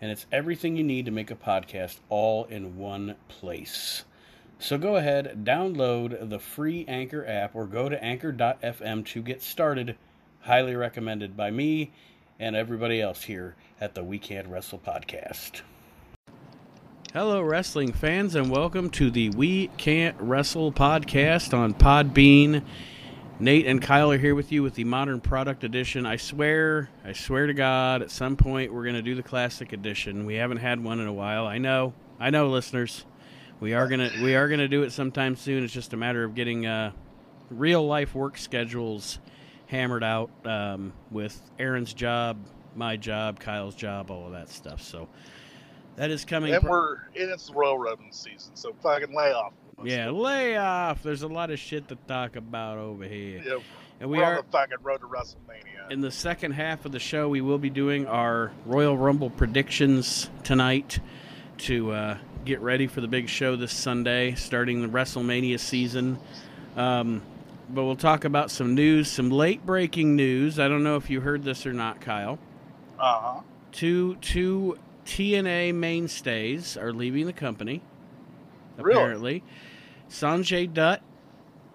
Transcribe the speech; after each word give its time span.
and 0.00 0.10
it's 0.10 0.26
everything 0.32 0.76
you 0.76 0.84
need 0.84 1.04
to 1.04 1.10
make 1.10 1.30
a 1.30 1.36
podcast 1.36 1.98
all 2.08 2.44
in 2.44 2.78
one 2.78 3.16
place. 3.28 4.04
So 4.58 4.78
go 4.78 4.96
ahead, 4.96 5.44
download 5.44 6.28
the 6.28 6.38
free 6.38 6.84
Anchor 6.86 7.26
app, 7.26 7.54
or 7.54 7.66
go 7.66 7.88
to 7.88 8.02
anchor.fm 8.02 9.06
to 9.06 9.22
get 9.22 9.42
started. 9.42 9.96
Highly 10.40 10.74
recommended 10.74 11.36
by 11.36 11.50
me 11.50 11.92
and 12.38 12.56
everybody 12.56 13.00
else 13.00 13.24
here 13.24 13.56
at 13.80 13.94
the 13.94 14.02
We 14.02 14.18
Can't 14.18 14.48
Wrestle 14.48 14.78
podcast. 14.78 15.62
Hello, 17.12 17.42
wrestling 17.42 17.92
fans, 17.92 18.34
and 18.36 18.50
welcome 18.50 18.88
to 18.90 19.10
the 19.10 19.30
We 19.30 19.66
Can't 19.76 20.16
Wrestle 20.20 20.72
podcast 20.72 21.52
on 21.52 21.74
Podbean. 21.74 22.62
Nate 23.40 23.66
and 23.66 23.80
Kyle 23.80 24.12
are 24.12 24.18
here 24.18 24.34
with 24.34 24.52
you 24.52 24.62
with 24.62 24.74
the 24.74 24.84
Modern 24.84 25.18
Product 25.18 25.64
Edition. 25.64 26.04
I 26.04 26.16
swear, 26.16 26.90
I 27.02 27.14
swear 27.14 27.46
to 27.46 27.54
God, 27.54 28.02
at 28.02 28.10
some 28.10 28.36
point 28.36 28.70
we're 28.70 28.82
going 28.82 28.96
to 28.96 29.02
do 29.02 29.14
the 29.14 29.22
Classic 29.22 29.72
Edition. 29.72 30.26
We 30.26 30.34
haven't 30.34 30.58
had 30.58 30.84
one 30.84 31.00
in 31.00 31.06
a 31.06 31.12
while. 31.12 31.46
I 31.46 31.56
know, 31.56 31.94
I 32.18 32.28
know, 32.28 32.50
listeners. 32.50 33.06
We 33.58 33.72
are 33.72 33.88
gonna 33.88 34.10
we 34.22 34.34
are 34.36 34.48
gonna 34.48 34.68
do 34.68 34.82
it 34.82 34.92
sometime 34.92 35.36
soon. 35.36 35.64
It's 35.64 35.72
just 35.72 35.94
a 35.94 35.96
matter 35.96 36.22
of 36.22 36.34
getting 36.34 36.66
uh, 36.66 36.92
real 37.50 37.86
life 37.86 38.14
work 38.14 38.36
schedules 38.36 39.18
hammered 39.66 40.04
out 40.04 40.30
um, 40.44 40.92
with 41.10 41.40
Aaron's 41.58 41.94
job, 41.94 42.38
my 42.74 42.96
job, 42.96 43.40
Kyle's 43.40 43.74
job, 43.74 44.10
all 44.10 44.26
of 44.26 44.32
that 44.32 44.50
stuff. 44.50 44.82
So 44.82 45.08
that 45.96 46.10
is 46.10 46.26
coming. 46.26 46.54
And 46.54 46.62
we're 46.62 46.96
and 47.16 47.30
it's 47.30 47.50
Rumble 47.50 47.96
season, 48.10 48.54
so 48.54 48.74
fucking 48.82 49.14
lay 49.14 49.32
off. 49.32 49.52
Yeah, 49.84 50.10
lay 50.10 50.56
off. 50.56 51.02
There's 51.02 51.22
a 51.22 51.28
lot 51.28 51.50
of 51.50 51.58
shit 51.58 51.88
to 51.88 51.96
talk 52.06 52.36
about 52.36 52.78
over 52.78 53.04
here. 53.04 53.42
Yeah, 53.44 53.58
and 54.00 54.10
we 54.10 54.18
we 54.18 54.24
are 54.24 54.38
on 54.38 54.44
the 54.44 54.50
fucking 54.52 54.78
road 54.82 54.98
to 55.00 55.06
WrestleMania. 55.06 55.90
in 55.90 56.00
the 56.00 56.10
second 56.10 56.52
half 56.52 56.84
of 56.84 56.92
the 56.92 56.98
show. 56.98 57.28
We 57.28 57.40
will 57.40 57.58
be 57.58 57.70
doing 57.70 58.06
our 58.06 58.52
Royal 58.66 58.96
Rumble 58.96 59.30
predictions 59.30 60.30
tonight 60.44 61.00
to 61.58 61.92
uh, 61.92 62.18
get 62.44 62.60
ready 62.60 62.86
for 62.86 63.00
the 63.00 63.08
big 63.08 63.28
show 63.28 63.56
this 63.56 63.72
Sunday, 63.72 64.34
starting 64.34 64.82
the 64.82 64.88
WrestleMania 64.88 65.58
season. 65.60 66.18
Um, 66.76 67.22
but 67.68 67.84
we'll 67.84 67.96
talk 67.96 68.24
about 68.24 68.50
some 68.50 68.74
news, 68.74 69.10
some 69.10 69.30
late 69.30 69.64
breaking 69.64 70.16
news. 70.16 70.58
I 70.58 70.68
don't 70.68 70.82
know 70.82 70.96
if 70.96 71.08
you 71.10 71.20
heard 71.20 71.44
this 71.44 71.66
or 71.66 71.72
not, 71.72 72.00
Kyle. 72.00 72.38
Uh 72.98 73.20
huh. 73.20 73.40
Two 73.72 74.16
two 74.16 74.78
TNA 75.06 75.74
mainstays 75.74 76.76
are 76.76 76.92
leaving 76.92 77.26
the 77.26 77.32
company. 77.32 77.82
Really? 78.78 79.42
Sanjay 80.10 80.72
Dutt 80.72 81.00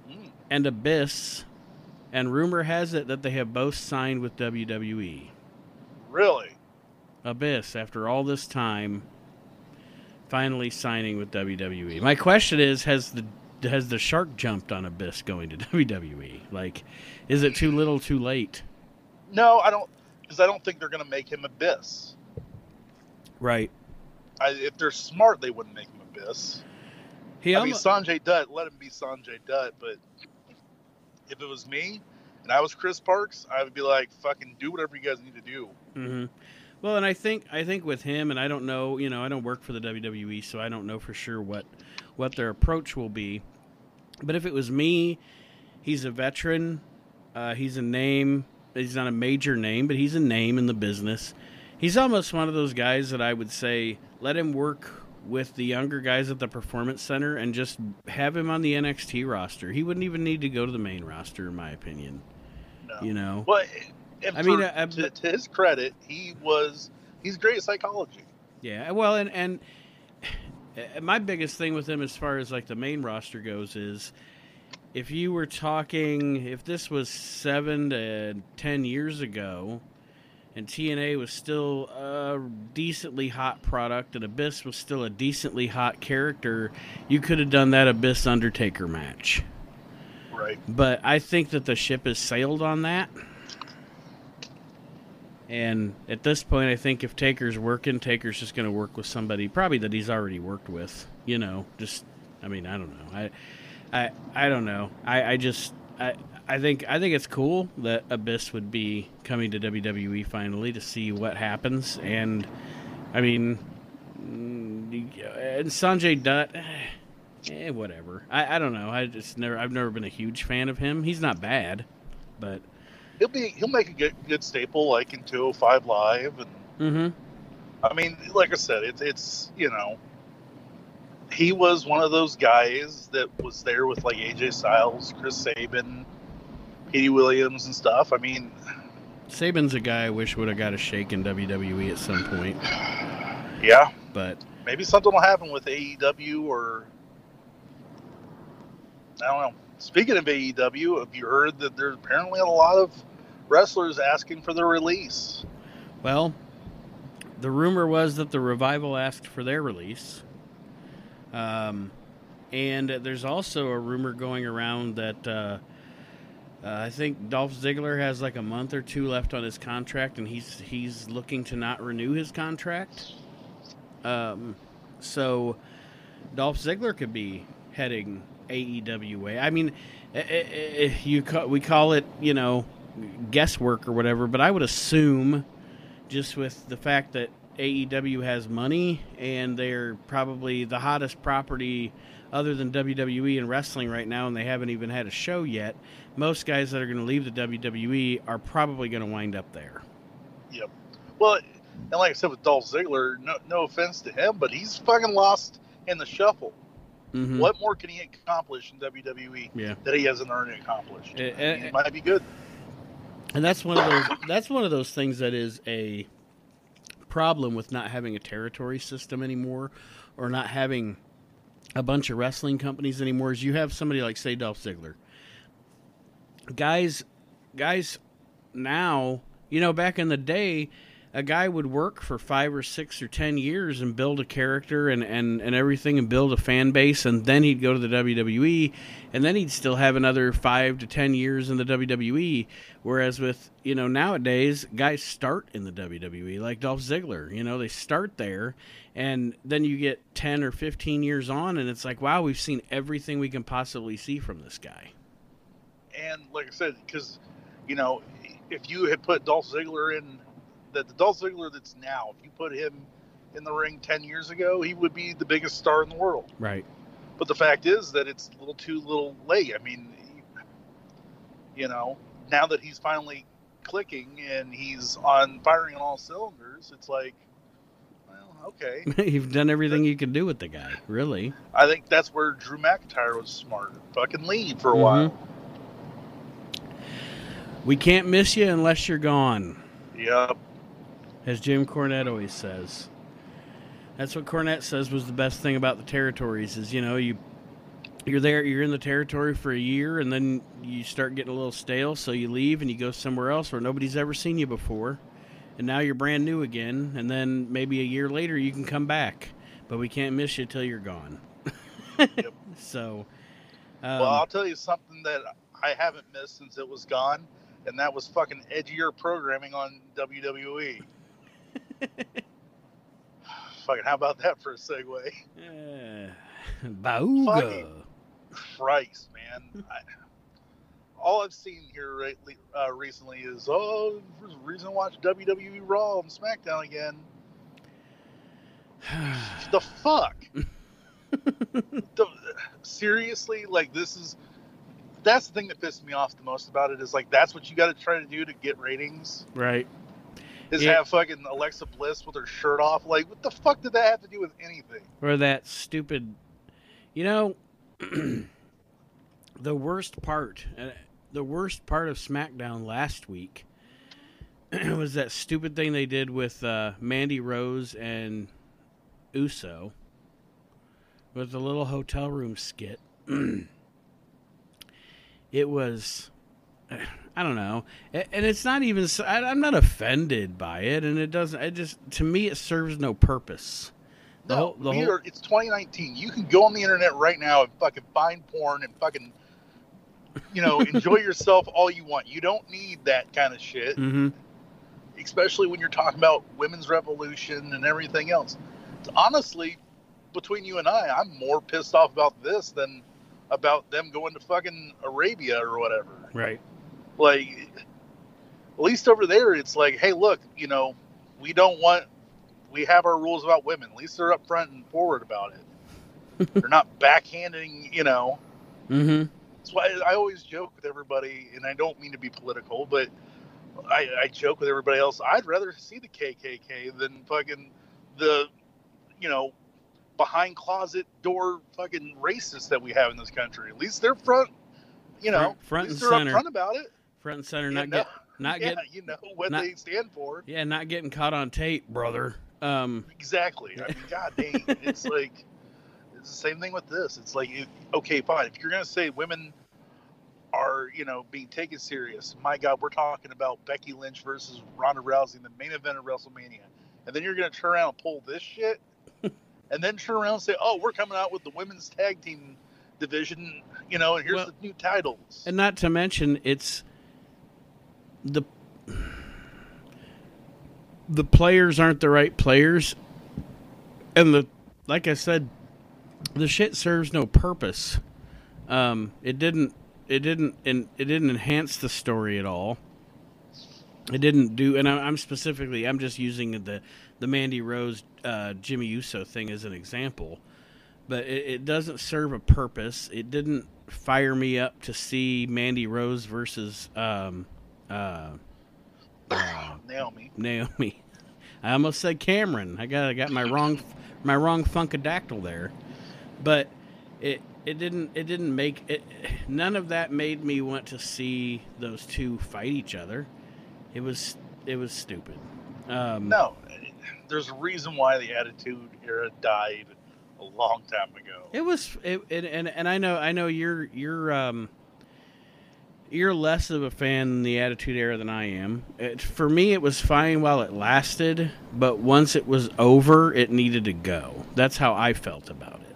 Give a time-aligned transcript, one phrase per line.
[0.10, 0.30] Mm.
[0.52, 1.46] and Abyss,
[2.14, 5.30] and rumor has it that they have both signed with WWE.
[6.12, 6.50] Really?
[7.24, 9.02] Abyss, after all this time,
[10.30, 12.00] finally signing with WWE.
[12.02, 13.26] My question is: Has the
[13.68, 16.42] has the shark jumped on Abyss going to WWE?
[16.52, 16.84] Like,
[17.28, 18.62] is it too little, too late?
[19.32, 19.90] No, I don't,
[20.22, 22.16] because I don't think they're gonna make him Abyss.
[23.40, 23.72] Right.
[24.40, 26.64] I, if they're smart, they wouldn't make him Abyss.
[27.46, 29.76] He I mean, Sanjay Dutt, let him be Sanjay Dutt.
[29.80, 29.98] But
[31.30, 32.02] if it was me
[32.42, 35.36] and I was Chris Parks, I would be like, fucking do whatever you guys need
[35.36, 35.70] to do.
[35.94, 36.26] hmm
[36.82, 39.30] Well, and I think I think with him, and I don't know, you know, I
[39.30, 41.66] don't work for the WWE, so I don't know for sure what
[42.16, 43.44] what their approach will be.
[44.24, 45.20] But if it was me,
[45.84, 46.82] he's a veteran.
[47.36, 48.46] Uh, he's a name.
[48.74, 51.36] He's not a major name, but he's a name in the business.
[51.78, 55.66] He's almost one of those guys that I would say let him work with the
[55.66, 57.78] younger guys at the performance center and just
[58.08, 59.72] have him on the NXT roster.
[59.72, 62.22] He wouldn't even need to go to the main roster, in my opinion.
[62.88, 62.96] No.
[63.02, 63.68] You know, But
[64.36, 66.92] I mean, for- uh, to, to his credit, he was
[67.24, 68.22] he's great at psychology.
[68.62, 69.60] Yeah, well, and and
[70.78, 74.14] uh, my biggest thing with him, as far as like the main roster goes, is
[74.94, 79.82] if you were talking, if this was seven to ten years ago,
[80.56, 82.40] and TNA was still a
[82.74, 86.72] decently hot product, and Abyss was still a decently hot character,
[87.10, 89.44] you could have done that Abyss Undertaker match.
[90.34, 90.58] Right.
[90.68, 93.10] But I think that the ship has sailed on that.
[95.48, 99.06] And at this point, I think if Taker's working, Taker's just going to work with
[99.06, 101.06] somebody probably that he's already worked with.
[101.26, 102.04] You know, just
[102.42, 103.06] I mean, I don't know.
[103.14, 103.30] I,
[103.94, 104.90] I, I don't know.
[105.06, 106.16] I, I just I,
[106.48, 110.82] I think I think it's cool that Abyss would be coming to WWE finally to
[110.82, 112.00] see what happens.
[112.04, 112.48] And
[113.14, 113.58] I mean,
[114.20, 115.04] mm,
[115.60, 116.56] and Sanjay Dutt.
[117.52, 118.24] Eh, whatever.
[118.32, 118.90] I, I don't know.
[118.90, 119.58] I just never.
[119.58, 121.04] I've never been a huge fan of him.
[121.04, 121.86] He's not bad,
[122.40, 122.62] but
[123.20, 127.20] He'll be he'll make a good good staple like in 205 Live and mm-hmm.
[127.84, 129.98] I mean, like I said, it's it's you know,
[131.32, 136.06] he was one of those guys that was there with like AJ Styles, Chris Sabin,
[136.92, 138.14] Petey Williams, and stuff.
[138.14, 138.52] I mean,
[139.28, 142.58] Sabin's a guy I wish would have got a shake in WWE at some point,
[143.62, 146.86] yeah, but maybe something will happen with AEW or
[149.22, 149.54] I don't know.
[149.78, 152.92] Speaking of AEW, have you heard that there's apparently a lot of
[153.50, 155.46] wrestlers asking for their release?
[156.04, 156.34] well,
[157.42, 160.24] the rumor was that the revival asked for their release.
[161.34, 161.92] Um,
[162.52, 165.58] and there's also a rumor going around that uh,
[166.66, 170.18] uh, I think Dolph Ziggler has like a month or two left on his contract,
[170.18, 173.14] and he's he's looking to not renew his contract.
[174.04, 174.56] Um,
[175.00, 175.58] so
[176.34, 179.38] Dolph Ziggler could be heading AEW way.
[179.38, 179.74] I mean,
[180.16, 182.66] eh, eh, eh, you ca- we call it you know
[183.30, 185.46] guesswork or whatever, but I would assume
[186.08, 187.30] just with the fact that
[187.60, 191.94] AEW has money and they're probably the hottest property
[192.34, 195.76] other than WWE and wrestling right now, and they haven't even had a show yet.
[196.16, 199.52] Most guys that are going to leave the WWE are probably going to wind up
[199.54, 199.82] there.
[200.52, 200.70] Yep.
[201.20, 204.78] Well, and like I said with Dolph Ziggler, no, no offense to him, but he's
[204.78, 206.54] fucking lost in the shuffle.
[207.14, 207.38] Mhm.
[207.40, 209.76] What more can he accomplish in WWE Yeah.
[209.84, 211.14] that he hasn't already accomplished?
[211.20, 212.22] Eh, I mean, eh, it might be good.
[213.34, 216.08] And that's one of those that's one of those things that is a
[217.10, 219.72] problem with not having a territory system anymore
[220.18, 220.98] or not having
[221.76, 224.96] a bunch of wrestling companies anymore is you have somebody like say Dolph Ziggler.
[226.56, 227.04] Guys
[227.56, 228.00] guys
[228.54, 230.70] now, you know, back in the day,
[231.16, 234.90] a guy would work for five or six or ten years and build a character
[234.90, 237.88] and, and, and everything and build a fan base and then he'd go to the
[237.88, 238.74] WWE
[239.14, 242.48] and then he'd still have another five to ten years in the WWE.
[242.84, 247.58] Whereas with you know nowadays guys start in the WWE like Dolph Ziggler, you know
[247.58, 248.54] they start there
[248.94, 252.62] and then you get ten or fifteen years on and it's like wow we've seen
[252.70, 254.92] everything we can possibly see from this guy.
[255.98, 257.20] And like I said, because
[257.70, 258.02] you know,
[258.50, 260.20] if you had put Dolph Ziggler in
[260.76, 262.74] the, the Dolph Ziggler that's now, if you put him
[263.36, 266.32] in the ring ten years ago, he would be the biggest star in the world.
[266.40, 266.66] Right.
[267.18, 269.54] But the fact is that it's a little too little late.
[269.60, 269.88] I mean,
[271.56, 271.98] you know,
[272.30, 273.26] now that he's finally
[273.64, 277.14] clicking and he's on firing on all cylinders, it's like,
[278.10, 278.84] well, okay.
[279.10, 281.34] You've done everything you can do with the guy, really.
[281.54, 283.72] I think that's where Drew McIntyre was smart.
[283.94, 284.82] Fucking leave for a Mhm.
[284.82, 285.18] while.
[287.64, 289.62] We can't miss you unless you're gone.
[289.98, 290.38] Yep.
[291.26, 292.90] As Jim Cornette always says.
[293.98, 297.18] That's what Cornette says was the best thing about the territories is you know you
[298.06, 301.36] you're there you're in the territory for a year and then you start getting a
[301.36, 304.46] little stale so you leave and you go somewhere else where nobody's ever seen you
[304.46, 305.00] before
[305.58, 308.86] and now you're brand new again and then maybe a year later you can come
[308.86, 309.30] back
[309.68, 311.20] but we can't miss you till you're gone.
[311.98, 312.34] Yep.
[312.58, 313.06] So
[313.84, 315.22] um, well, I'll tell you something that
[315.62, 317.28] I haven't missed since it was gone,
[317.68, 320.82] and that was fucking edgier programming on WWE.
[323.66, 325.12] Fucking, how about that for a segue?
[325.38, 326.12] uh,
[326.64, 327.26] Bauga.
[327.26, 327.84] Fucking-
[328.58, 329.64] Christ, man.
[329.70, 329.78] I,
[331.00, 335.62] all I've seen here lately, uh, recently is, oh, there's a reason to watch WWE
[335.64, 336.98] Raw and SmackDown again.
[339.52, 340.16] The fuck?
[341.96, 342.08] the,
[342.64, 344.16] seriously, like this is
[345.04, 347.50] that's the thing that pissed me off the most about it is like that's what
[347.50, 349.68] you got to try to do to get ratings right.
[350.52, 350.74] Is Yeah.
[350.78, 352.86] have fucking Alexa Bliss with her shirt off.
[352.86, 354.82] Like, what the fuck did that have to do with anything?
[355.02, 356.14] or that stupid
[356.94, 357.36] you know
[359.40, 360.70] the worst part uh,
[361.12, 363.46] the worst part of smackdown last week
[364.52, 368.28] was that stupid thing they did with uh, mandy rose and
[369.14, 369.72] uso
[371.14, 372.80] with the little hotel room skit
[375.32, 376.10] it was
[377.16, 377.64] i don't know
[377.94, 382.04] and it's not even I'm not offended by it and it doesn't it just to
[382.04, 383.72] me it serves no purpose
[384.28, 385.96] the no, whole, the whole it's 2019.
[385.96, 389.14] You can go on the internet right now and fucking find porn and fucking,
[390.34, 392.08] you know, enjoy yourself all you want.
[392.08, 394.10] You don't need that kind of shit, mm-hmm.
[395.00, 398.38] especially when you're talking about women's revolution and everything else.
[398.96, 399.58] Honestly,
[400.14, 402.82] between you and I, I'm more pissed off about this than
[403.30, 406.10] about them going to fucking Arabia or whatever.
[406.14, 406.40] Right.
[406.98, 407.50] Like
[408.58, 410.76] at least over there it's like hey look you know
[411.20, 411.86] we don't want
[412.52, 413.70] we have our rules about women.
[413.72, 416.34] At least they're upfront and forward about it.
[416.34, 418.18] They're not backhanding you know.
[418.70, 419.04] Mm-hmm.
[419.38, 422.88] that's why i always joke with everybody and i don't mean to be political but
[423.70, 425.00] i, I joke with everybody else.
[425.06, 427.52] I'd rather see the kkk than fucking
[428.00, 428.26] the
[429.00, 429.34] you know
[429.98, 433.50] behind closet door fucking racists that we have in this country.
[433.50, 434.30] At least they're front
[435.02, 436.14] you know Front- front at least and they're center.
[436.14, 436.68] upfront about it
[437.06, 439.54] Front and center, You not know- get not yeah, get you know what not- they
[439.54, 440.24] stand for.
[440.26, 442.16] yeah, not getting caught on tape, brother.
[442.42, 443.52] Um, Exactly.
[443.62, 445.24] I mean, god dang, it's like
[445.96, 446.98] it's the same thing with this.
[446.98, 448.26] It's like, if, okay, fine.
[448.26, 449.34] If you're gonna say women
[450.34, 454.82] are, you know, being taken serious, my God, we're talking about Becky Lynch versus Ronda
[454.82, 456.40] Rousey in the main event of WrestleMania,
[456.88, 458.60] and then you're gonna turn around and pull this shit,
[459.04, 462.36] and then turn around and say, oh, we're coming out with the women's tag team
[462.80, 465.24] division, you know, and here's Well, the new titles.
[465.28, 466.64] and not to mention it's
[468.06, 468.24] the
[470.88, 472.76] the players aren't the right players,
[473.96, 474.28] and the
[474.68, 475.30] like I said,
[476.14, 477.80] the shit serves no purpose.
[478.48, 479.54] Um, it didn't.
[479.88, 480.36] It didn't.
[480.46, 482.58] And it didn't enhance the story at all.
[483.92, 484.58] It didn't do.
[484.58, 485.68] And I- I'm specifically.
[485.68, 486.62] I'm just using the
[487.00, 490.20] the Mandy Rose uh, Jimmy Uso thing as an example,
[490.88, 492.90] but it, it doesn't serve a purpose.
[492.94, 497.26] It didn't fire me up to see Mandy Rose versus um,
[497.70, 498.12] uh,
[499.12, 500.12] uh, Naomi.
[500.18, 500.82] Naomi.
[501.44, 502.58] I almost said Cameron.
[502.60, 503.62] I got I got my wrong
[504.04, 505.52] my wrong funkadactyl there,
[506.24, 506.48] but
[507.02, 508.84] it it didn't it didn't make it.
[509.28, 513.08] None of that made me want to see those two fight each other.
[513.74, 515.20] It was it was stupid.
[515.68, 516.36] Um, No,
[517.08, 519.68] there's a reason why the Attitude Era died
[520.20, 521.28] a long time ago.
[521.34, 524.50] It was it, it, and and I know I know you're you're um
[525.90, 528.64] you're less of a fan in the Attitude Era than I am.
[528.80, 533.32] It, for me, it was fine while it lasted, but once it was over, it
[533.32, 534.26] needed to go.
[534.36, 535.76] That's how I felt about it.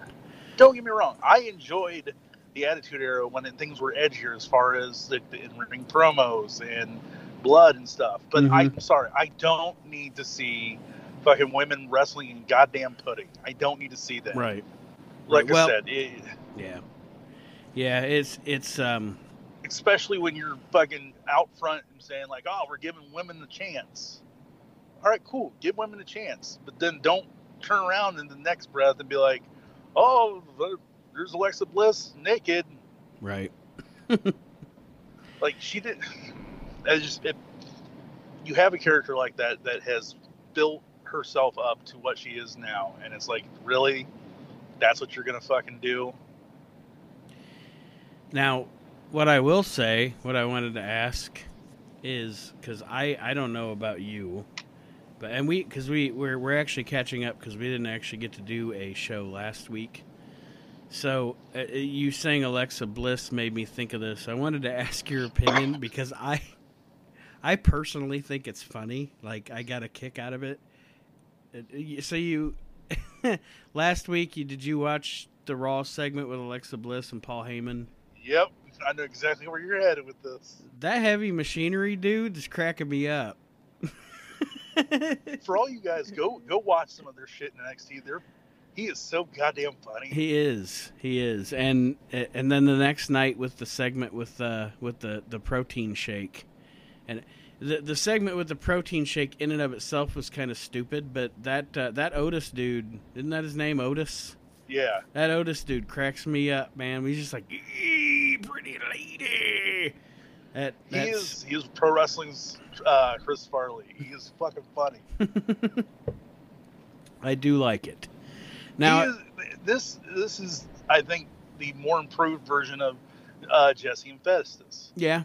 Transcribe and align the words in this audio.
Don't 0.57 0.75
get 0.75 0.83
me 0.83 0.91
wrong, 0.91 1.17
I 1.23 1.39
enjoyed 1.41 2.13
the 2.55 2.65
Attitude 2.65 3.01
Era 3.01 3.27
when 3.27 3.45
it, 3.45 3.57
things 3.57 3.79
were 3.79 3.93
edgier 3.97 4.35
as 4.35 4.45
far 4.45 4.75
as 4.75 5.07
the, 5.07 5.19
the 5.31 5.41
in-ring 5.43 5.85
promos 5.85 6.59
and 6.61 6.99
blood 7.43 7.77
and 7.77 7.87
stuff. 7.87 8.19
But 8.31 8.43
Mhm. 8.45 8.51
I'm 8.51 8.79
sorry, 8.79 9.09
I 9.15 9.27
don't 9.37 9.77
need 9.85 10.15
to 10.17 10.25
see 10.25 10.77
fucking 11.23 11.53
women 11.53 11.87
wrestling 11.89 12.29
in 12.31 12.43
goddamn 12.47 12.95
pudding. 12.95 13.27
I 13.45 13.53
don't 13.53 13.79
need 13.79 13.91
to 13.91 13.97
see 13.97 14.19
that. 14.21 14.35
Right. 14.35 14.63
Like 15.27 15.45
Right, 15.45 15.53
well- 15.53 15.67
I 15.67 15.69
said, 15.69 15.83
it, 15.87 16.11
Yeah. 16.57 16.79
Yeah. 17.75 18.01
It's 18.01 18.39
it's 18.45 18.79
um 18.79 19.17
especially 19.69 20.17
when 20.17 20.35
you're 20.35 20.57
fucking 20.71 21.13
out 21.29 21.49
front 21.57 21.83
and 21.93 22.01
saying 22.01 22.27
like, 22.27 22.45
"Oh, 22.49 22.63
we're 22.67 22.77
giving 22.77 23.11
women 23.13 23.39
the 23.39 23.47
chance." 23.47 24.21
All 25.03 25.09
right, 25.09 25.23
cool, 25.23 25.53
give 25.61 25.77
women 25.77 26.01
a 26.01 26.03
chance, 26.03 26.59
but 26.65 26.77
then 26.79 26.99
don't 27.01 27.25
turn 27.61 27.79
around 27.83 28.19
in 28.19 28.27
the 28.27 28.35
next 28.35 28.71
breath 28.71 28.99
and 28.99 29.07
be 29.07 29.15
like, 29.15 29.43
"Oh, 29.95 30.43
there's 31.13 31.33
Alexa 31.33 31.65
Bliss 31.67 32.13
naked." 32.21 32.65
right. 33.21 33.51
Like 35.41 35.55
she 35.59 35.79
did. 35.79 35.99
It's 36.85 37.05
just 37.05 37.25
it, 37.25 37.35
you 38.45 38.55
have 38.55 38.73
a 38.73 38.77
character 38.77 39.15
like 39.15 39.37
that 39.37 39.63
that 39.63 39.83
has 39.83 40.15
built 40.53 40.81
herself 41.03 41.57
up 41.57 41.83
to 41.85 41.97
what 41.97 42.17
she 42.17 42.31
is 42.31 42.57
now, 42.57 42.95
and 43.03 43.13
it's 43.13 43.27
like, 43.27 43.45
really, 43.63 44.07
that's 44.79 45.01
what 45.01 45.15
you're 45.15 45.25
gonna 45.25 45.41
fucking 45.41 45.79
do? 45.81 46.13
Now, 48.31 48.67
what 49.11 49.27
I 49.27 49.39
will 49.39 49.63
say, 49.63 50.13
what 50.21 50.35
I 50.35 50.45
wanted 50.45 50.75
to 50.75 50.81
ask 50.81 51.39
is 52.03 52.53
because 52.59 52.81
I 52.81 53.17
I 53.19 53.33
don't 53.33 53.53
know 53.53 53.71
about 53.71 54.01
you, 54.01 54.45
but 55.19 55.31
and 55.31 55.47
we 55.47 55.63
because 55.63 55.89
we 55.89 56.11
we're 56.11 56.37
we're 56.37 56.57
actually 56.57 56.85
catching 56.85 57.25
up 57.25 57.39
because 57.39 57.57
we 57.57 57.65
didn't 57.65 57.87
actually 57.87 58.19
get 58.19 58.33
to 58.33 58.41
do 58.41 58.73
a 58.73 58.93
show 58.93 59.25
last 59.25 59.69
week. 59.69 60.03
So 60.89 61.35
uh, 61.55 61.61
you 61.71 62.11
saying 62.11 62.43
Alexa 62.43 62.87
Bliss 62.87 63.31
made 63.31 63.53
me 63.53 63.65
think 63.65 63.93
of 63.93 64.01
this. 64.01 64.27
I 64.27 64.33
wanted 64.33 64.63
to 64.63 64.71
ask 64.73 65.09
your 65.09 65.25
opinion 65.25 65.73
because 65.79 66.13
I 66.13 66.41
I 67.43 67.55
personally 67.55 68.21
think 68.21 68.47
it's 68.47 68.63
funny. 68.63 69.11
Like 69.21 69.51
I 69.51 69.63
got 69.63 69.83
a 69.83 69.87
kick 69.87 70.19
out 70.19 70.33
of 70.33 70.43
it. 70.43 70.59
Uh, 71.55 72.01
So 72.01 72.15
you 72.15 72.55
last 73.73 74.07
week 74.07 74.37
you 74.37 74.45
did 74.45 74.63
you 74.63 74.79
watch 74.79 75.27
the 75.45 75.55
Raw 75.55 75.83
segment 75.83 76.29
with 76.29 76.39
Alexa 76.39 76.77
Bliss 76.77 77.11
and 77.11 77.21
Paul 77.21 77.43
Heyman? 77.43 77.87
Yep, 78.23 78.49
I 78.87 78.93
know 78.93 79.03
exactly 79.03 79.47
where 79.47 79.59
you're 79.59 79.79
headed 79.81 80.05
with 80.05 80.21
this. 80.21 80.61
That 80.79 81.01
heavy 81.01 81.31
machinery 81.31 81.95
dude 81.95 82.37
is 82.37 82.47
cracking 82.47 82.89
me 82.89 83.07
up. 83.07 83.37
For 85.43 85.57
all 85.57 85.69
you 85.69 85.81
guys, 85.81 86.09
go 86.11 86.41
go 86.47 86.57
watch 86.59 86.89
some 86.89 87.07
of 87.07 87.15
their 87.15 87.27
shit 87.27 87.53
in 87.57 87.63
NXT. 87.63 88.05
They're 88.05 88.21
he 88.75 88.85
is 88.85 88.97
so 88.99 89.25
goddamn 89.25 89.73
funny. 89.83 90.07
he 90.07 90.37
is, 90.37 90.91
he 90.97 91.19
is, 91.19 91.51
and 91.51 91.97
and 92.11 92.49
then 92.51 92.65
the 92.65 92.77
next 92.77 93.09
night 93.09 93.37
with 93.37 93.57
the 93.57 93.65
segment 93.65 94.13
with 94.13 94.39
uh 94.39 94.69
with 94.79 94.99
the 94.99 95.23
the 95.27 95.39
protein 95.39 95.95
shake, 95.95 96.45
and 97.07 97.23
the 97.59 97.81
the 97.81 97.95
segment 97.95 98.37
with 98.37 98.47
the 98.47 98.55
protein 98.55 99.03
shake 99.03 99.35
in 99.39 99.51
and 99.51 99.61
of 99.61 99.73
itself 99.73 100.15
was 100.15 100.29
kind 100.29 100.49
of 100.49 100.57
stupid, 100.57 101.13
but 101.13 101.31
that 101.43 101.77
uh, 101.77 101.91
that 101.91 102.15
Otis 102.15 102.49
dude, 102.51 102.99
isn't 103.15 103.31
that 103.31 103.43
his 103.43 103.55
name, 103.55 103.79
Otis? 103.81 104.37
Yeah, 104.69 105.01
That 105.13 105.31
Otis 105.31 105.63
dude 105.63 105.87
cracks 105.87 106.27
me 106.27 106.51
up, 106.51 106.77
man. 106.77 107.03
He's 107.03 107.17
just 107.17 107.33
like, 107.33 107.51
"Ee, 107.51 107.57
pretty 108.43 108.77
lady. 108.91 109.93
That 110.53 110.73
he 110.87 110.97
is 110.97 111.43
he 111.43 111.55
is 111.55 111.65
pro 111.75 111.91
wrestling's 111.91 112.57
uh, 112.85 113.17
Chris 113.23 113.45
Farley. 113.45 113.85
He 113.95 114.05
is 114.05 114.31
fucking 114.39 114.63
funny. 114.75 114.99
I 117.21 117.35
do 117.35 117.57
like 117.57 117.87
it. 117.87 118.07
Now, 118.77 119.03
is, 119.03 119.15
this 119.63 119.99
this 120.15 120.39
is 120.39 120.67
I 120.89 121.01
think 121.01 121.27
the 121.59 121.73
more 121.73 121.99
improved 121.99 122.47
version 122.47 122.81
of 122.81 122.97
uh, 123.49 123.73
Jesse 123.73 124.09
and 124.09 124.21
Festus. 124.23 124.91
Yeah, 124.95 125.23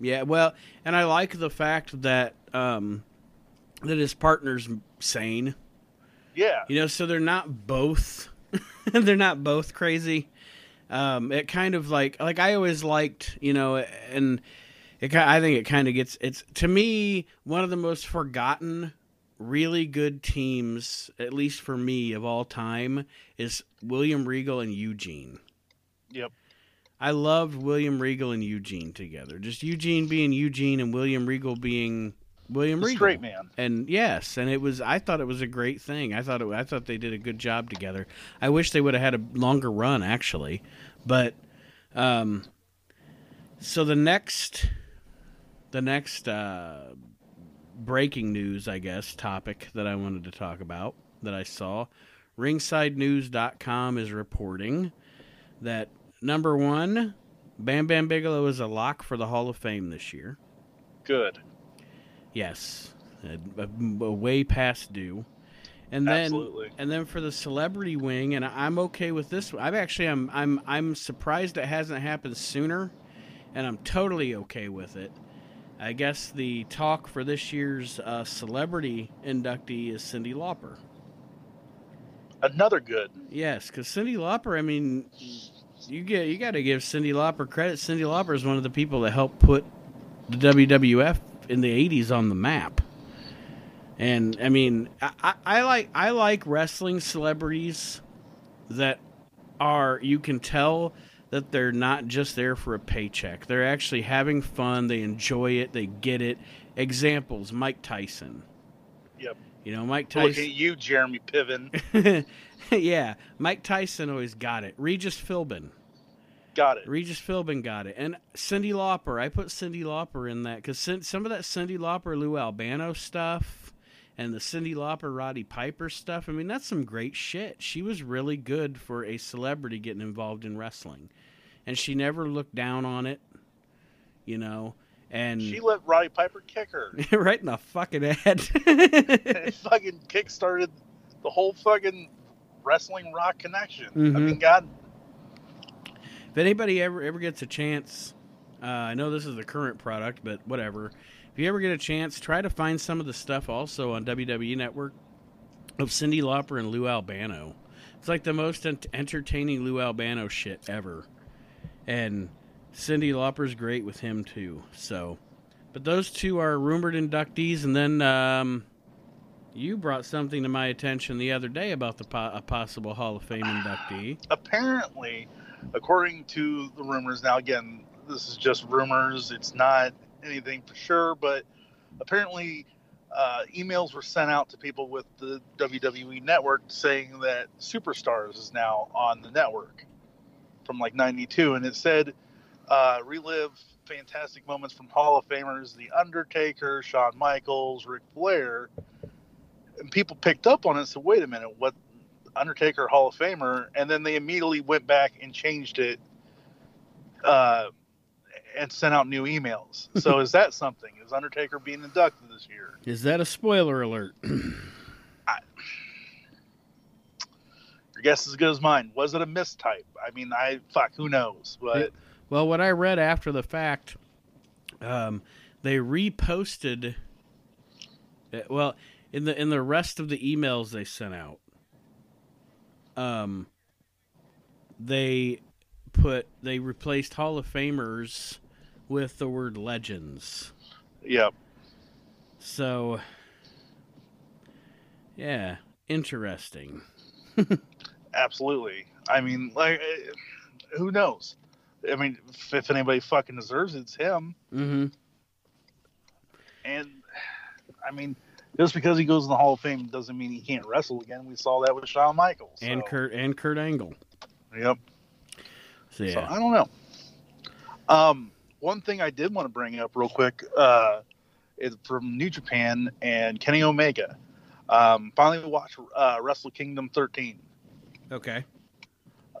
yeah. 0.00 0.22
Well, 0.22 0.54
and 0.84 0.94
I 0.94 1.04
like 1.04 1.38
the 1.38 1.50
fact 1.50 2.02
that 2.02 2.34
um, 2.52 3.02
that 3.82 3.98
his 3.98 4.14
partner's 4.14 4.68
sane. 5.00 5.54
Yeah, 6.34 6.64
You 6.68 6.80
know, 6.80 6.86
so 6.86 7.06
they're 7.06 7.18
not 7.18 7.66
both 7.66 8.28
they're 8.92 9.16
not 9.16 9.42
both 9.42 9.72
crazy. 9.72 10.28
Um, 10.88 11.32
it 11.32 11.48
kind 11.48 11.74
of 11.74 11.90
like 11.90 12.20
like 12.20 12.38
I 12.38 12.54
always 12.54 12.84
liked, 12.84 13.38
you 13.40 13.52
know, 13.52 13.76
and 13.76 14.40
it 15.00 15.14
I 15.14 15.40
think 15.40 15.58
it 15.58 15.64
kind 15.64 15.88
of 15.88 15.94
gets 15.94 16.16
it's 16.20 16.44
to 16.54 16.68
me 16.68 17.26
one 17.44 17.64
of 17.64 17.70
the 17.70 17.76
most 17.76 18.06
forgotten 18.06 18.92
really 19.38 19.84
good 19.84 20.22
teams 20.22 21.10
at 21.18 21.32
least 21.32 21.60
for 21.60 21.76
me 21.76 22.12
of 22.12 22.24
all 22.24 22.44
time 22.44 23.04
is 23.36 23.62
William 23.82 24.26
Regal 24.26 24.60
and 24.60 24.72
Eugene. 24.72 25.40
Yep. 26.12 26.32
I 26.98 27.10
loved 27.10 27.54
William 27.54 28.00
Regal 28.00 28.32
and 28.32 28.42
Eugene 28.42 28.92
together. 28.92 29.38
Just 29.38 29.62
Eugene 29.62 30.06
being 30.06 30.32
Eugene 30.32 30.80
and 30.80 30.94
William 30.94 31.26
Regal 31.26 31.54
being 31.56 32.14
William 32.48 32.80
the 32.80 32.86
Regal. 32.86 32.98
straight 32.98 33.20
man. 33.20 33.50
And 33.56 33.88
yes, 33.88 34.36
and 34.36 34.48
it 34.48 34.60
was. 34.60 34.80
I 34.80 34.98
thought 34.98 35.20
it 35.20 35.26
was 35.26 35.40
a 35.40 35.46
great 35.46 35.80
thing. 35.80 36.14
I 36.14 36.22
thought 36.22 36.42
it. 36.42 36.48
I 36.48 36.64
thought 36.64 36.86
they 36.86 36.98
did 36.98 37.12
a 37.12 37.18
good 37.18 37.38
job 37.38 37.70
together. 37.70 38.06
I 38.40 38.48
wish 38.48 38.70
they 38.70 38.80
would 38.80 38.94
have 38.94 39.02
had 39.02 39.14
a 39.14 39.20
longer 39.34 39.70
run, 39.70 40.02
actually. 40.02 40.62
But, 41.04 41.34
um, 41.94 42.44
so 43.58 43.84
the 43.84 43.96
next, 43.96 44.68
the 45.70 45.82
next 45.82 46.28
uh, 46.28 46.94
breaking 47.78 48.32
news, 48.32 48.68
I 48.68 48.78
guess, 48.78 49.14
topic 49.14 49.68
that 49.74 49.86
I 49.86 49.94
wanted 49.94 50.24
to 50.24 50.30
talk 50.30 50.60
about 50.60 50.94
that 51.22 51.34
I 51.34 51.42
saw, 51.42 51.86
RingsideNews.com 52.38 53.98
is 53.98 54.12
reporting 54.12 54.92
that 55.62 55.88
number 56.20 56.56
one, 56.56 57.14
Bam 57.58 57.86
Bam 57.86 58.08
Bigelow 58.08 58.46
is 58.46 58.60
a 58.60 58.66
lock 58.66 59.02
for 59.02 59.16
the 59.16 59.26
Hall 59.26 59.48
of 59.48 59.56
Fame 59.56 59.90
this 59.90 60.12
year. 60.12 60.38
Good. 61.04 61.38
Yes, 62.36 62.92
a, 63.24 63.62
a- 63.62 64.04
a 64.04 64.12
way 64.12 64.44
past 64.44 64.92
due. 64.92 65.24
And 65.90 66.06
then, 66.06 66.24
Absolutely. 66.24 66.68
and 66.76 66.90
then 66.90 67.06
for 67.06 67.22
the 67.22 67.32
celebrity 67.32 67.96
wing, 67.96 68.34
and 68.34 68.44
I'm 68.44 68.78
okay 68.78 69.10
with 69.10 69.30
this. 69.30 69.54
I'm 69.58 69.74
actually, 69.74 70.08
I'm, 70.08 70.30
I'm, 70.34 70.60
I'm 70.66 70.94
surprised 70.94 71.56
it 71.56 71.64
hasn't 71.64 72.02
happened 72.02 72.36
sooner, 72.36 72.90
and 73.54 73.66
I'm 73.66 73.78
totally 73.78 74.34
okay 74.34 74.68
with 74.68 74.96
it. 74.96 75.12
I 75.80 75.94
guess 75.94 76.28
the 76.30 76.64
talk 76.64 77.08
for 77.08 77.24
this 77.24 77.54
year's 77.54 78.00
uh, 78.00 78.24
celebrity 78.24 79.10
inductee 79.24 79.94
is 79.94 80.02
Cyndi 80.02 80.34
Lauper. 80.34 80.76
Another 82.42 82.80
good. 82.80 83.10
Yes, 83.30 83.68
because 83.68 83.86
Cyndi 83.86 84.16
Lauper. 84.18 84.58
I 84.58 84.62
mean, 84.62 85.06
you 85.88 86.02
get 86.02 86.26
you 86.26 86.36
got 86.36 86.50
to 86.50 86.62
give 86.62 86.82
Cyndi 86.82 87.14
Lauper 87.14 87.48
credit. 87.48 87.76
Cyndi 87.78 88.00
Lauper 88.00 88.34
is 88.34 88.44
one 88.44 88.58
of 88.58 88.62
the 88.62 88.68
people 88.70 89.00
that 89.02 89.12
helped 89.12 89.38
put 89.38 89.64
the 90.28 90.36
WWF 90.36 91.18
in 91.48 91.60
the 91.60 91.88
'80s 91.88 92.10
on 92.10 92.28
the 92.28 92.34
map. 92.34 92.80
And 93.98 94.36
I 94.42 94.48
mean, 94.50 94.88
I, 95.00 95.34
I, 95.44 95.62
like 95.62 95.88
I 95.94 96.10
like 96.10 96.46
wrestling 96.46 97.00
celebrities 97.00 98.02
that 98.70 98.98
are 99.58 99.98
you 100.02 100.18
can 100.18 100.38
tell 100.38 100.92
that 101.30 101.50
they're 101.50 101.72
not 101.72 102.06
just 102.06 102.36
there 102.36 102.56
for 102.56 102.74
a 102.74 102.78
paycheck. 102.78 103.46
They're 103.46 103.66
actually 103.66 104.02
having 104.02 104.42
fun. 104.42 104.86
They 104.88 105.00
enjoy 105.00 105.52
it. 105.52 105.72
They 105.72 105.86
get 105.86 106.20
it. 106.20 106.38
Examples: 106.76 107.52
Mike 107.52 107.80
Tyson. 107.80 108.42
Yep. 109.18 109.36
You 109.64 109.72
know, 109.72 109.86
Mike 109.86 110.14
Look 110.14 110.26
Tyson. 110.26 110.44
at 110.44 110.50
you, 110.50 110.76
Jeremy 110.76 111.20
Piven. 111.26 112.26
yeah, 112.70 113.14
Mike 113.38 113.62
Tyson 113.62 114.10
always 114.10 114.34
got 114.34 114.62
it. 114.62 114.74
Regis 114.76 115.20
Philbin. 115.20 115.70
Got 116.56 116.78
it. 116.78 116.88
Regis 116.88 117.20
Philbin 117.20 117.62
got 117.62 117.86
it. 117.86 117.94
And 117.98 118.16
Cyndi 118.34 118.72
Lauper. 118.72 119.20
I 119.20 119.28
put 119.28 119.48
Cyndi 119.48 119.82
Lauper 119.84 120.28
in 120.30 120.42
that 120.42 120.56
because 120.56 120.78
some 120.78 121.24
of 121.26 121.30
that 121.30 121.42
Cyndi 121.42 121.78
Lauper, 121.78 122.18
Lou 122.18 122.36
Albano 122.38 122.92
stuff 122.94 123.72
and 124.18 124.32
the 124.32 124.38
Cyndi 124.38 124.74
Lauper, 124.74 125.14
Roddy 125.14 125.44
Piper 125.44 125.90
stuff. 125.90 126.28
I 126.28 126.32
mean, 126.32 126.46
that's 126.46 126.66
some 126.66 126.84
great 126.84 127.14
shit. 127.14 127.56
She 127.62 127.82
was 127.82 128.02
really 128.02 128.38
good 128.38 128.78
for 128.80 129.04
a 129.04 129.18
celebrity 129.18 129.78
getting 129.78 130.00
involved 130.00 130.44
in 130.46 130.56
wrestling, 130.56 131.10
and 131.66 131.76
she 131.76 131.94
never 131.94 132.26
looked 132.26 132.54
down 132.54 132.86
on 132.86 133.04
it. 133.06 133.20
You 134.24 134.38
know, 134.38 134.74
and 135.10 135.40
She 135.42 135.60
let 135.60 135.80
Roddy 135.86 136.08
Piper 136.08 136.42
kick 136.46 136.70
her. 136.72 136.96
right 137.12 137.38
in 137.38 137.46
the 137.46 137.58
fucking 137.58 138.02
head. 138.02 138.40
it 138.54 139.54
fucking 139.54 140.00
kickstarted 140.08 140.68
the 141.22 141.30
whole 141.30 141.52
fucking 141.52 142.10
wrestling 142.64 143.12
rock 143.12 143.38
connection. 143.38 143.86
I 143.94 143.98
Mhm. 143.98 144.20
mean, 144.24 144.38
God, 144.38 144.66
if 146.36 146.40
anybody 146.40 146.82
ever 146.82 147.02
ever 147.02 147.18
gets 147.18 147.40
a 147.40 147.46
chance, 147.46 148.12
uh, 148.62 148.66
I 148.66 148.92
know 148.92 149.08
this 149.10 149.24
is 149.24 149.36
the 149.36 149.44
current 149.44 149.78
product, 149.78 150.20
but 150.22 150.46
whatever. 150.46 150.92
If 151.32 151.38
you 151.38 151.48
ever 151.48 151.60
get 151.60 151.72
a 151.72 151.78
chance, 151.78 152.20
try 152.20 152.42
to 152.42 152.50
find 152.50 152.78
some 152.78 153.00
of 153.00 153.06
the 153.06 153.14
stuff 153.14 153.48
also 153.48 153.92
on 153.94 154.04
WWE 154.04 154.54
Network 154.54 154.92
of 155.78 155.88
Cyndi 155.88 156.20
Lauper 156.20 156.58
and 156.58 156.68
Lou 156.68 156.86
Albano. 156.88 157.56
It's 157.98 158.08
like 158.08 158.22
the 158.22 158.34
most 158.34 158.66
ent- 158.66 158.84
entertaining 158.92 159.64
Lou 159.64 159.80
Albano 159.80 160.28
shit 160.28 160.60
ever, 160.68 161.06
and 161.86 162.28
Cyndi 162.74 163.14
Lauper's 163.14 163.54
great 163.54 163.86
with 163.86 164.00
him 164.00 164.22
too. 164.22 164.62
So, 164.72 165.16
but 165.72 165.84
those 165.84 166.10
two 166.10 166.38
are 166.38 166.58
rumored 166.58 166.94
inductees, 166.94 167.64
and 167.64 167.74
then 167.74 168.02
um, 168.02 168.66
you 169.54 169.78
brought 169.78 170.04
something 170.04 170.42
to 170.42 170.50
my 170.50 170.66
attention 170.66 171.16
the 171.16 171.32
other 171.32 171.48
day 171.48 171.72
about 171.72 171.96
the 171.96 172.04
po- 172.04 172.32
a 172.34 172.42
possible 172.42 172.92
Hall 172.92 173.16
of 173.16 173.22
Fame 173.22 173.44
inductee. 173.44 174.18
apparently, 174.30 175.28
according 175.74 176.24
to 176.24 176.70
the 176.76 176.82
rumors, 176.82 177.22
now 177.22 177.38
again, 177.38 177.84
this 178.08 178.28
is 178.28 178.36
just 178.36 178.64
rumors. 178.68 179.30
It's 179.30 179.54
not 179.54 179.92
anything 180.24 180.62
for 180.62 180.74
sure, 180.74 181.14
but 181.14 181.44
apparently, 182.00 182.66
uh, 183.14 183.42
emails 183.54 183.94
were 183.94 184.02
sent 184.02 184.30
out 184.30 184.48
to 184.50 184.58
people 184.58 184.88
with 184.88 185.06
the 185.18 185.40
WWE 185.58 186.22
network 186.22 186.62
saying 186.68 187.20
that 187.20 187.46
Superstars 187.58 188.36
is 188.36 188.52
now 188.52 188.88
on 188.94 189.22
the 189.22 189.30
network 189.30 189.86
from 190.64 190.78
like 190.78 190.94
'92, 190.94 191.54
and 191.54 191.64
it 191.64 191.76
said 191.76 192.12
uh, 192.68 192.98
relive 193.04 193.52
fantastic 193.86 194.46
moments 194.46 194.74
from 194.74 194.88
Hall 194.88 195.16
of 195.16 195.28
Famers 195.28 195.76
The 195.76 195.90
Undertaker, 195.96 196.82
Shawn 196.82 197.12
Michaels, 197.16 197.86
Ric 197.86 198.02
Flair. 198.14 198.68
And 199.78 199.90
people 199.90 200.16
picked 200.16 200.46
up 200.46 200.66
on 200.66 200.76
it. 200.78 200.86
So 200.86 201.00
wait 201.00 201.22
a 201.22 201.26
minute, 201.26 201.56
what 201.58 201.74
Undertaker 202.36 202.86
Hall 202.88 203.08
of 203.08 203.14
Famer, 203.14 203.68
and 203.74 203.88
then 203.90 204.02
they 204.02 204.16
immediately 204.16 204.60
went 204.60 204.86
back 204.86 205.14
and 205.22 205.32
changed 205.32 205.78
it 205.78 205.98
uh, 207.24 207.66
and 208.56 208.70
sent 208.70 208.94
out 208.94 209.08
new 209.08 209.24
emails. 209.24 209.88
So 209.96 210.18
is 210.20 210.32
that 210.32 210.54
something? 210.54 210.92
Is 211.04 211.12
Undertaker 211.12 211.58
being 211.58 211.82
inducted 211.82 212.30
this 212.30 212.46
year? 212.48 212.78
Is 212.84 213.02
that 213.02 213.20
a 213.20 213.24
spoiler 213.24 213.82
alert? 213.82 214.14
Your 217.94 218.02
guess 218.02 218.26
is 218.26 218.34
as 218.34 218.36
good 218.36 218.50
as 218.50 218.60
mine. 218.60 218.90
Was 218.94 219.14
it 219.14 219.22
a 219.22 219.26
mistype? 219.26 219.84
I 220.06 220.10
mean, 220.14 220.30
I 220.32 220.60
fuck, 220.72 220.92
who 220.96 221.08
knows? 221.08 221.56
But 221.60 221.92
Well, 222.28 222.46
what 222.46 222.60
I 222.60 222.70
read 222.70 222.98
after 222.98 223.32
the 223.32 223.42
fact, 223.42 223.96
um, 224.82 225.22
they 225.62 225.76
reposted. 225.76 226.94
uh, 228.34 228.40
Well, 228.50 228.76
in 229.12 229.24
the 229.24 229.40
in 229.40 229.48
the 229.48 229.62
rest 229.62 229.98
of 229.98 230.10
the 230.10 230.18
emails 230.18 230.72
they 230.72 230.84
sent 230.84 231.14
out, 231.14 231.38
um, 232.96 233.46
they 234.78 235.40
put 235.92 236.26
they 236.42 236.58
replaced 236.58 237.14
Hall 237.14 237.38
of 237.38 237.50
Famers 237.50 238.38
with 238.88 239.18
the 239.18 239.28
word 239.28 239.56
legends. 239.56 240.52
yeah, 241.02 241.30
So, 242.38 243.00
yeah, 245.16 245.56
interesting. 245.88 246.82
absolutely. 248.14 248.86
I 249.08 249.20
mean, 249.20 249.50
like, 249.54 249.80
eh, 249.80 250.10
who 250.76 250.90
knows? 250.90 251.36
I 251.90 251.96
mean, 251.96 252.18
if, 252.28 252.54
if 252.54 252.70
anybody 252.70 253.00
fucking 253.00 253.36
deserves 253.36 253.74
it, 253.74 253.80
it's 253.80 253.96
him. 253.96 254.34
Mm-hmm. 254.52 254.86
And 256.64 256.90
I 257.86 257.92
mean, 257.92 258.16
just 258.58 258.74
because 258.74 258.98
he 258.98 259.04
goes 259.04 259.24
in 259.24 259.30
the 259.30 259.36
Hall 259.36 259.54
of 259.54 259.60
Fame 259.60 259.86
doesn't 259.86 260.16
mean 260.16 260.30
he 260.30 260.40
can't 260.40 260.66
wrestle 260.66 261.00
again. 261.00 261.26
We 261.26 261.36
saw 261.36 261.64
that 261.64 261.74
with 261.74 261.88
Shawn 261.88 262.16
Michaels. 262.16 262.58
And 262.62 262.84
Kurt 262.84 263.12
and 263.12 263.36
Kurt 263.36 263.58
Angle. 263.58 263.94
Yep. 264.58 264.78
So 265.90 266.08
So. 266.08 266.20
I 266.20 266.38
don't 266.38 266.52
know. 266.52 266.68
Um, 267.88 268.30
one 268.60 268.80
thing 268.80 269.00
I 269.00 269.10
did 269.10 269.32
want 269.34 269.46
to 269.46 269.50
bring 269.50 269.78
up 269.78 269.92
real 269.94 270.08
quick 270.08 270.44
uh, 270.56 271.00
is 271.58 271.76
from 271.84 272.16
New 272.16 272.30
Japan 272.30 272.90
and 273.02 273.38
Kenny 273.38 273.62
Omega. 273.62 274.16
Um, 274.68 275.12
finally 275.14 275.48
watched 275.48 275.78
uh, 275.94 276.18
Wrestle 276.20 276.50
Kingdom 276.50 276.90
13. 276.92 277.38
Okay. 278.10 278.44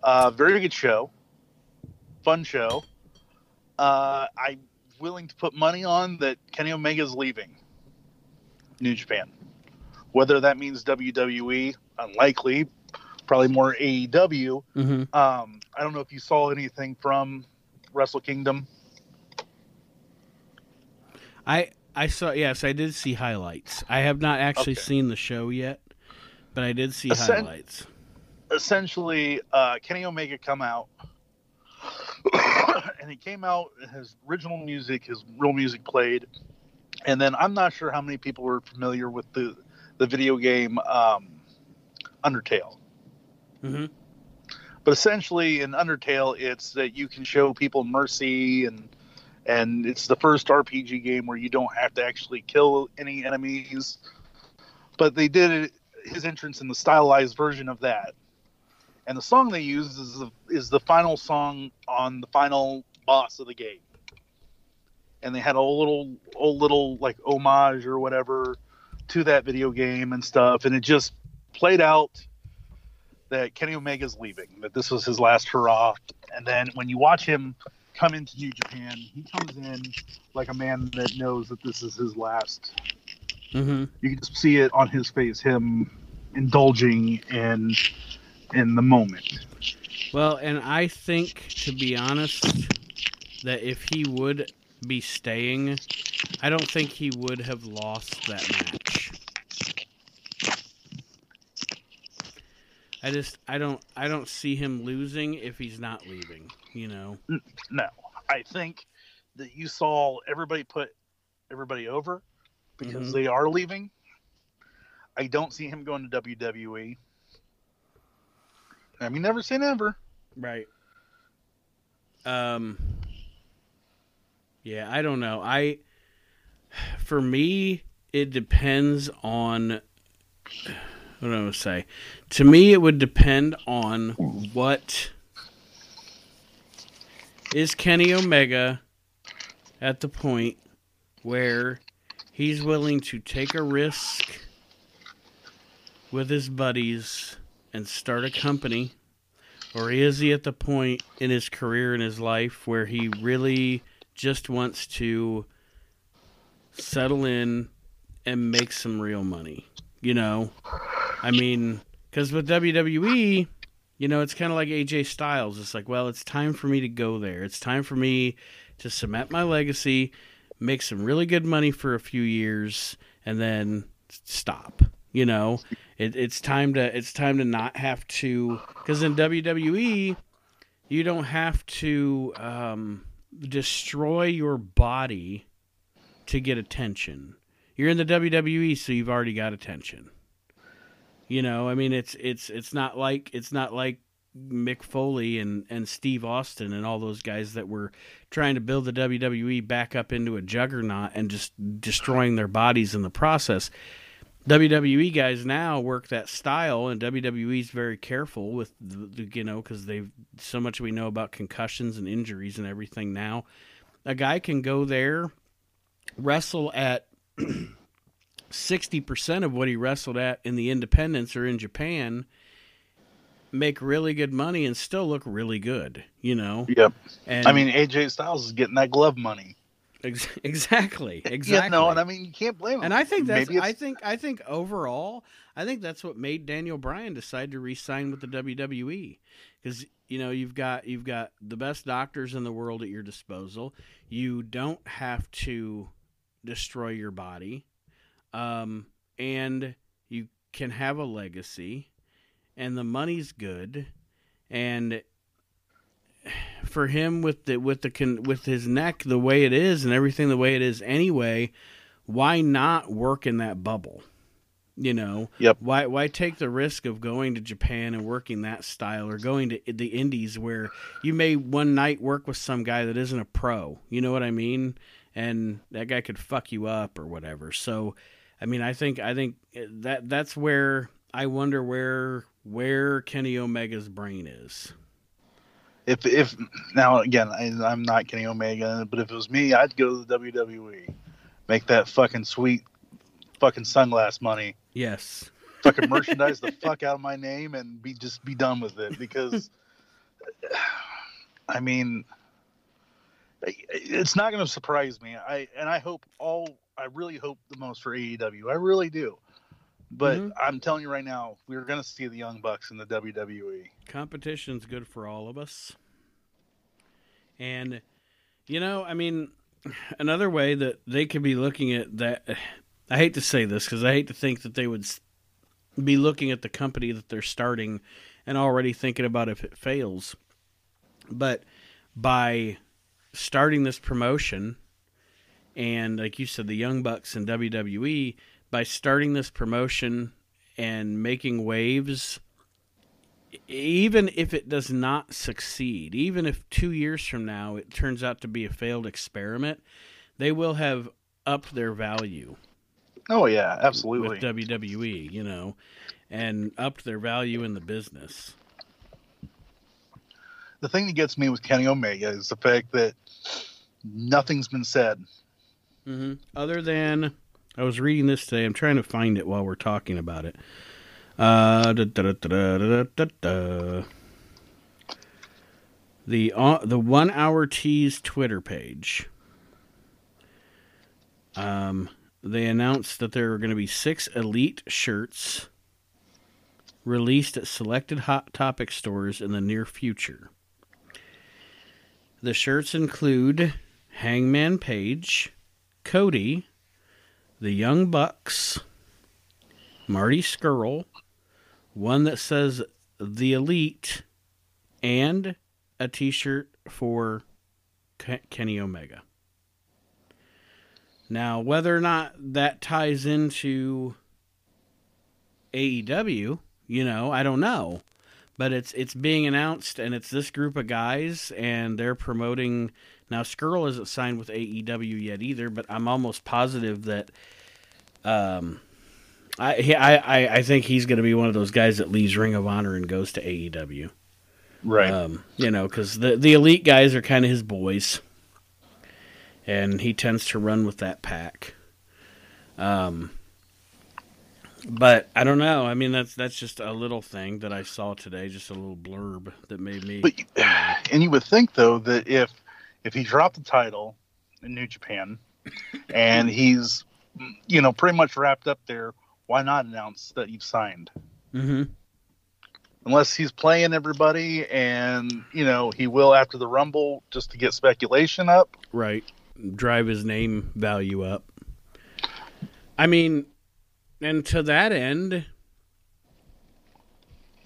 Uh, 0.02 0.30
very 0.30 0.60
good 0.60 0.72
show, 0.72 1.10
fun 2.22 2.44
show. 2.44 2.84
Uh, 3.78 4.26
I'm 4.38 4.60
willing 5.00 5.28
to 5.28 5.34
put 5.34 5.54
money 5.54 5.84
on 5.84 6.18
that 6.18 6.38
Kenny 6.52 6.72
Omega 6.72 7.02
is 7.02 7.14
leaving 7.14 7.56
New 8.80 8.94
Japan. 8.94 9.30
Whether 10.12 10.40
that 10.40 10.58
means 10.58 10.84
WWE, 10.84 11.74
unlikely. 11.98 12.68
Probably 13.26 13.48
more 13.48 13.74
AEW. 13.80 14.62
Mm-hmm. 14.76 14.92
Um, 15.14 15.60
I 15.76 15.80
don't 15.82 15.92
know 15.92 16.00
if 16.00 16.12
you 16.12 16.20
saw 16.20 16.50
anything 16.50 16.96
from 17.00 17.44
Wrestle 17.92 18.20
Kingdom. 18.20 18.66
I 21.46 21.70
I 21.94 22.06
saw 22.08 22.32
yes, 22.32 22.64
I 22.64 22.72
did 22.72 22.94
see 22.94 23.14
highlights. 23.14 23.84
I 23.88 24.00
have 24.00 24.20
not 24.20 24.40
actually 24.40 24.72
Okay. 24.72 24.80
seen 24.80 25.08
the 25.08 25.16
show 25.16 25.48
yet, 25.50 25.80
but 26.54 26.64
I 26.64 26.72
did 26.72 26.92
see 26.94 27.10
Essen- 27.10 27.44
highlights. 27.44 27.86
Essentially, 28.50 29.40
uh, 29.52 29.76
Kenny 29.82 30.04
Omega 30.04 30.38
come 30.38 30.62
out, 30.62 30.86
and 33.00 33.10
he 33.10 33.16
came 33.16 33.42
out. 33.44 33.70
His 33.92 34.16
original 34.28 34.56
music, 34.58 35.04
his 35.04 35.24
real 35.38 35.52
music 35.52 35.84
played, 35.84 36.26
and 37.04 37.20
then 37.20 37.34
I'm 37.34 37.54
not 37.54 37.72
sure 37.72 37.90
how 37.90 38.00
many 38.00 38.16
people 38.16 38.44
were 38.44 38.60
familiar 38.60 39.10
with 39.10 39.30
the 39.32 39.56
the 39.98 40.06
video 40.06 40.36
game 40.36 40.78
um, 40.78 41.28
Undertale. 42.24 42.76
Mm-hmm. 43.62 43.86
But 44.84 44.90
essentially, 44.92 45.62
in 45.62 45.72
Undertale, 45.72 46.38
it's 46.38 46.72
that 46.74 46.96
you 46.96 47.08
can 47.08 47.24
show 47.24 47.52
people 47.52 47.84
mercy 47.84 48.66
and 48.66 48.88
and 49.46 49.86
it's 49.86 50.06
the 50.06 50.16
first 50.16 50.48
RPG 50.48 51.02
game 51.04 51.26
where 51.26 51.36
you 51.36 51.48
don't 51.48 51.74
have 51.76 51.94
to 51.94 52.04
actually 52.04 52.42
kill 52.42 52.88
any 52.98 53.24
enemies. 53.24 53.98
But 54.98 55.14
they 55.14 55.28
did 55.28 55.50
it, 55.50 55.72
his 56.04 56.24
entrance 56.24 56.60
in 56.60 56.68
the 56.68 56.74
stylized 56.74 57.36
version 57.36 57.68
of 57.68 57.80
that, 57.80 58.14
and 59.06 59.16
the 59.16 59.22
song 59.22 59.50
they 59.50 59.60
used 59.60 59.98
is 60.00 60.18
the, 60.18 60.30
is 60.48 60.68
the 60.68 60.80
final 60.80 61.16
song 61.16 61.70
on 61.86 62.20
the 62.20 62.26
final 62.28 62.84
boss 63.06 63.38
of 63.38 63.46
the 63.46 63.54
game. 63.54 63.78
And 65.26 65.34
they 65.34 65.40
had 65.40 65.56
a 65.56 65.60
little, 65.60 66.16
a 66.40 66.46
little 66.46 66.96
like 66.98 67.16
homage 67.26 67.84
or 67.84 67.98
whatever 67.98 68.54
to 69.08 69.24
that 69.24 69.44
video 69.44 69.72
game 69.72 70.12
and 70.12 70.24
stuff, 70.24 70.64
and 70.64 70.74
it 70.74 70.80
just 70.80 71.14
played 71.52 71.80
out 71.80 72.10
that 73.28 73.54
Kenny 73.54 73.74
Omega's 73.74 74.16
leaving, 74.18 74.46
that 74.60 74.72
this 74.72 74.90
was 74.90 75.04
his 75.04 75.18
last 75.18 75.48
hurrah. 75.48 75.94
And 76.34 76.46
then 76.46 76.68
when 76.74 76.88
you 76.88 76.96
watch 76.96 77.26
him 77.26 77.56
come 77.94 78.14
into 78.14 78.36
New 78.36 78.52
Japan, 78.52 78.96
he 78.96 79.24
comes 79.36 79.56
in 79.56 79.82
like 80.34 80.48
a 80.48 80.54
man 80.54 80.90
that 80.96 81.16
knows 81.16 81.48
that 81.48 81.60
this 81.64 81.82
is 81.82 81.96
his 81.96 82.16
last. 82.16 82.72
Mm-hmm. 83.52 83.84
You 84.00 84.10
can 84.10 84.18
just 84.18 84.36
see 84.36 84.58
it 84.58 84.72
on 84.72 84.88
his 84.88 85.10
face, 85.10 85.40
him 85.40 85.90
indulging 86.36 87.20
in 87.30 87.74
in 88.54 88.76
the 88.76 88.82
moment. 88.82 89.40
Well, 90.12 90.36
and 90.36 90.58
I 90.60 90.86
think, 90.86 91.48
to 91.64 91.72
be 91.72 91.96
honest, 91.96 92.44
that 93.42 93.62
if 93.62 93.86
he 93.92 94.04
would 94.08 94.52
be 94.84 95.00
staying, 95.00 95.78
I 96.42 96.50
don't 96.50 96.68
think 96.68 96.90
he 96.90 97.10
would 97.10 97.40
have 97.42 97.64
lost 97.64 98.26
that 98.26 98.48
match. 98.50 99.10
I 103.02 103.10
just 103.10 103.38
I 103.46 103.58
don't 103.58 103.80
I 103.96 104.08
don't 104.08 104.26
see 104.28 104.56
him 104.56 104.82
losing 104.82 105.34
if 105.34 105.58
he's 105.58 105.78
not 105.78 106.06
leaving, 106.06 106.50
you 106.72 106.88
know. 106.88 107.18
No, 107.70 107.86
I 108.28 108.42
think 108.42 108.86
that 109.36 109.54
you 109.54 109.68
saw 109.68 110.18
everybody 110.26 110.64
put 110.64 110.88
everybody 111.50 111.88
over 111.88 112.22
because 112.78 113.10
Mhm. 113.10 113.12
they 113.12 113.26
are 113.26 113.48
leaving. 113.48 113.90
I 115.16 115.28
don't 115.28 115.52
see 115.52 115.68
him 115.68 115.84
going 115.84 116.02
to 116.10 116.20
WWE. 116.20 116.96
I 119.00 119.08
mean, 119.08 119.22
never 119.22 119.42
say 119.42 119.58
never. 119.58 119.96
Right. 120.36 120.66
Um 122.24 122.95
Yeah, 124.66 124.88
I 124.90 125.00
don't 125.00 125.20
know. 125.20 125.40
I 125.40 125.78
for 126.98 127.22
me 127.22 127.84
it 128.12 128.30
depends 128.30 129.08
on 129.22 129.80
what 131.20 131.28
do 131.28 131.46
I 131.46 131.50
say? 131.52 131.86
To 132.30 132.42
me 132.42 132.72
it 132.72 132.82
would 132.82 132.98
depend 132.98 133.54
on 133.68 134.10
what 134.54 135.12
is 137.54 137.76
Kenny 137.76 138.12
Omega 138.12 138.80
at 139.80 140.00
the 140.00 140.08
point 140.08 140.56
where 141.22 141.78
he's 142.32 142.60
willing 142.60 142.98
to 143.02 143.20
take 143.20 143.54
a 143.54 143.62
risk 143.62 144.40
with 146.10 146.28
his 146.28 146.48
buddies 146.48 147.36
and 147.72 147.86
start 147.86 148.24
a 148.24 148.32
company? 148.32 148.94
Or 149.76 149.92
is 149.92 150.18
he 150.18 150.32
at 150.32 150.42
the 150.42 150.52
point 150.52 151.04
in 151.20 151.30
his 151.30 151.48
career 151.48 151.94
in 151.94 152.00
his 152.00 152.18
life 152.18 152.66
where 152.66 152.86
he 152.86 153.06
really 153.22 153.84
just 154.16 154.48
wants 154.48 154.86
to 154.86 155.46
settle 156.72 157.24
in 157.24 157.68
and 158.24 158.50
make 158.50 158.72
some 158.72 159.00
real 159.00 159.22
money? 159.22 159.68
You 160.00 160.14
know, 160.14 160.50
I 161.22 161.30
mean, 161.30 161.80
because 162.10 162.32
with 162.32 162.48
WWE, 162.48 163.46
you 163.98 164.08
know, 164.08 164.20
it's 164.20 164.34
kind 164.34 164.52
of 164.52 164.56
like 164.56 164.68
AJ 164.68 165.06
Styles. 165.06 165.58
It's 165.58 165.74
like, 165.74 165.88
well, 165.88 166.08
it's 166.08 166.24
time 166.24 166.52
for 166.52 166.66
me 166.66 166.80
to 166.80 166.88
go 166.88 167.18
there. 167.18 167.44
It's 167.44 167.58
time 167.58 167.82
for 167.82 167.96
me 167.96 168.36
to 168.78 168.90
cement 168.90 169.30
my 169.30 169.42
legacy, 169.42 170.12
make 170.60 170.82
some 170.82 171.02
really 171.02 171.26
good 171.26 171.44
money 171.44 171.70
for 171.70 171.94
a 171.94 172.00
few 172.00 172.22
years, 172.22 172.96
and 173.24 173.40
then 173.40 173.84
stop. 174.08 174.82
You 175.12 175.24
know, 175.24 175.60
it, 175.96 176.14
it's 176.14 176.42
time 176.42 176.74
to 176.74 176.96
it's 176.96 177.12
time 177.12 177.38
to 177.38 177.44
not 177.44 177.78
have 177.78 178.06
to 178.08 178.60
because 178.74 179.02
in 179.02 179.16
WWE, 179.16 180.14
you 180.88 181.02
don't 181.02 181.24
have 181.24 181.64
to 181.66 182.34
um, 182.36 183.05
destroy 183.40 184.26
your 184.26 184.58
body 184.58 185.46
to 186.26 186.40
get 186.40 186.58
attention. 186.58 187.36
You're 187.76 187.88
in 187.90 187.98
the 187.98 188.04
WWE, 188.04 188.76
so 188.76 188.92
you've 188.92 189.10
already 189.10 189.34
got 189.34 189.52
attention. 189.52 190.10
You 191.28 191.42
know, 191.42 191.68
I 191.68 191.74
mean, 191.74 191.92
it's 191.92 192.16
it's 192.18 192.50
it's 192.50 192.72
not 192.72 192.96
like 192.96 193.30
it's 193.32 193.52
not 193.52 193.72
like 193.72 193.98
Mick 194.36 194.82
Foley 194.82 195.38
and 195.38 195.64
and 195.68 195.88
Steve 195.88 196.24
Austin 196.24 196.72
and 196.72 196.86
all 196.86 196.98
those 196.98 197.22
guys 197.22 197.54
that 197.54 197.68
were 197.68 197.90
trying 198.30 198.54
to 198.54 198.60
build 198.60 198.84
the 198.84 198.92
WWE 198.92 199.66
back 199.66 199.96
up 199.96 200.12
into 200.12 200.36
a 200.36 200.42
juggernaut 200.42 201.10
and 201.14 201.30
just 201.30 201.52
destroying 201.80 202.36
their 202.36 202.48
bodies 202.48 202.94
in 202.94 203.02
the 203.02 203.10
process. 203.10 203.70
WWE 204.48 205.12
guys 205.12 205.44
now 205.44 205.80
work 205.80 206.08
that 206.08 206.28
style, 206.28 206.86
and 206.86 207.00
WWE's 207.00 207.70
very 207.70 207.96
careful 207.96 208.52
with 208.52 208.72
the, 208.80 209.28
you 209.32 209.42
know 209.42 209.60
because 209.60 209.86
they've 209.86 210.10
so 210.38 210.60
much 210.60 210.80
we 210.80 210.92
know 210.92 211.08
about 211.08 211.32
concussions 211.32 211.98
and 211.98 212.06
injuries 212.06 212.58
and 212.58 212.66
everything. 212.66 213.12
Now, 213.12 213.44
a 214.04 214.14
guy 214.14 214.38
can 214.38 214.62
go 214.62 214.84
there, 214.84 215.32
wrestle 216.16 216.70
at 216.74 217.06
sixty 218.50 219.00
percent 219.00 219.44
of 219.44 219.52
what 219.52 219.66
he 219.66 219.74
wrestled 219.74 220.16
at 220.16 220.38
in 220.44 220.54
the 220.54 220.70
independents 220.70 221.34
or 221.34 221.44
in 221.44 221.58
Japan, 221.58 222.24
make 223.50 223.82
really 223.82 224.14
good 224.14 224.32
money 224.32 224.64
and 224.64 224.76
still 224.76 225.08
look 225.08 225.22
really 225.26 225.58
good. 225.58 226.04
You 226.20 226.36
know. 226.36 226.66
Yep. 226.68 226.92
And 227.26 227.48
I 227.48 227.52
mean, 227.52 227.66
AJ 227.68 228.12
Styles 228.12 228.46
is 228.46 228.52
getting 228.52 228.76
that 228.76 228.92
glove 228.92 229.16
money. 229.16 229.55
Ex- 230.06 230.28
exactly. 230.44 231.22
Exactly. 231.24 231.52
Yeah, 231.54 231.68
no, 231.68 231.90
and 231.90 231.98
I 231.98 232.04
mean 232.04 232.24
you 232.24 232.32
can't 232.32 232.56
blame 232.56 232.78
him. 232.78 232.84
And 232.84 232.94
I 232.94 233.04
think 233.04 233.26
that's 233.26 233.50
I 233.50 233.72
think 233.72 233.98
I 234.02 234.16
think 234.16 234.40
overall, 234.46 235.24
I 235.56 235.64
think 235.64 235.80
that's 235.80 236.04
what 236.04 236.16
made 236.16 236.46
Daniel 236.46 236.78
Bryan 236.78 237.14
decide 237.14 237.50
to 237.52 237.60
re-sign 237.60 238.10
with 238.10 238.20
the 238.20 238.26
WWE 238.26 239.18
because 239.62 239.84
you 240.08 240.18
know 240.18 240.30
you've 240.30 240.54
got 240.54 240.86
you've 240.86 241.04
got 241.04 241.32
the 241.40 241.56
best 241.56 241.84
doctors 241.84 242.34
in 242.34 242.44
the 242.44 242.52
world 242.52 242.82
at 242.82 242.88
your 242.88 243.02
disposal. 243.02 243.74
You 244.08 244.42
don't 244.42 244.86
have 244.86 245.30
to 245.32 245.88
destroy 246.44 246.90
your 246.90 247.10
body, 247.10 247.66
um, 248.32 248.86
and 249.18 249.74
you 250.08 250.28
can 250.52 250.70
have 250.70 250.98
a 250.98 251.04
legacy, 251.04 251.90
and 252.56 252.78
the 252.78 252.84
money's 252.84 253.32
good, 253.32 253.86
and 254.48 255.02
for 256.68 256.86
him 256.88 257.22
with 257.22 257.44
the 257.46 257.56
with 257.56 257.82
the 257.82 257.90
con, 257.90 258.22
with 258.22 258.44
his 258.44 258.66
neck 258.66 259.02
the 259.04 259.18
way 259.18 259.44
it 259.44 259.52
is 259.52 259.84
and 259.84 259.92
everything 259.92 260.28
the 260.28 260.36
way 260.36 260.54
it 260.54 260.62
is 260.62 260.82
anyway, 260.82 261.52
why 262.06 262.40
not 262.40 262.90
work 262.90 263.26
in 263.26 263.38
that 263.38 263.62
bubble? 263.62 264.02
You 264.78 264.92
know, 264.92 265.30
yep. 265.38 265.56
Why 265.60 265.86
why 265.86 266.08
take 266.08 266.36
the 266.36 266.50
risk 266.50 266.84
of 266.84 267.00
going 267.00 267.34
to 267.34 267.40
Japan 267.40 267.94
and 267.94 268.04
working 268.04 268.42
that 268.42 268.62
style, 268.62 269.08
or 269.08 269.16
going 269.16 269.48
to 269.48 269.60
the 269.66 269.86
Indies 269.86 270.38
where 270.38 270.68
you 271.02 271.14
may 271.14 271.34
one 271.34 271.74
night 271.74 272.02
work 272.02 272.26
with 272.26 272.36
some 272.36 272.62
guy 272.62 272.84
that 272.84 272.96
isn't 272.96 273.18
a 273.18 273.24
pro? 273.24 273.78
You 273.88 274.02
know 274.02 274.12
what 274.12 274.22
I 274.22 274.30
mean? 274.30 274.76
And 275.14 275.60
that 275.70 275.86
guy 275.86 276.02
could 276.02 276.18
fuck 276.18 276.52
you 276.52 276.66
up 276.66 276.98
or 276.98 277.06
whatever. 277.06 277.52
So, 277.52 277.94
I 278.38 278.44
mean, 278.44 278.60
I 278.60 278.74
think 278.74 278.98
I 278.98 279.14
think 279.14 279.36
that 279.54 280.10
that's 280.10 280.36
where 280.36 280.90
I 281.14 281.24
wonder 281.24 281.64
where 281.64 282.26
where 282.44 283.00
Kenny 283.00 283.38
Omega's 283.38 283.88
brain 283.88 284.26
is 284.26 284.74
if 285.86 286.04
if 286.04 286.36
now 286.74 286.98
again 286.98 287.30
I, 287.30 287.72
am 287.72 287.82
not 287.82 288.08
Kenny 288.08 288.26
Omega, 288.26 288.86
but 288.88 288.98
if 288.98 289.10
it 289.10 289.14
was 289.14 289.30
me, 289.30 289.54
I'd 289.54 289.76
go 289.76 289.90
to 289.90 290.04
the 290.04 290.18
WWE, 290.18 290.92
make 291.48 291.66
that 291.66 291.88
fucking 291.88 292.24
sweet, 292.24 292.62
fucking 293.38 293.64
sunglass 293.64 294.20
money. 294.20 294.56
Yes. 294.72 295.30
Fucking 295.62 295.88
merchandise 295.88 296.40
the 296.40 296.52
fuck 296.62 296.82
out 296.82 296.96
of 296.96 297.00
my 297.00 297.16
name 297.16 297.54
and 297.54 297.80
be 297.80 297.94
just 297.94 298.24
be 298.24 298.34
done 298.34 298.60
with 298.60 298.78
it 298.78 298.98
because, 298.98 299.50
I 301.48 301.60
mean, 301.60 302.04
it's 303.42 304.16
not 304.16 304.32
going 304.32 304.44
to 304.44 304.50
surprise 304.50 305.00
me. 305.00 305.16
I 305.16 305.48
and 305.56 305.68
I 305.68 305.78
hope 305.78 306.04
all. 306.18 306.58
I 306.78 306.86
really 306.92 307.16
hope 307.16 307.38
the 307.48 307.56
most 307.56 307.82
for 307.82 307.96
AEW. 307.96 308.50
I 308.50 308.54
really 308.54 308.90
do. 308.90 309.16
But 309.90 310.18
mm-hmm. 310.18 310.30
I'm 310.40 310.60
telling 310.60 310.82
you 310.82 310.90
right 310.90 311.04
now, 311.04 311.36
we're 311.46 311.62
going 311.62 311.80
to 311.80 311.86
see 311.86 312.08
the 312.08 312.16
Young 312.16 312.40
Bucks 312.40 312.70
in 312.70 312.76
the 312.76 312.86
WWE. 312.86 313.70
Competition's 313.88 314.66
good 314.66 314.86
for 314.86 315.06
all 315.06 315.28
of 315.28 315.38
us. 315.38 315.72
And, 317.38 317.80
you 318.46 318.60
know, 318.60 318.84
I 318.84 318.94
mean, 318.94 319.30
another 319.98 320.28
way 320.28 320.54
that 320.54 320.80
they 320.86 321.06
could 321.06 321.22
be 321.22 321.34
looking 321.34 321.72
at 321.72 321.96
that, 321.98 322.26
I 322.90 322.98
hate 322.98 323.14
to 323.14 323.20
say 323.20 323.44
this 323.44 323.64
because 323.64 323.82
I 323.82 323.92
hate 323.92 324.08
to 324.08 324.14
think 324.14 324.42
that 324.42 324.54
they 324.54 324.66
would 324.66 324.86
be 325.82 325.96
looking 325.96 326.30
at 326.30 326.42
the 326.42 326.48
company 326.48 326.92
that 326.92 327.08
they're 327.08 327.22
starting 327.22 327.80
and 328.26 328.38
already 328.38 328.72
thinking 328.72 329.04
about 329.04 329.28
if 329.28 329.44
it 329.44 329.56
fails. 329.56 330.16
But 331.10 331.42
by 331.94 332.58
starting 333.12 333.62
this 333.62 333.78
promotion, 333.78 334.56
and 335.56 335.98
like 335.98 336.18
you 336.18 336.26
said, 336.26 336.46
the 336.46 336.54
Young 336.54 336.82
Bucks 336.82 337.16
and 337.16 337.26
WWE, 337.26 338.14
by 338.50 338.62
starting 338.62 339.12
this 339.12 339.30
promotion 339.30 340.12
and 340.56 341.02
making 341.02 341.44
waves 341.44 342.20
even 343.48 344.08
if 344.14 344.32
it 344.32 344.48
does 344.48 344.70
not 344.70 345.12
succeed 345.12 345.94
even 345.94 346.24
if 346.24 346.48
2 346.50 346.70
years 346.70 347.06
from 347.06 347.24
now 347.24 347.56
it 347.56 347.70
turns 347.70 348.02
out 348.02 348.20
to 348.20 348.28
be 348.28 348.44
a 348.44 348.50
failed 348.50 348.86
experiment 348.86 349.62
they 350.18 350.32
will 350.32 350.54
have 350.54 350.88
upped 351.26 351.54
their 351.54 351.72
value. 351.72 352.36
Oh 353.10 353.26
yeah 353.26 353.58
absolutely. 353.60 354.08
With 354.08 354.20
WWE 354.20 355.10
you 355.12 355.22
know 355.22 355.56
and 356.10 356.52
upped 356.56 356.84
their 356.84 356.98
value 356.98 357.42
in 357.42 357.52
the 357.54 357.60
business. 357.60 358.34
The 360.60 360.68
thing 360.68 360.86
that 360.86 360.94
gets 360.94 361.18
me 361.18 361.28
with 361.28 361.42
Kenny 361.42 361.66
Omega 361.66 362.08
is 362.08 362.28
the 362.28 362.36
fact 362.36 362.72
that 362.72 362.94
nothing's 363.84 364.48
been 364.48 364.64
said. 364.64 365.04
Mm-hmm. 365.86 366.14
other 366.34 366.62
than 366.62 367.14
I 367.56 367.62
was 367.62 367.80
reading 367.80 368.06
this 368.06 368.26
today. 368.26 368.44
I'm 368.44 368.52
trying 368.52 368.76
to 368.76 368.82
find 368.82 369.16
it 369.16 369.26
while 369.26 369.44
we're 369.44 369.54
talking 369.54 369.96
about 369.96 370.26
it. 370.26 370.36
Uh, 371.18 371.72
da, 371.72 371.84
da, 371.84 372.12
da, 372.12 373.82
the 376.06 376.32
uh, 376.36 376.58
the 376.64 376.78
one 376.78 377.10
hour 377.10 377.46
tease 377.46 378.00
Twitter 378.00 378.40
page. 378.40 379.08
Um, 381.34 381.88
they 382.22 382.46
announced 382.46 383.00
that 383.00 383.12
there 383.12 383.32
are 383.32 383.38
going 383.38 383.50
to 383.50 383.56
be 383.56 383.66
six 383.66 384.06
elite 384.08 384.62
shirts 384.66 385.48
released 386.84 387.36
at 387.36 387.46
selected 387.46 388.00
Hot 388.00 388.32
Topic 388.32 388.70
stores 388.70 389.20
in 389.20 389.32
the 389.32 389.40
near 389.40 389.64
future. 389.64 390.30
The 392.22 392.34
shirts 392.34 392.74
include 392.74 393.54
Hangman 393.88 394.58
Page, 394.58 395.32
Cody, 395.84 396.46
the 397.40 397.52
Young 397.52 397.90
Bucks, 397.90 398.60
Marty 399.86 400.22
Scurll, 400.22 400.84
one 401.74 402.04
that 402.04 402.18
says 402.18 402.62
the 402.98 403.32
Elite, 403.32 404.02
and 404.82 405.36
a 405.78 405.88
T-shirt 405.88 406.48
for 406.68 407.22
Kenny 407.98 408.58
Omega. 408.58 409.02
Now, 411.08 411.40
whether 411.40 411.76
or 411.76 411.80
not 411.80 412.14
that 412.18 412.60
ties 412.60 413.06
into 413.06 413.94
AEW, 415.52 416.38
you 416.66 416.84
know, 416.84 417.12
I 417.12 417.22
don't 417.22 417.40
know, 417.40 417.82
but 418.36 418.52
it's 418.52 418.72
it's 418.72 418.94
being 418.94 419.26
announced, 419.26 419.78
and 419.78 419.94
it's 419.94 420.10
this 420.10 420.30
group 420.30 420.56
of 420.56 420.66
guys, 420.66 421.32
and 421.36 421.78
they're 421.78 421.94
promoting 421.94 422.72
now, 423.10 423.22
Scurll 423.22 423.68
isn't 423.68 423.88
signed 423.88 424.18
with 424.18 424.28
AEW 424.28 425.02
yet 425.02 425.22
either, 425.22 425.50
but 425.50 425.66
I'm 425.68 425.86
almost 425.88 426.24
positive 426.24 426.84
that 426.86 427.10
um, 428.04 428.60
I 429.38 429.74
I 429.78 430.28
I 430.38 430.42
think 430.42 430.64
he's 430.64 430.86
going 430.86 430.96
to 430.96 431.02
be 431.02 431.14
one 431.14 431.28
of 431.28 431.34
those 431.34 431.50
guys 431.50 431.78
that 431.78 431.90
leaves 431.90 432.16
Ring 432.16 432.34
of 432.34 432.46
Honor 432.46 432.74
and 432.74 432.88
goes 432.88 433.12
to 433.12 433.22
AEW. 433.22 433.90
Right. 434.64 434.90
Um, 434.90 435.22
you 435.36 435.50
know, 435.50 435.68
because 435.68 435.98
the 435.98 436.16
the 436.16 436.32
elite 436.32 436.64
guys 436.64 436.94
are 436.94 437.02
kind 437.02 437.24
of 437.24 437.30
his 437.30 437.42
boys, 437.42 438.00
and 439.46 439.80
he 439.80 439.92
tends 439.94 440.26
to 440.28 440.38
run 440.38 440.66
with 440.66 440.78
that 440.78 441.02
pack. 441.02 441.54
Um, 442.58 443.10
But 444.68 445.08
I 445.14 445.22
don't 445.22 445.38
know. 445.38 445.64
I 445.66 445.74
mean, 445.74 445.92
that's 445.92 446.14
that's 446.14 446.34
just 446.34 446.58
a 446.58 446.72
little 446.72 447.02
thing 447.02 447.40
that 447.40 447.52
I 447.52 447.62
saw 447.62 447.94
today, 447.94 448.28
just 448.28 448.50
a 448.50 448.54
little 448.54 448.76
blurb 448.76 449.32
that 449.48 449.60
made 449.60 449.84
me. 449.84 450.00
But 450.00 450.14
and 450.90 451.02
you 451.02 451.10
would 451.10 451.22
think 451.24 451.52
though 451.54 451.78
that 451.80 452.08
if 452.08 452.30
if 452.86 452.94
he 452.94 453.02
dropped 453.02 453.34
the 453.34 453.42
title 453.42 453.96
in 454.42 454.54
New 454.54 454.66
Japan 454.66 455.18
and 455.92 456.30
he's 456.30 456.84
you 457.46 457.60
know 457.60 457.72
pretty 457.72 457.96
much 457.96 458.16
wrapped 458.16 458.46
up 458.46 458.60
there, 458.66 458.94
why 459.26 459.42
not 459.42 459.66
announce 459.66 460.12
that 460.16 460.30
you've 460.30 460.42
signed? 460.42 460.90
hmm 461.32 461.64
Unless 462.84 463.14
he's 463.14 463.32
playing 463.32 463.74
everybody, 463.74 464.46
and 464.46 465.24
you 465.32 465.44
know 465.44 465.72
he 465.72 465.88
will 465.88 466.14
after 466.14 466.38
the 466.38 466.46
Rumble 466.46 467.02
just 467.10 467.32
to 467.32 467.38
get 467.38 467.52
speculation 467.52 468.28
up. 468.28 468.56
Right. 468.72 469.02
Drive 469.56 469.88
his 469.88 470.04
name 470.04 470.52
value 470.54 471.02
up. 471.02 471.24
I 472.78 472.86
mean, 472.86 473.26
and 474.00 474.24
to 474.26 474.42
that 474.44 474.70
end, 474.70 475.26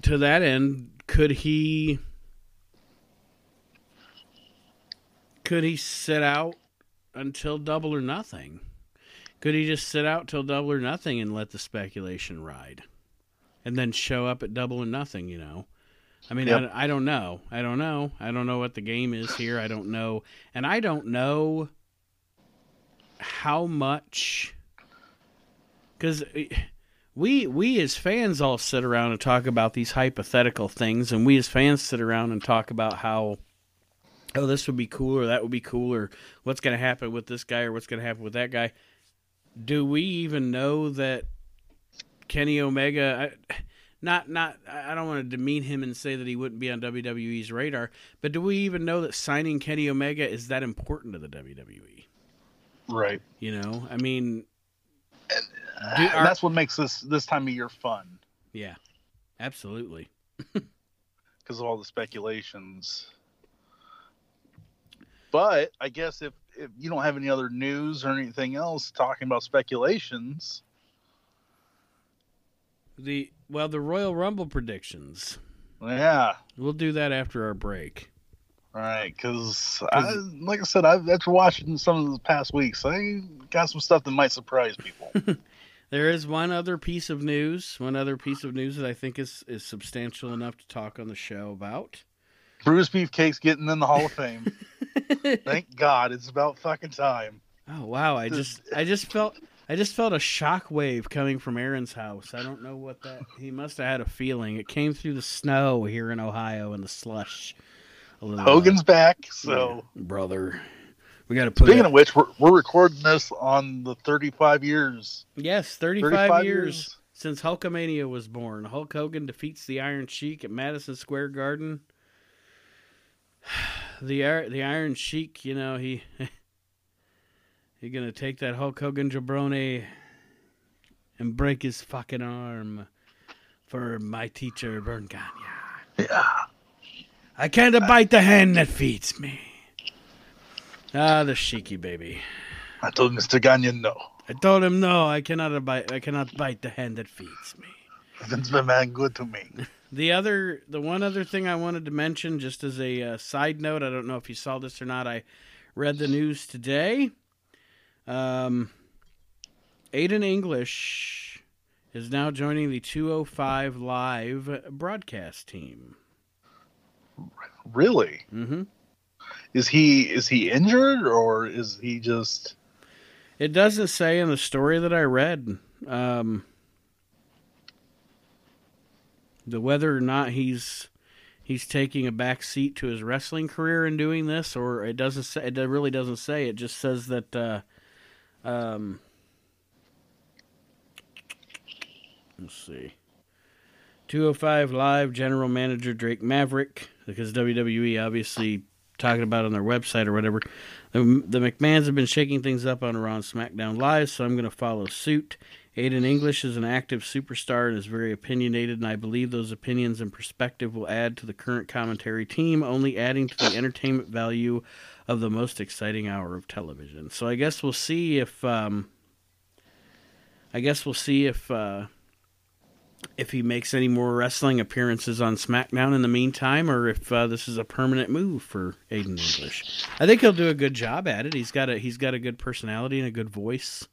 to 0.02 0.18
that 0.18 0.42
end, 0.42 0.90
could 1.06 1.30
he 1.30 1.98
could 5.50 5.64
he 5.64 5.74
sit 5.74 6.22
out 6.22 6.54
until 7.12 7.58
double 7.58 7.92
or 7.92 8.00
nothing? 8.00 8.60
Could 9.40 9.56
he 9.56 9.66
just 9.66 9.88
sit 9.88 10.06
out 10.06 10.28
till 10.28 10.44
double 10.44 10.70
or 10.70 10.78
nothing 10.78 11.20
and 11.20 11.34
let 11.34 11.50
the 11.50 11.58
speculation 11.58 12.40
ride? 12.40 12.84
And 13.64 13.74
then 13.74 13.90
show 13.90 14.28
up 14.28 14.44
at 14.44 14.54
double 14.54 14.78
or 14.78 14.86
nothing, 14.86 15.28
you 15.28 15.38
know? 15.38 15.66
I 16.30 16.34
mean, 16.34 16.46
Yep. 16.46 16.70
I, 16.72 16.84
I 16.84 16.86
don't 16.86 17.04
know. 17.04 17.40
I 17.50 17.62
don't 17.62 17.80
know. 17.80 18.12
I 18.20 18.30
don't 18.30 18.46
know 18.46 18.60
what 18.60 18.74
the 18.74 18.80
game 18.80 19.12
is 19.12 19.34
here. 19.34 19.58
I 19.58 19.66
don't 19.66 19.88
know. 19.88 20.22
And 20.54 20.64
I 20.64 20.78
don't 20.78 21.06
know 21.06 21.68
how 23.18 23.66
much 23.66 24.54
because 25.98 26.22
uh, 26.22 26.44
we 27.16 27.48
we 27.48 27.80
as 27.80 27.96
fans 27.96 28.40
all 28.40 28.56
sit 28.56 28.84
around 28.84 29.10
and 29.10 29.20
talk 29.20 29.48
about 29.48 29.72
these 29.72 29.90
hypothetical 29.90 30.68
things 30.68 31.10
and 31.10 31.26
we 31.26 31.36
as 31.36 31.48
fans 31.48 31.82
sit 31.82 32.00
around 32.00 32.30
and 32.30 32.44
talk 32.44 32.70
about 32.70 32.98
how 32.98 33.38
oh 34.36 34.46
this 34.46 34.66
would 34.66 34.76
be 34.76 34.86
cool 34.86 35.18
or 35.18 35.26
that 35.26 35.42
would 35.42 35.50
be 35.50 35.60
cool 35.60 35.92
or 35.94 36.10
what's 36.44 36.60
going 36.60 36.76
to 36.76 36.82
happen 36.82 37.12
with 37.12 37.26
this 37.26 37.44
guy 37.44 37.62
or 37.62 37.72
what's 37.72 37.86
going 37.86 38.00
to 38.00 38.06
happen 38.06 38.22
with 38.22 38.32
that 38.34 38.50
guy 38.50 38.72
do 39.64 39.84
we 39.84 40.02
even 40.02 40.50
know 40.50 40.90
that 40.90 41.24
Kenny 42.28 42.60
Omega 42.60 43.32
I, 43.50 43.54
not 44.02 44.28
not 44.28 44.56
I 44.68 44.94
don't 44.94 45.08
want 45.08 45.28
to 45.30 45.36
demean 45.36 45.62
him 45.64 45.82
and 45.82 45.96
say 45.96 46.16
that 46.16 46.26
he 46.26 46.36
wouldn't 46.36 46.60
be 46.60 46.70
on 46.70 46.80
WWE's 46.80 47.50
radar 47.50 47.90
but 48.20 48.32
do 48.32 48.40
we 48.40 48.58
even 48.58 48.84
know 48.84 49.00
that 49.02 49.14
signing 49.14 49.58
Kenny 49.58 49.88
Omega 49.90 50.28
is 50.28 50.48
that 50.48 50.62
important 50.62 51.14
to 51.14 51.18
the 51.18 51.28
WWE 51.28 52.04
Right. 52.88 53.20
you 53.38 53.60
know 53.60 53.86
I 53.90 53.96
mean 53.96 54.44
and 55.30 56.08
uh, 56.12 56.16
are- 56.16 56.24
that's 56.24 56.42
what 56.42 56.52
makes 56.52 56.76
this 56.76 57.00
this 57.00 57.26
time 57.26 57.48
of 57.48 57.54
year 57.54 57.68
fun 57.68 58.18
yeah 58.52 58.74
absolutely 59.38 60.08
because 60.52 61.58
of 61.58 61.62
all 61.66 61.76
the 61.76 61.84
speculations. 61.84 63.06
But 65.30 65.70
I 65.80 65.88
guess 65.88 66.22
if 66.22 66.32
if 66.56 66.70
you 66.78 66.90
don't 66.90 67.02
have 67.02 67.16
any 67.16 67.30
other 67.30 67.48
news 67.48 68.04
or 68.04 68.10
anything 68.12 68.56
else 68.56 68.90
talking 68.90 69.26
about 69.28 69.42
speculations, 69.42 70.62
The 72.98 73.30
well, 73.48 73.68
the 73.68 73.80
Royal 73.80 74.14
Rumble 74.14 74.46
predictions. 74.46 75.38
yeah, 75.80 76.34
We'll 76.58 76.72
do 76.72 76.92
that 76.92 77.12
after 77.12 77.46
our 77.46 77.54
break. 77.54 78.10
all 78.74 78.80
right. 78.80 79.14
Because 79.14 79.82
'Cause- 79.92 80.32
like 80.34 80.60
I 80.60 80.64
said, 80.64 80.84
I've 80.84 81.08
after 81.08 81.30
watching 81.30 81.78
some 81.78 82.04
of 82.06 82.12
the 82.12 82.18
past 82.18 82.52
weeks, 82.52 82.84
I 82.84 83.20
got 83.50 83.70
some 83.70 83.80
stuff 83.80 84.04
that 84.04 84.10
might 84.10 84.32
surprise 84.32 84.76
people. 84.76 85.12
There 85.90 86.08
is 86.08 86.24
one 86.24 86.52
other 86.52 86.78
piece 86.78 87.10
of 87.10 87.20
news, 87.24 87.80
one 87.80 87.96
other 87.96 88.16
piece 88.16 88.44
of 88.44 88.54
news 88.54 88.76
that 88.76 88.86
I 88.86 88.92
think 88.94 89.18
is 89.18 89.42
is 89.48 89.64
substantial 89.66 90.32
enough 90.32 90.56
to 90.58 90.68
talk 90.68 91.00
on 91.00 91.08
the 91.08 91.16
show 91.16 91.50
about. 91.50 92.04
Bruce 92.64 92.88
Beefcake's 92.88 93.38
getting 93.38 93.68
in 93.68 93.78
the 93.78 93.86
Hall 93.86 94.06
of 94.06 94.12
Fame. 94.12 94.52
Thank 95.44 95.76
God, 95.76 96.12
it's 96.12 96.28
about 96.28 96.58
fucking 96.58 96.90
time. 96.90 97.40
oh 97.68 97.84
wow, 97.84 98.16
I 98.16 98.28
just 98.28 98.62
I 98.74 98.84
just 98.84 99.10
felt 99.10 99.36
I 99.68 99.76
just 99.76 99.94
felt 99.94 100.12
a 100.12 100.18
shock 100.18 100.70
wave 100.70 101.08
coming 101.08 101.38
from 101.38 101.56
Aaron's 101.56 101.92
house. 101.92 102.34
I 102.34 102.42
don't 102.42 102.62
know 102.62 102.76
what 102.76 103.02
that 103.02 103.22
he 103.38 103.50
must 103.50 103.78
have 103.78 103.86
had 103.86 104.00
a 104.00 104.04
feeling. 104.08 104.56
It 104.56 104.66
came 104.66 104.94
through 104.94 105.14
the 105.14 105.22
snow 105.22 105.84
here 105.84 106.10
in 106.10 106.18
Ohio 106.18 106.72
and 106.72 106.82
the 106.82 106.88
slush. 106.88 107.54
A 108.22 108.26
little 108.26 108.44
Hogan's 108.44 108.82
back, 108.82 109.28
so. 109.30 109.84
Yeah, 109.94 110.02
brother. 110.02 110.60
We 111.28 111.36
got 111.36 111.44
to 111.44 111.52
put 111.52 111.66
Speaking 111.68 111.84
it, 111.84 111.86
of 111.86 111.92
which, 111.92 112.16
we're, 112.16 112.26
we're 112.40 112.50
recording 112.56 113.00
this 113.04 113.30
on 113.40 113.84
the 113.84 113.94
35 113.94 114.64
years. 114.64 115.24
Yes, 115.36 115.76
35, 115.76 116.10
35 116.10 116.44
years, 116.44 116.64
years. 116.64 116.96
since 117.12 117.40
Hulkamania 117.40 118.08
was 118.08 118.26
born. 118.26 118.64
Hulk 118.64 118.92
Hogan 118.92 119.26
defeats 119.26 119.64
the 119.64 119.80
Iron 119.80 120.08
Sheik 120.08 120.44
at 120.44 120.50
Madison 120.50 120.96
Square 120.96 121.28
Garden. 121.28 121.80
The 124.02 124.48
the 124.48 124.62
Iron 124.62 124.94
Sheik, 124.94 125.44
you 125.44 125.54
know, 125.54 125.76
he 125.76 126.02
he 127.80 127.90
gonna 127.90 128.12
take 128.12 128.38
that 128.38 128.54
Hulk 128.54 128.80
Hogan 128.80 129.10
jabroni 129.10 129.84
and 131.18 131.36
break 131.36 131.62
his 131.62 131.82
fucking 131.82 132.22
arm 132.22 132.86
for 133.66 133.98
my 133.98 134.28
teacher 134.28 134.80
Verne 134.80 135.04
Gagne. 135.04 135.24
Yeah. 135.98 136.24
I 137.36 137.48
can't 137.48 137.78
bite 137.86 138.10
the 138.10 138.22
hand 138.22 138.56
that 138.56 138.68
feeds 138.68 139.20
me. 139.20 139.38
Ah, 140.94 141.22
the 141.22 141.32
Sheiky 141.32 141.80
baby. 141.80 142.20
I 142.82 142.90
told 142.90 143.12
Mr. 143.12 143.40
Gagne 143.40 143.70
no. 143.72 143.94
I 144.28 144.32
told 144.32 144.64
him 144.64 144.80
no, 144.80 145.06
I 145.06 145.20
cannot 145.20 145.64
bite. 145.64 145.92
I 145.92 146.00
cannot 146.00 146.36
bite 146.36 146.62
the 146.62 146.70
hand 146.70 146.96
that 146.96 147.08
feeds 147.08 147.54
me. 147.58 147.68
Vince 148.26 148.50
McMahon 148.50 148.92
good 148.92 149.14
to 149.16 149.24
me. 149.24 149.48
The 149.92 150.12
other, 150.12 150.62
the 150.68 150.80
one 150.80 151.02
other 151.02 151.24
thing 151.24 151.48
I 151.48 151.56
wanted 151.56 151.84
to 151.86 151.90
mention, 151.90 152.38
just 152.38 152.62
as 152.62 152.78
a 152.80 153.02
uh, 153.02 153.16
side 153.18 153.60
note, 153.60 153.82
I 153.82 153.90
don't 153.90 154.06
know 154.06 154.16
if 154.16 154.28
you 154.28 154.34
saw 154.36 154.58
this 154.58 154.80
or 154.80 154.84
not. 154.84 155.06
I 155.06 155.24
read 155.74 155.98
the 155.98 156.06
news 156.06 156.46
today. 156.46 157.10
Um, 158.06 158.70
Aiden 159.92 160.24
English 160.24 161.42
is 161.92 162.10
now 162.10 162.30
joining 162.30 162.70
the 162.70 162.78
205 162.80 163.76
Live 163.76 164.64
broadcast 164.70 165.48
team. 165.48 165.96
Really? 167.72 168.20
hmm 168.30 168.62
Is 169.54 169.68
he 169.68 170.02
is 170.02 170.28
he 170.28 170.50
injured 170.50 171.06
or 171.06 171.46
is 171.46 171.78
he 171.82 171.98
just 171.98 172.54
It 173.38 173.52
doesn't 173.52 173.88
say 173.88 174.20
in 174.20 174.28
the 174.28 174.36
story 174.36 174.78
that 174.78 174.92
I 174.92 175.02
read 175.02 175.58
um, 175.86 176.44
the 179.46 179.60
whether 179.60 179.96
or 179.96 180.00
not 180.00 180.30
he's 180.30 180.88
he's 181.42 181.66
taking 181.66 182.06
a 182.06 182.12
back 182.12 182.42
seat 182.42 182.76
to 182.76 182.86
his 182.86 183.02
wrestling 183.02 183.48
career 183.48 183.86
in 183.86 183.96
doing 183.96 184.26
this, 184.26 184.54
or 184.54 184.84
it 184.84 184.96
doesn't 184.96 185.24
say. 185.24 185.44
It 185.44 185.56
really 185.56 185.90
doesn't 185.90 186.16
say. 186.16 186.48
It 186.48 186.56
just 186.56 186.76
says 186.76 187.06
that. 187.06 187.34
Uh, 187.34 187.60
um, 188.44 189.00
let's 192.38 192.54
see. 192.54 192.94
205 194.08 194.72
Live 194.72 195.12
General 195.12 195.48
Manager 195.48 195.94
Drake 195.94 196.20
Maverick, 196.20 196.88
because 197.06 197.32
WWE 197.32 198.04
obviously 198.04 198.64
talking 198.98 199.22
about 199.22 199.44
on 199.44 199.52
their 199.52 199.62
website 199.62 200.06
or 200.06 200.12
whatever. 200.12 200.40
The, 200.92 201.22
the 201.26 201.38
McMahons 201.38 201.86
have 201.86 201.94
been 201.94 202.06
shaking 202.06 202.42
things 202.42 202.66
up 202.66 202.82
on 202.82 202.96
Raw 202.96 203.16
and 203.16 203.24
SmackDown 203.24 203.80
Live, 203.80 204.10
so 204.10 204.24
I'm 204.24 204.34
going 204.34 204.44
to 204.44 204.50
follow 204.50 204.86
suit. 204.86 205.36
Aiden 205.76 206.04
English 206.04 206.44
is 206.44 206.56
an 206.56 206.64
active 206.64 207.02
superstar 207.02 207.68
and 207.68 207.78
is 207.78 207.86
very 207.86 208.10
opinionated, 208.10 208.78
and 208.78 208.86
I 208.86 208.96
believe 208.96 209.30
those 209.30 209.52
opinions 209.52 210.00
and 210.00 210.12
perspective 210.12 210.74
will 210.74 210.88
add 210.88 211.16
to 211.18 211.26
the 211.26 211.32
current 211.32 211.68
commentary 211.68 212.26
team, 212.26 212.62
only 212.62 212.98
adding 212.98 213.28
to 213.28 213.36
the 213.36 213.56
entertainment 213.56 214.08
value 214.08 214.62
of 215.06 215.20
the 215.20 215.30
most 215.30 215.60
exciting 215.60 216.08
hour 216.08 216.34
of 216.34 216.48
television. 216.48 217.08
So 217.10 217.28
I 217.28 217.36
guess 217.36 217.62
we'll 217.62 217.72
see 217.72 218.18
if 218.18 218.44
um, 218.44 218.88
I 220.52 220.58
guess 220.58 220.84
we'll 220.84 220.94
see 220.94 221.26
if 221.26 221.48
uh, 221.52 221.86
if 223.16 223.30
he 223.30 223.40
makes 223.40 223.72
any 223.72 223.88
more 223.88 224.14
wrestling 224.14 224.58
appearances 224.58 225.20
on 225.20 225.36
SmackDown 225.36 225.94
in 225.94 226.02
the 226.02 226.08
meantime, 226.08 226.68
or 226.68 226.88
if 226.88 227.12
uh, 227.12 227.28
this 227.28 227.46
is 227.46 227.58
a 227.58 227.64
permanent 227.64 228.10
move 228.10 228.42
for 228.42 228.74
Aiden 228.90 229.10
English. 229.10 229.84
I 230.00 230.06
think 230.06 230.20
he'll 230.20 230.32
do 230.32 230.48
a 230.48 230.54
good 230.54 230.74
job 230.74 231.06
at 231.06 231.26
it. 231.26 231.34
He's 231.34 231.52
got 231.52 231.70
a 231.70 231.78
he's 231.78 231.96
got 231.96 232.14
a 232.14 232.18
good 232.18 232.38
personality 232.38 232.98
and 232.98 233.06
a 233.06 233.12
good 233.12 233.30
voice. 233.30 233.86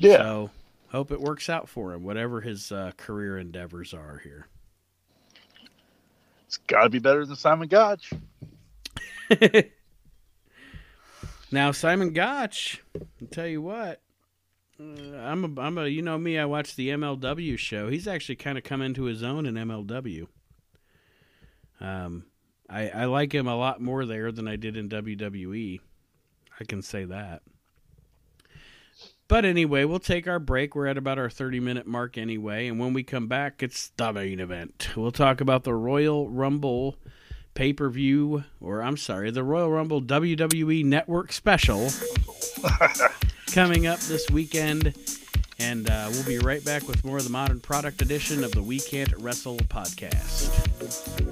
Yeah. 0.00 0.16
So 0.16 0.50
hope 0.88 1.12
it 1.12 1.20
works 1.20 1.48
out 1.50 1.68
for 1.68 1.92
him, 1.92 2.02
whatever 2.02 2.40
his 2.40 2.72
uh, 2.72 2.92
career 2.96 3.38
endeavors 3.38 3.92
are 3.92 4.18
here. 4.24 4.46
It's 6.46 6.56
gotta 6.56 6.88
be 6.88 6.98
better 6.98 7.24
than 7.26 7.36
Simon 7.36 7.68
Gotch. 7.68 8.10
now 11.52 11.70
Simon 11.70 12.12
Gotch, 12.12 12.82
I'll 12.98 13.28
tell 13.30 13.46
you 13.46 13.60
what. 13.62 14.00
Uh, 14.80 15.16
I'm 15.18 15.44
a, 15.44 15.60
I'm 15.60 15.76
a, 15.76 15.86
you 15.86 16.00
know 16.00 16.18
me. 16.18 16.38
I 16.38 16.46
watch 16.46 16.76
the 16.76 16.88
MLW 16.88 17.58
show. 17.58 17.90
He's 17.90 18.08
actually 18.08 18.36
kind 18.36 18.56
of 18.56 18.64
come 18.64 18.80
into 18.80 19.04
his 19.04 19.22
own 19.22 19.44
in 19.44 19.54
MLW. 19.54 20.26
Um, 21.78 22.24
I 22.70 22.88
I 22.88 23.04
like 23.04 23.34
him 23.34 23.46
a 23.46 23.56
lot 23.56 23.82
more 23.82 24.06
there 24.06 24.32
than 24.32 24.48
I 24.48 24.56
did 24.56 24.78
in 24.78 24.88
WWE. 24.88 25.80
I 26.58 26.64
can 26.64 26.80
say 26.80 27.04
that. 27.04 27.42
But 29.30 29.44
anyway, 29.44 29.84
we'll 29.84 30.00
take 30.00 30.26
our 30.26 30.40
break. 30.40 30.74
We're 30.74 30.88
at 30.88 30.98
about 30.98 31.16
our 31.16 31.30
30 31.30 31.60
minute 31.60 31.86
mark 31.86 32.18
anyway. 32.18 32.66
And 32.66 32.80
when 32.80 32.92
we 32.92 33.04
come 33.04 33.28
back, 33.28 33.62
it's 33.62 33.92
the 33.96 34.12
main 34.12 34.40
event. 34.40 34.88
We'll 34.96 35.12
talk 35.12 35.40
about 35.40 35.62
the 35.62 35.72
Royal 35.72 36.28
Rumble 36.28 36.96
pay 37.54 37.72
per 37.72 37.88
view, 37.88 38.42
or 38.60 38.82
I'm 38.82 38.96
sorry, 38.96 39.30
the 39.30 39.44
Royal 39.44 39.70
Rumble 39.70 40.02
WWE 40.02 40.84
Network 40.84 41.30
special 41.30 41.90
coming 43.52 43.86
up 43.86 44.00
this 44.00 44.28
weekend. 44.30 44.96
And 45.60 45.88
uh, 45.88 46.08
we'll 46.10 46.24
be 46.24 46.40
right 46.40 46.64
back 46.64 46.88
with 46.88 47.04
more 47.04 47.18
of 47.18 47.24
the 47.24 47.30
modern 47.30 47.60
product 47.60 48.02
edition 48.02 48.42
of 48.42 48.50
the 48.50 48.62
We 48.64 48.80
Can't 48.80 49.12
Wrestle 49.18 49.58
podcast. 49.58 51.29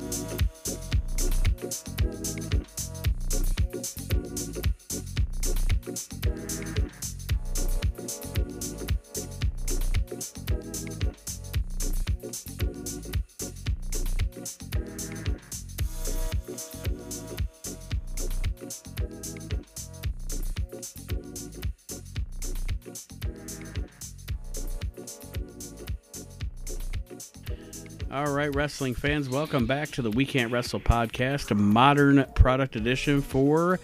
Right, 28.38 28.54
wrestling 28.54 28.94
fans, 28.94 29.28
welcome 29.28 29.66
back 29.66 29.88
to 29.88 30.00
the 30.00 30.12
We 30.12 30.24
Can't 30.24 30.52
Wrestle 30.52 30.78
podcast, 30.78 31.50
a 31.50 31.56
modern 31.56 32.24
product 32.36 32.76
edition 32.76 33.20
for. 33.20 33.80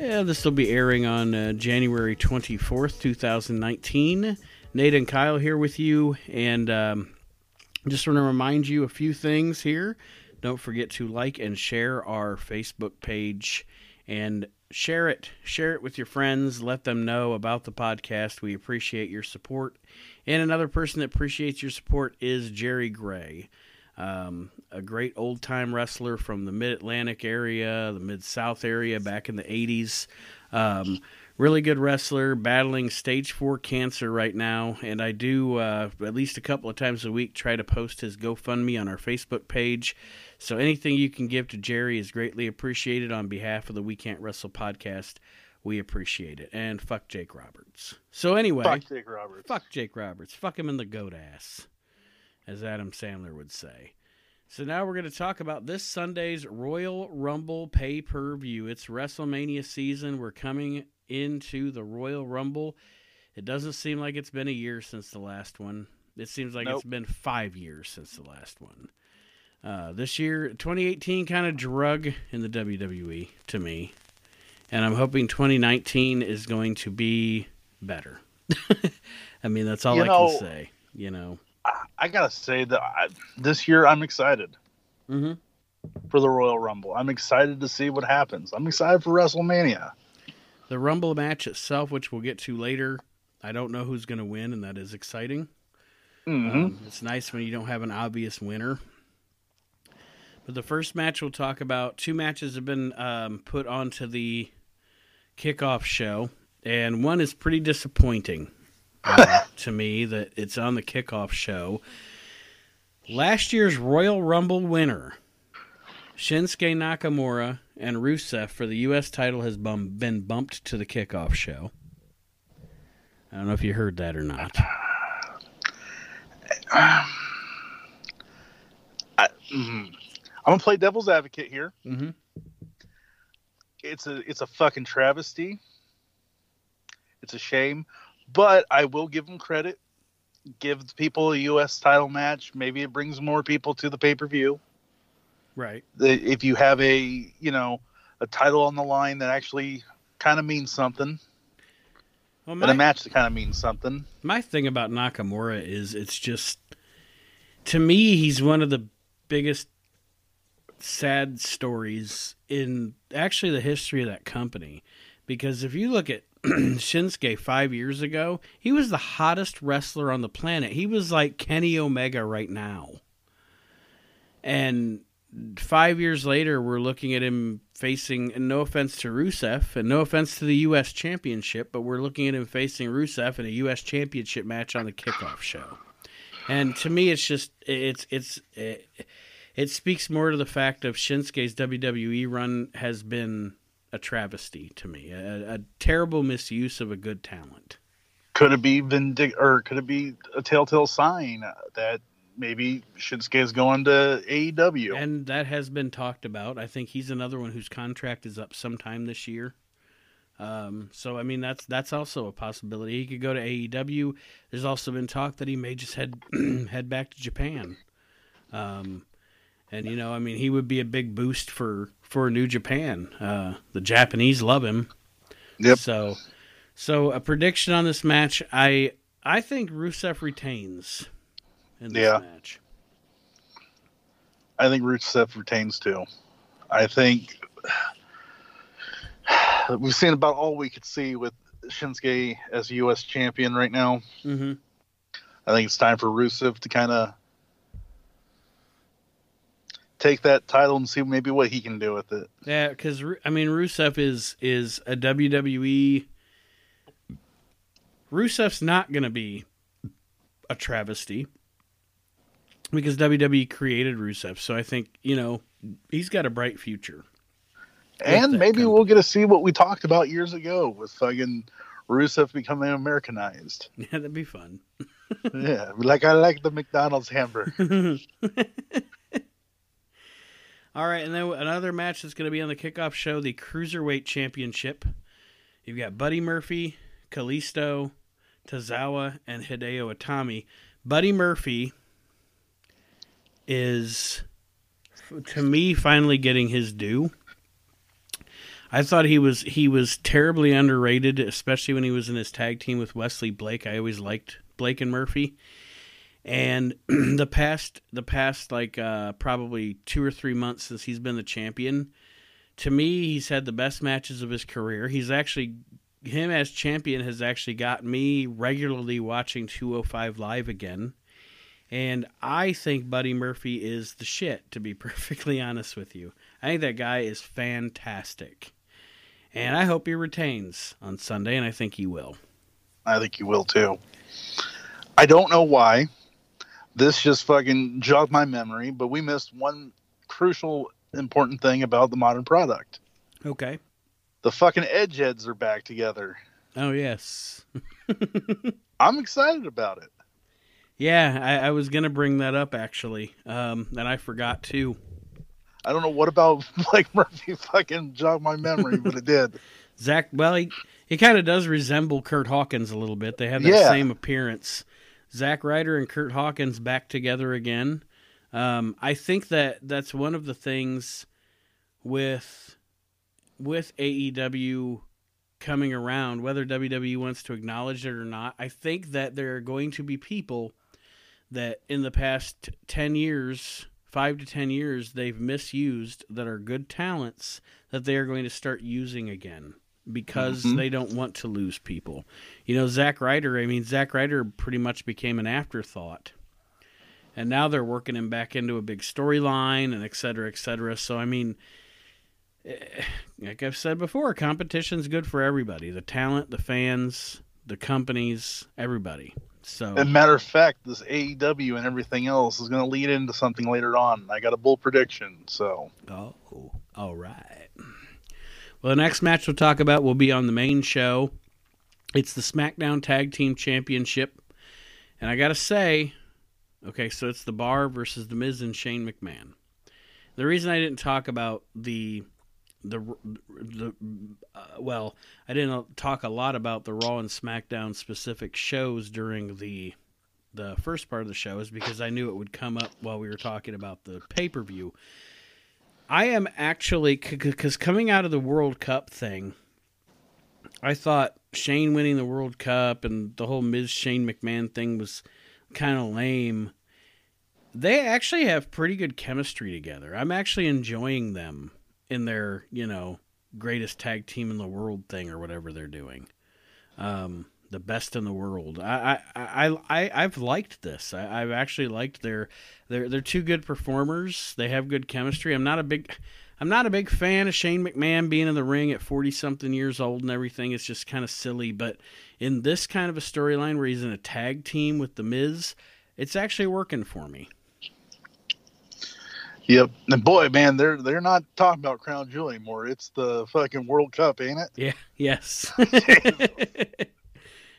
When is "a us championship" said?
183.46-184.46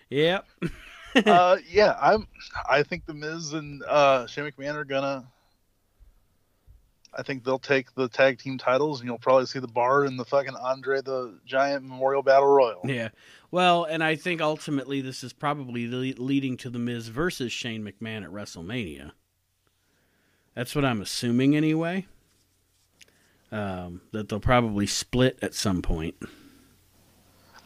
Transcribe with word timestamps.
yep. 0.09 0.45
uh, 1.25 1.57
yeah, 1.69 1.95
I'm. 2.01 2.27
I 2.69 2.83
think 2.83 3.05
the 3.05 3.13
Miz 3.13 3.53
and 3.53 3.83
uh, 3.83 4.27
Shane 4.27 4.45
McMahon 4.45 4.75
are 4.75 4.85
gonna. 4.85 5.27
I 7.13 7.23
think 7.23 7.43
they'll 7.43 7.57
take 7.57 7.95
the 7.95 8.07
tag 8.09 8.37
team 8.37 8.57
titles, 8.57 8.99
and 8.99 9.07
you'll 9.07 9.17
probably 9.17 9.47
see 9.47 9.59
the 9.59 9.67
Bar 9.67 10.03
and 10.05 10.19
the 10.19 10.25
fucking 10.25 10.55
Andre 10.55 11.01
the 11.01 11.39
Giant 11.45 11.83
Memorial 11.83 12.21
Battle 12.21 12.47
Royal. 12.47 12.81
Yeah. 12.85 13.09
Well, 13.49 13.85
and 13.85 14.03
I 14.03 14.15
think 14.15 14.41
ultimately 14.41 15.01
this 15.01 15.23
is 15.23 15.33
probably 15.33 15.87
leading 15.87 16.57
to 16.57 16.69
the 16.69 16.79
Miz 16.79 17.07
versus 17.07 17.51
Shane 17.51 17.83
McMahon 17.83 18.23
at 18.23 18.29
WrestleMania. 18.29 19.11
That's 20.53 20.75
what 20.75 20.85
I'm 20.85 21.01
assuming 21.01 21.55
anyway. 21.55 22.05
Um, 23.51 24.01
that 24.11 24.27
they'll 24.27 24.41
probably 24.41 24.85
split 24.85 25.39
at 25.41 25.55
some 25.55 25.81
point. 25.81 26.15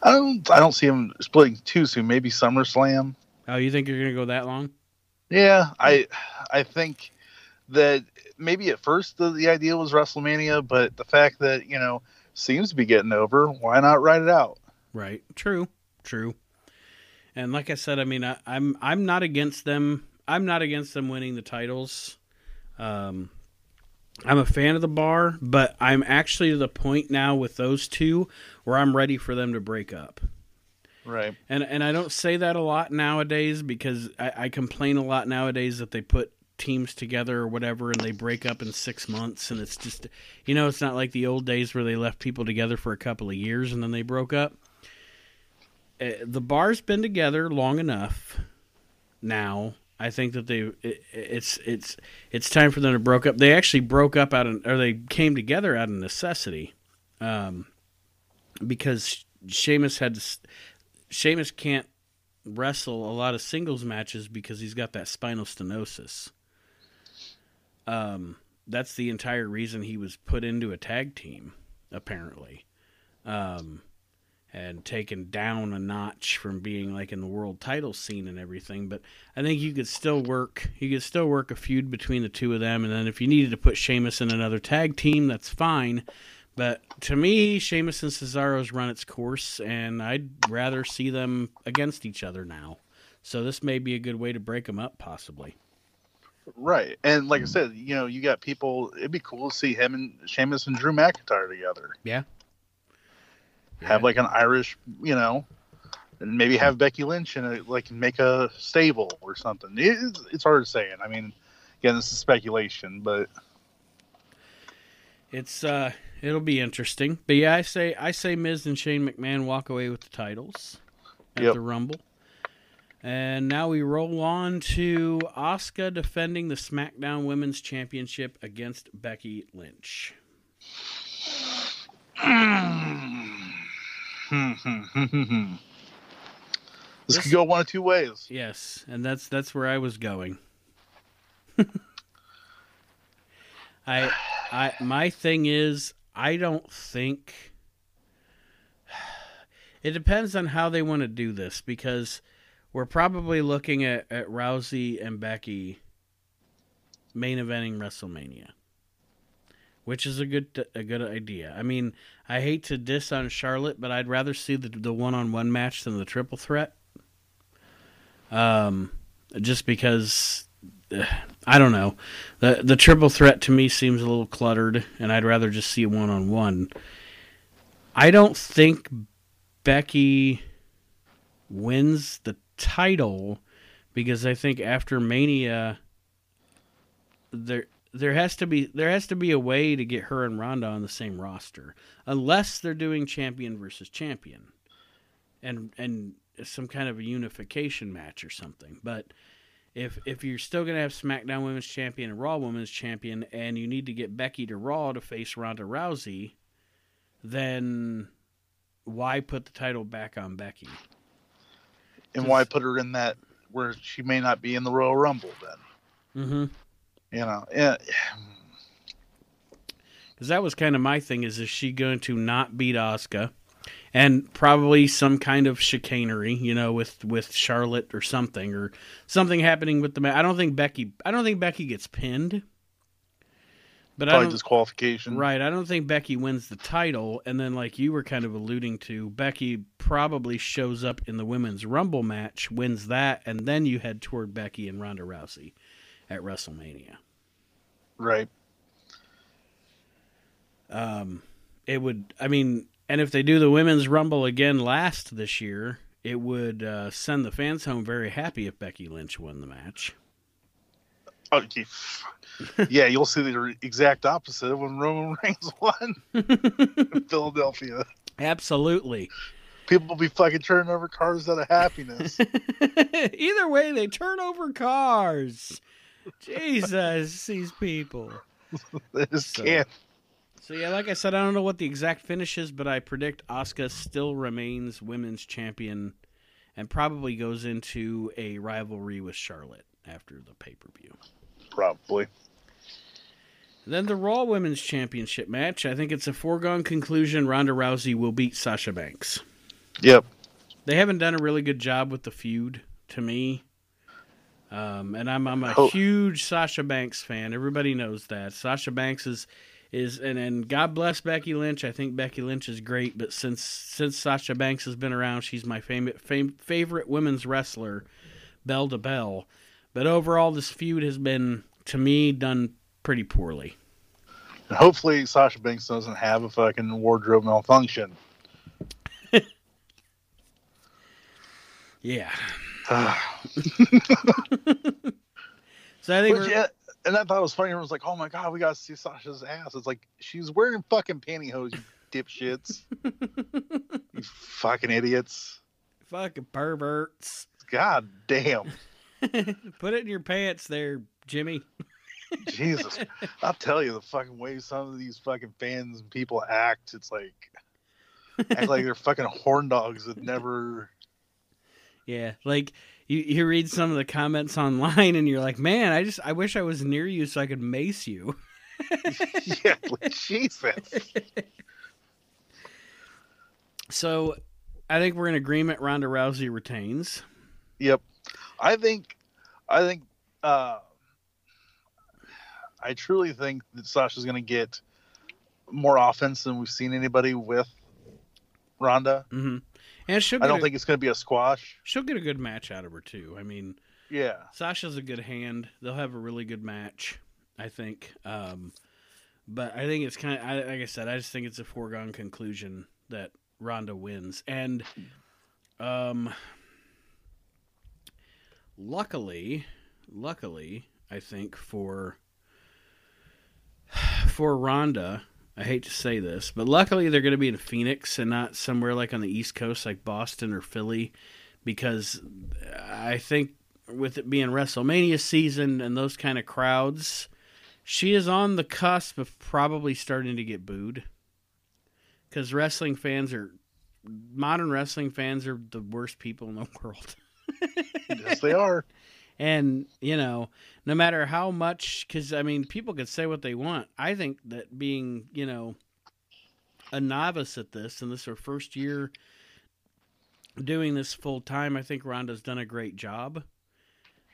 I 0.02 0.12
don't. 0.12 0.50
I 0.50 0.58
don't 0.58 0.72
see 0.72 0.86
them 0.86 1.12
splitting 1.20 1.56
too 1.64 1.86
soon. 1.86 2.06
Maybe 2.06 2.30
SummerSlam. 2.30 3.14
Oh, 3.48 3.56
you 3.56 3.70
think 3.70 3.88
you're 3.88 3.98
gonna 3.98 4.14
go 4.14 4.26
that 4.26 4.46
long? 4.46 4.70
Yeah, 5.30 5.70
I. 5.78 6.08
I 6.50 6.62
think 6.62 7.12
that 7.68 8.04
maybe 8.36 8.70
at 8.70 8.80
first 8.80 9.16
the, 9.18 9.30
the 9.30 9.48
idea 9.48 9.76
was 9.76 9.92
WrestleMania, 9.92 10.66
but 10.66 10.96
the 10.96 11.04
fact 11.04 11.38
that 11.40 11.66
you 11.66 11.78
know 11.78 12.02
seems 12.34 12.70
to 12.70 12.76
be 12.76 12.84
getting 12.84 13.12
over, 13.12 13.48
why 13.48 13.80
not 13.80 14.02
write 14.02 14.22
it 14.22 14.28
out? 14.28 14.58
Right. 14.92 15.22
True. 15.34 15.68
true. 16.02 16.34
And 17.34 17.52
like 17.52 17.70
I 17.70 17.74
said, 17.74 17.98
I 17.98 18.04
mean, 18.04 18.24
I, 18.24 18.36
I'm 18.46 18.76
I'm 18.82 19.06
not 19.06 19.22
against 19.22 19.64
them. 19.64 20.06
I'm 20.28 20.44
not 20.44 20.62
against 20.62 20.94
them 20.94 21.08
winning 21.08 21.34
the 21.34 21.42
titles. 21.42 22.18
Um, 22.78 23.30
I'm 24.24 24.38
a 24.38 24.44
fan 24.44 24.74
of 24.74 24.82
the 24.82 24.88
bar, 24.88 25.38
but 25.40 25.74
I'm 25.80 26.02
actually 26.06 26.50
to 26.50 26.56
the 26.56 26.68
point 26.68 27.10
now 27.10 27.34
with 27.34 27.56
those 27.56 27.88
two 27.88 28.28
where 28.64 28.78
I'm 28.78 28.96
ready 28.96 29.16
for 29.16 29.34
them 29.34 29.52
to 29.52 29.60
break 29.60 29.92
up. 29.92 30.20
Right. 31.04 31.34
And 31.48 31.64
and 31.64 31.82
I 31.82 31.92
don't 31.92 32.12
say 32.12 32.36
that 32.36 32.56
a 32.56 32.60
lot 32.60 32.92
nowadays 32.92 33.62
because 33.62 34.08
I, 34.18 34.32
I 34.36 34.48
complain 34.48 34.96
a 34.96 35.04
lot 35.04 35.26
nowadays 35.26 35.78
that 35.78 35.90
they 35.90 36.00
put 36.00 36.32
teams 36.58 36.94
together 36.94 37.40
or 37.40 37.48
whatever 37.48 37.90
and 37.90 38.00
they 38.00 38.12
break 38.12 38.46
up 38.46 38.62
in 38.62 38.72
six 38.72 39.08
months 39.08 39.50
and 39.50 39.58
it's 39.58 39.76
just 39.76 40.06
you 40.44 40.54
know 40.54 40.68
it's 40.68 40.80
not 40.80 40.94
like 40.94 41.10
the 41.10 41.26
old 41.26 41.44
days 41.44 41.74
where 41.74 41.82
they 41.82 41.96
left 41.96 42.20
people 42.20 42.44
together 42.44 42.76
for 42.76 42.92
a 42.92 42.96
couple 42.96 43.28
of 43.28 43.34
years 43.34 43.72
and 43.72 43.82
then 43.82 43.90
they 43.90 44.02
broke 44.02 44.32
up. 44.32 44.52
Uh, 46.00 46.10
the 46.24 46.40
bar's 46.40 46.80
been 46.80 47.02
together 47.02 47.50
long 47.50 47.78
enough 47.78 48.38
now. 49.20 49.74
I 49.98 50.10
think 50.10 50.32
that 50.32 50.46
they 50.46 50.70
it, 50.82 51.02
it's 51.12 51.58
it's 51.64 51.96
it's 52.30 52.50
time 52.50 52.70
for 52.70 52.80
them 52.80 52.92
to 52.92 52.98
broke 52.98 53.26
up. 53.26 53.38
They 53.38 53.52
actually 53.52 53.80
broke 53.80 54.16
up 54.16 54.32
out 54.32 54.46
of 54.46 54.66
or 54.66 54.76
they 54.76 54.94
came 54.94 55.34
together 55.34 55.76
out 55.76 55.88
of 55.88 55.94
necessity, 55.94 56.74
um, 57.20 57.66
because 58.66 59.24
Sheamus 59.46 59.98
had 59.98 60.14
to, 60.16 60.38
Sheamus 61.10 61.50
can't 61.50 61.86
wrestle 62.44 63.08
a 63.10 63.12
lot 63.12 63.34
of 63.34 63.40
singles 63.40 63.84
matches 63.84 64.28
because 64.28 64.60
he's 64.60 64.74
got 64.74 64.92
that 64.92 65.08
spinal 65.08 65.44
stenosis. 65.44 66.30
Um, 67.86 68.36
that's 68.66 68.94
the 68.94 69.10
entire 69.10 69.48
reason 69.48 69.82
he 69.82 69.96
was 69.96 70.16
put 70.16 70.44
into 70.44 70.72
a 70.72 70.76
tag 70.76 71.14
team, 71.14 71.52
apparently. 71.90 72.64
Um, 73.24 73.82
and 74.54 74.84
taken 74.84 75.30
down 75.30 75.72
a 75.72 75.78
notch 75.78 76.36
from 76.36 76.60
being 76.60 76.94
like 76.94 77.10
in 77.10 77.20
the 77.20 77.26
world 77.26 77.60
title 77.60 77.92
scene 77.92 78.28
and 78.28 78.38
everything. 78.38 78.88
But 78.88 79.00
I 79.34 79.42
think 79.42 79.60
you 79.60 79.72
could 79.72 79.88
still 79.88 80.20
work 80.20 80.70
you 80.78 80.90
could 80.90 81.02
still 81.02 81.26
work 81.26 81.50
a 81.50 81.56
feud 81.56 81.90
between 81.90 82.22
the 82.22 82.28
two 82.28 82.52
of 82.52 82.60
them 82.60 82.84
and 82.84 82.92
then 82.92 83.06
if 83.06 83.20
you 83.20 83.28
needed 83.28 83.50
to 83.52 83.56
put 83.56 83.78
Sheamus 83.78 84.20
in 84.20 84.30
another 84.30 84.58
tag 84.58 84.96
team, 84.96 85.26
that's 85.26 85.48
fine. 85.48 86.02
But 86.54 86.82
to 87.02 87.16
me, 87.16 87.58
Sheamus 87.58 88.02
and 88.02 88.12
Cesaro's 88.12 88.72
run 88.72 88.90
its 88.90 89.04
course 89.04 89.60
and 89.60 90.02
I'd 90.02 90.28
rather 90.48 90.84
see 90.84 91.10
them 91.10 91.50
against 91.64 92.04
each 92.04 92.22
other 92.22 92.44
now. 92.44 92.78
So 93.22 93.42
this 93.42 93.62
may 93.62 93.78
be 93.78 93.94
a 93.94 93.98
good 93.98 94.16
way 94.16 94.32
to 94.32 94.40
break 94.40 94.66
them 94.66 94.78
up 94.78 94.98
possibly. 94.98 95.56
Right. 96.56 96.98
And 97.04 97.28
like 97.28 97.42
I 97.42 97.46
said, 97.46 97.72
you 97.74 97.94
know, 97.94 98.06
you 98.06 98.20
got 98.20 98.40
people 98.40 98.92
it'd 98.96 99.10
be 99.10 99.20
cool 99.20 99.50
to 99.50 99.56
see 99.56 99.74
him 99.74 99.94
and 99.94 100.18
Sheamus 100.26 100.66
and 100.66 100.76
Drew 100.76 100.92
McIntyre 100.92 101.48
together. 101.48 101.90
Yeah. 102.04 102.24
Have 103.80 104.02
like 104.02 104.16
an 104.16 104.26
Irish, 104.26 104.76
you 105.02 105.14
know, 105.14 105.44
and 106.20 106.36
maybe 106.36 106.56
have 106.56 106.78
Becky 106.78 107.04
Lynch 107.04 107.36
and 107.36 107.66
like 107.66 107.90
make 107.90 108.18
a 108.18 108.50
stable 108.56 109.18
or 109.20 109.34
something. 109.34 109.70
It, 109.76 110.18
it's 110.32 110.44
hard 110.44 110.64
to 110.64 110.70
say. 110.70 110.90
I 111.02 111.08
mean, 111.08 111.32
again, 111.80 111.96
this 111.96 112.12
is 112.12 112.18
speculation, 112.18 113.00
but 113.00 113.28
it's 115.32 115.64
uh 115.64 115.92
it'll 116.22 116.40
be 116.40 116.60
interesting. 116.60 117.18
But 117.26 117.36
yeah, 117.36 117.54
I 117.54 117.62
say 117.62 117.94
I 117.96 118.10
say 118.12 118.36
Miz 118.36 118.64
and 118.64 118.78
Shane 118.78 119.06
McMahon 119.06 119.44
walk 119.44 119.68
away 119.68 119.88
with 119.90 120.00
the 120.02 120.10
titles 120.10 120.78
at 121.36 121.42
Yep. 121.42 121.54
the 121.54 121.60
Rumble. 121.60 121.96
And 123.02 123.48
now 123.48 123.66
we 123.68 123.82
roll 123.82 124.20
on 124.20 124.60
to 124.60 125.20
Asuka 125.36 125.92
defending 125.92 126.46
the 126.48 126.54
SmackDown 126.54 127.24
Women's 127.24 127.60
Championship 127.60 128.38
against 128.42 128.88
Becky 128.94 129.44
Lynch. 129.52 130.14
this 137.08 137.18
could 137.18 137.32
go 137.32 137.42
one 137.44 137.60
of 137.62 137.66
two 137.66 137.82
ways. 137.82 138.26
Yes, 138.30 138.84
and 138.88 139.04
that's 139.04 139.28
that's 139.28 139.54
where 139.54 139.66
I 139.66 139.78
was 139.78 139.98
going. 139.98 140.38
I 143.86 144.10
I 144.52 144.72
my 144.80 145.10
thing 145.10 145.46
is 145.46 145.92
I 146.14 146.36
don't 146.36 146.70
think 146.70 147.52
it 149.82 149.92
depends 149.92 150.36
on 150.36 150.46
how 150.46 150.68
they 150.68 150.82
want 150.82 151.02
to 151.02 151.08
do 151.08 151.32
this 151.32 151.60
because 151.60 152.22
we're 152.72 152.86
probably 152.86 153.42
looking 153.42 153.84
at, 153.84 154.06
at 154.10 154.28
Rousey 154.28 155.04
and 155.04 155.20
Becky 155.20 155.80
main 157.14 157.38
eventing 157.38 157.78
WrestleMania. 157.78 158.48
Which 159.84 160.06
is 160.06 160.20
a 160.20 160.26
good 160.26 160.68
a 160.76 160.84
good 160.84 161.02
idea. 161.02 161.52
I 161.58 161.64
mean, 161.64 161.92
I 162.28 162.40
hate 162.40 162.62
to 162.64 162.78
diss 162.78 163.10
on 163.10 163.28
Charlotte, 163.28 163.80
but 163.80 163.90
I'd 163.90 164.06
rather 164.06 164.32
see 164.32 164.54
the 164.54 164.68
the 164.68 164.92
one 164.92 165.12
on 165.12 165.32
one 165.32 165.50
match 165.50 165.82
than 165.82 165.98
the 165.98 166.04
triple 166.04 166.38
threat. 166.38 166.74
Um, 168.30 168.92
just 169.40 169.66
because 169.66 170.46
I 171.46 171.58
don't 171.58 171.72
know, 171.72 171.96
the 172.40 172.60
the 172.62 172.76
triple 172.76 173.08
threat 173.08 173.40
to 173.42 173.52
me 173.52 173.68
seems 173.68 174.00
a 174.00 174.06
little 174.06 174.26
cluttered, 174.26 174.84
and 174.98 175.12
I'd 175.12 175.24
rather 175.24 175.50
just 175.50 175.70
see 175.70 175.86
one 175.86 176.10
on 176.10 176.30
one. 176.30 176.70
I 177.94 178.10
don't 178.10 178.36
think 178.36 178.88
Becky 179.64 180.42
wins 181.50 182.20
the 182.24 182.36
title 182.56 183.40
because 183.92 184.24
I 184.24 184.34
think 184.34 184.60
after 184.60 185.00
Mania, 185.00 185.78
there 187.32 187.66
there 187.92 188.14
has 188.14 188.36
to 188.36 188.46
be 188.46 188.66
there 188.74 188.90
has 188.90 189.06
to 189.08 189.16
be 189.16 189.30
a 189.30 189.38
way 189.38 189.76
to 189.76 189.84
get 189.84 190.04
her 190.04 190.24
and 190.24 190.38
Ronda 190.38 190.66
on 190.66 190.82
the 190.82 190.88
same 190.88 191.20
roster, 191.20 191.74
unless 192.06 192.58
they're 192.58 192.74
doing 192.74 193.06
champion 193.06 193.58
versus 193.58 193.88
champion, 193.88 194.52
and 195.42 195.72
and 195.76 196.14
some 196.44 196.66
kind 196.66 196.88
of 196.88 196.98
a 196.98 197.04
unification 197.04 197.92
match 197.92 198.24
or 198.24 198.30
something. 198.30 198.78
But 198.82 199.12
if 199.74 199.98
if 200.06 200.22
you're 200.24 200.38
still 200.38 200.64
gonna 200.64 200.80
have 200.80 200.92
SmackDown 200.92 201.44
Women's 201.44 201.66
Champion 201.66 202.10
and 202.10 202.20
Raw 202.20 202.36
Women's 202.36 202.70
Champion, 202.70 203.24
and 203.32 203.58
you 203.58 203.66
need 203.66 203.86
to 203.86 203.92
get 203.92 204.16
Becky 204.16 204.46
to 204.46 204.56
Raw 204.56 204.92
to 204.92 205.00
face 205.00 205.36
Ronda 205.36 205.62
Rousey, 205.62 206.34
then 207.24 208.08
why 208.84 209.20
put 209.20 209.44
the 209.44 209.52
title 209.52 209.84
back 209.84 210.18
on 210.18 210.36
Becky? 210.36 210.68
And 212.14 212.26
why 212.26 212.44
put 212.44 212.62
her 212.62 212.78
in 212.78 212.92
that 212.92 213.16
where 213.50 213.74
she 213.80 214.02
may 214.02 214.20
not 214.20 214.42
be 214.42 214.54
in 214.54 214.64
the 214.64 214.70
Royal 214.70 214.96
Rumble 214.96 215.32
then? 215.40 216.24
Mm-hmm. 216.24 217.16
You 217.16 217.26
know, 217.26 217.44
yeah. 217.54 217.76
Because 220.14 220.28
that 220.28 220.42
was 220.42 220.54
kind 220.54 220.74
of 220.74 220.82
my 220.82 221.00
thing: 221.00 221.24
is 221.24 221.38
is 221.38 221.48
she 221.48 221.72
going 221.72 222.00
to 222.00 222.16
not 222.16 222.58
beat 222.58 222.76
Asuka, 222.76 223.30
and 223.94 224.32
probably 224.34 224.86
some 224.86 225.18
kind 225.18 225.46
of 225.46 225.60
chicanery, 225.60 226.34
you 226.34 226.54
know, 226.54 226.72
with 226.72 227.04
with 227.04 227.32
Charlotte 227.32 227.92
or 227.94 228.00
something, 228.00 228.54
or 228.54 228.72
something 229.06 229.40
happening 229.40 229.80
with 229.80 229.94
the. 229.94 230.00
ma- 230.00 230.16
I 230.16 230.22
don't 230.22 230.36
think 230.36 230.56
Becky. 230.56 230.92
I 231.04 231.10
don't 231.10 231.24
think 231.24 231.40
Becky 231.40 231.66
gets 231.66 231.86
pinned. 231.86 232.42
But 233.98 234.08
I 234.08 234.12
Probably 234.12 234.24
don't, 234.26 234.32
disqualification. 234.32 235.16
right, 235.18 235.38
I 235.40 235.50
don't 235.50 235.66
think 235.68 235.86
Becky 235.86 236.16
wins 236.16 236.48
the 236.48 236.56
title, 236.56 237.20
and 237.26 237.38
then 237.38 237.54
like 237.54 237.78
you 237.78 237.92
were 237.92 238.02
kind 238.02 238.24
of 238.24 238.34
alluding 238.34 238.78
to, 238.78 239.10
Becky 239.10 239.64
probably 239.76 240.38
shows 240.38 240.82
up 240.82 241.02
in 241.06 241.18
the 241.18 241.26
women's 241.26 241.66
Rumble 241.66 242.02
match, 242.02 242.50
wins 242.50 242.86
that, 242.86 243.22
and 243.26 243.40
then 243.40 243.66
you 243.66 243.78
head 243.78 244.00
toward 244.00 244.32
Becky 244.32 244.66
and 244.66 244.80
Ronda 244.80 245.02
Rousey 245.02 245.52
at 246.08 246.20
WrestleMania. 246.20 246.96
Right. 247.98 248.28
um, 250.70 251.22
it 251.66 251.80
would 251.80 252.12
i 252.18 252.26
mean 252.28 252.66
and 252.92 253.00
if 253.00 253.10
they 253.10 253.22
do 253.22 253.38
the 253.38 253.50
women's 253.50 253.88
rumble 253.88 254.26
again 254.26 254.58
last 254.60 255.16
this 255.16 255.40
year 255.40 255.78
it 256.04 256.20
would 256.20 256.62
uh, 256.62 256.90
send 256.90 257.24
the 257.24 257.30
fans 257.30 257.64
home 257.64 257.82
very 257.84 258.10
happy 258.10 258.46
if 258.46 258.58
becky 258.58 258.86
lynch 258.86 259.18
won 259.18 259.40
the 259.40 259.46
match 259.46 259.94
Oh, 261.34 261.40
gee. 261.40 261.64
yeah, 262.68 262.84
you'll 262.84 263.06
see 263.06 263.22
the 263.22 263.54
exact 263.62 264.04
opposite 264.04 264.52
of 264.52 264.58
when 264.58 264.78
Roman 264.78 265.16
Reigns 265.24 265.50
won 265.60 265.94
in 266.12 267.04
Philadelphia. 267.08 267.84
absolutely 268.18 269.08
People 269.66 269.86
will 269.86 269.96
be 269.96 270.08
fucking 270.08 270.40
turning 270.40 270.70
over 270.70 270.88
cars 270.88 271.30
out 271.30 271.38
of 271.38 271.48
happiness. 271.48 272.18
either 272.60 273.48
way 273.48 273.72
they 273.72 273.86
turn 273.86 274.20
over 274.20 274.52
cars 274.52 275.58
jesus 276.20 277.24
these 277.26 277.50
people 277.52 278.12
they 278.92 279.06
just 279.06 279.34
So- 279.34 279.44
can't. 279.44 279.68
So 280.44 280.54
yeah 280.54 280.68
like 280.70 280.88
i 280.88 280.92
said 280.92 281.14
i 281.14 281.22
don't 281.24 281.34
know 281.34 281.42
what 281.42 281.58
the 281.58 281.64
exact 281.66 282.02
finish 282.02 282.36
is 282.36 282.50
but 282.50 282.66
i 282.66 282.80
predict 282.80 283.24
asuka 283.28 283.70
still 283.70 284.16
remains 284.16 284.82
women's 284.82 285.24
champion 285.24 285.92
and 286.56 286.68
probably 286.68 287.14
goes 287.14 287.44
into 287.44 288.10
a 288.16 288.38
rivalry 288.38 289.00
with 289.00 289.14
charlotte 289.14 289.64
after 289.86 290.16
the 290.16 290.34
pay-per-view 290.34 290.96
Probably. 291.50 292.06
Then 293.66 293.84
the 293.84 293.94
Raw 293.94 294.22
Women's 294.24 294.60
Championship 294.62 295.28
match. 295.28 295.66
I 295.66 295.74
think 295.74 295.92
it's 295.92 296.06
a 296.08 296.14
foregone 296.14 296.64
conclusion. 296.64 297.28
Ronda 297.28 297.52
Rousey 297.52 297.94
will 297.94 298.10
beat 298.10 298.34
Sasha 298.34 298.72
Banks. 298.72 299.20
Yep. 299.82 300.06
They 300.64 300.76
haven't 300.76 300.96
done 300.98 301.14
a 301.14 301.22
really 301.22 301.42
good 301.42 301.58
job 301.58 301.92
with 301.92 302.04
the 302.04 302.10
feud, 302.10 302.62
to 302.88 303.02
me. 303.02 303.44
Um, 304.50 304.94
and 304.94 305.10
I'm 305.10 305.28
I'm 305.28 305.44
a 305.44 305.52
Oh. 305.56 305.68
huge 305.68 306.24
Sasha 306.24 306.62
Banks 306.62 307.02
fan. 307.02 307.34
Everybody 307.34 307.74
knows 307.74 308.06
that 308.06 308.32
Sasha 308.32 308.70
Banks 308.70 309.06
is 309.06 309.26
is 309.72 309.98
and 309.98 310.18
and 310.18 310.46
God 310.46 310.74
bless 310.74 311.00
Becky 311.00 311.34
Lynch. 311.34 311.64
I 311.64 311.72
think 311.72 311.96
Becky 311.96 312.20
Lynch 312.22 312.48
is 312.48 312.60
great, 312.60 312.96
but 312.98 313.12
since 313.12 313.42
since 313.42 313.96
Sasha 313.96 314.34
Banks 314.34 314.66
has 314.66 314.76
been 314.76 314.92
around, 314.92 315.22
she's 315.22 315.46
my 315.46 315.60
favorite 315.60 316.00
fam- 316.00 316.36
favorite 316.38 316.88
women's 316.88 317.24
wrestler, 317.24 317.84
bell 318.44 318.68
to 318.68 318.78
bell. 318.78 319.26
But 319.72 319.86
overall, 319.86 320.30
this 320.30 320.50
feud 320.50 320.82
has 320.82 320.98
been 320.98 321.44
to 321.66 321.78
me 321.78 322.12
done 322.12 322.54
pretty 322.82 323.04
poorly. 323.04 323.56
Hopefully, 324.50 325.06
Sasha 325.06 325.40
Banks 325.40 325.66
doesn't 325.66 325.96
have 325.96 326.24
a 326.24 326.28
fucking 326.28 326.80
wardrobe 326.80 327.24
malfunction. 327.24 327.96
Yeah. 331.82 332.10
so 335.80 335.98
I 335.98 336.00
think, 336.00 336.16
Which, 336.18 336.30
yeah, 336.30 336.46
and 336.84 336.96
I 336.96 337.04
thought 337.04 337.18
it 337.18 337.22
was 337.22 337.34
funny. 337.34 337.48
Everyone 337.48 337.62
was 337.62 337.70
like, 337.70 337.82
"Oh 337.84 337.96
my 337.96 338.08
god, 338.08 338.32
we 338.32 338.38
got 338.38 338.54
to 338.54 338.60
see 338.60 338.74
Sasha's 338.74 339.22
ass." 339.22 339.54
It's 339.54 339.66
like 339.66 339.86
she's 340.00 340.30
wearing 340.30 340.64
fucking 340.70 341.00
pantyhose, 341.00 341.54
you 341.54 341.62
dipshits, 341.92 342.62
you 343.94 344.02
fucking 344.02 344.70
idiots, 344.70 345.40
fucking 345.88 346.26
perverts. 346.32 347.26
God 347.50 347.88
damn. 348.06 348.50
Put 349.58 349.74
it 349.74 349.82
in 349.82 349.86
your 349.88 350.00
pants, 350.00 350.46
there, 350.46 350.80
Jimmy. 351.06 351.42
Jesus, 352.28 352.78
I'll 353.22 353.34
tell 353.34 353.62
you 353.62 353.72
the 353.72 353.80
fucking 353.80 354.18
way 354.18 354.38
some 354.38 354.68
of 354.68 354.78
these 354.78 354.98
fucking 354.98 355.34
fans 355.38 355.80
and 355.80 355.90
people 355.90 356.22
act. 356.28 356.74
It's 356.74 356.92
like 356.92 357.14
act 358.30 358.48
like 358.48 358.64
they're 358.64 358.74
fucking 358.74 359.06
horn 359.06 359.48
dogs 359.48 359.86
that 359.86 359.96
never. 359.96 360.70
Yeah, 361.86 362.12
like 362.24 362.52
you, 362.88 362.98
you 362.98 363.26
read 363.26 363.48
some 363.50 363.70
of 363.70 363.76
the 363.76 363.84
comments 363.84 364.36
online 364.38 364.96
and 364.96 365.08
you're 365.08 365.20
like, 365.20 365.38
man, 365.38 365.72
I 365.72 365.84
just 365.84 366.00
I 366.04 366.12
wish 366.12 366.36
I 366.36 366.42
was 366.42 366.64
near 366.64 366.86
you 366.86 367.06
so 367.06 367.20
I 367.20 367.26
could 367.26 367.40
mace 367.40 367.86
you. 367.86 368.16
yeah, 369.44 369.54
Jesus. 369.90 370.92
so, 373.70 374.16
I 374.70 374.78
think 374.78 374.94
we're 374.94 375.08
in 375.08 375.14
agreement. 375.14 375.60
Ronda 375.60 375.86
Rousey 375.86 376.32
retains. 376.32 377.02
Yep, 377.58 377.80
I 378.38 378.56
think, 378.56 378.96
I 379.48 379.60
think, 379.66 379.82
uh, 380.22 380.58
I 382.62 382.74
truly 382.74 383.12
think 383.12 383.42
that 383.54 383.66
Sasha's 383.66 384.04
going 384.04 384.14
to 384.14 384.20
get 384.20 384.60
more 385.50 385.76
offense 385.76 386.24
than 386.24 386.38
we've 386.38 386.48
seen 386.48 386.72
anybody 386.72 387.14
with 387.14 387.48
Ronda. 388.58 389.04
Mm-hmm. 389.12 389.38
And 389.88 390.02
she'll 390.02 390.22
I 390.22 390.26
don't 390.26 390.38
a, 390.38 390.42
think 390.42 390.54
it's 390.54 390.64
going 390.64 390.76
to 390.76 390.80
be 390.80 390.88
a 390.88 390.94
squash. 390.94 391.58
She'll 391.64 391.82
get 391.82 391.96
a 391.96 392.00
good 392.00 392.18
match 392.18 392.50
out 392.50 392.64
of 392.64 392.72
her 392.72 392.80
too. 392.80 393.16
I 393.18 393.22
mean, 393.22 393.56
yeah, 393.90 394.14
Sasha's 394.32 394.76
a 394.76 394.82
good 394.82 395.00
hand. 395.00 395.48
They'll 395.60 395.74
have 395.74 395.94
a 395.94 395.98
really 395.98 396.24
good 396.24 396.42
match, 396.42 396.98
I 397.38 397.48
think. 397.48 397.92
Um, 398.04 398.52
but 399.28 399.56
I 399.56 399.66
think 399.66 399.84
it's 399.84 399.96
kind 399.96 400.18
of 400.18 400.48
like 400.48 400.60
I 400.60 400.64
said. 400.66 400.88
I 400.88 400.96
just 400.96 401.12
think 401.12 401.26
it's 401.26 401.38
a 401.38 401.44
foregone 401.44 401.92
conclusion 401.92 402.66
that 402.88 403.10
Ronda 403.38 403.74
wins, 403.74 404.22
and 404.26 404.62
um, 405.60 406.12
luckily, 408.56 409.46
luckily, 409.90 410.68
I 410.90 411.00
think 411.00 411.36
for 411.36 411.98
for 414.08 414.36
Ronda, 414.36 415.02
I 415.36 415.44
hate 415.44 415.62
to 415.62 415.70
say 415.70 415.98
this, 415.98 416.30
but 416.30 416.48
luckily 416.48 416.88
they're 416.88 417.00
going 417.00 417.12
to 417.12 417.18
be 417.18 417.28
in 417.28 417.36
Phoenix 417.38 417.98
and 417.98 418.10
not 418.10 418.36
somewhere 418.36 418.74
like 418.74 418.92
on 418.92 419.00
the 419.00 419.08
East 419.08 419.34
Coast 419.34 419.64
like 419.64 419.84
Boston 419.84 420.32
or 420.32 420.40
Philly 420.40 420.92
because 421.44 422.00
I 422.70 422.98
think 422.98 423.30
with 423.66 423.96
it 423.96 424.10
being 424.10 424.28
WrestleMania 424.28 425.00
season 425.00 425.60
and 425.60 425.76
those 425.76 425.96
kind 425.96 426.18
of 426.18 426.26
crowds, 426.26 427.08
she 427.64 427.94
is 427.94 428.08
on 428.08 428.36
the 428.36 428.44
cusp 428.44 428.98
of 428.98 429.18
probably 429.18 429.74
starting 429.74 430.16
to 430.16 430.24
get 430.24 430.44
booed 430.44 430.84
because 432.08 432.34
wrestling 432.34 432.76
fans 432.76 433.14
are 433.14 433.30
modern 434.14 434.50
wrestling 434.50 434.90
fans 434.90 435.26
are 435.26 435.40
the 435.50 435.62
worst 435.62 435.98
people 435.98 436.28
in 436.28 436.34
the 436.34 436.46
world. 436.62 436.94
yes, 437.88 438.20
they 438.20 438.32
are. 438.32 438.64
And, 439.18 439.66
you 439.80 439.96
know, 439.96 440.30
no 440.64 440.74
matter 440.74 441.06
how 441.06 441.30
much, 441.30 441.86
because, 441.86 442.12
I 442.12 442.22
mean, 442.22 442.44
people 442.44 442.74
could 442.74 442.88
say 442.88 443.06
what 443.06 443.22
they 443.22 443.34
want. 443.34 443.68
I 443.78 443.94
think 443.94 444.18
that 444.26 444.58
being, 444.58 445.08
you 445.12 445.26
know, 445.26 445.56
a 446.72 446.80
novice 446.80 447.36
at 447.38 447.52
this, 447.52 447.82
and 447.82 447.90
this 447.90 448.00
is 448.00 448.06
her 448.06 448.16
first 448.16 448.56
year 448.56 448.90
doing 450.42 450.74
this 450.74 450.94
full 450.94 451.20
time, 451.20 451.56
I 451.56 451.62
think 451.62 451.84
Ronda's 451.84 452.22
done 452.22 452.38
a 452.38 452.46
great 452.46 452.76
job. 452.76 453.22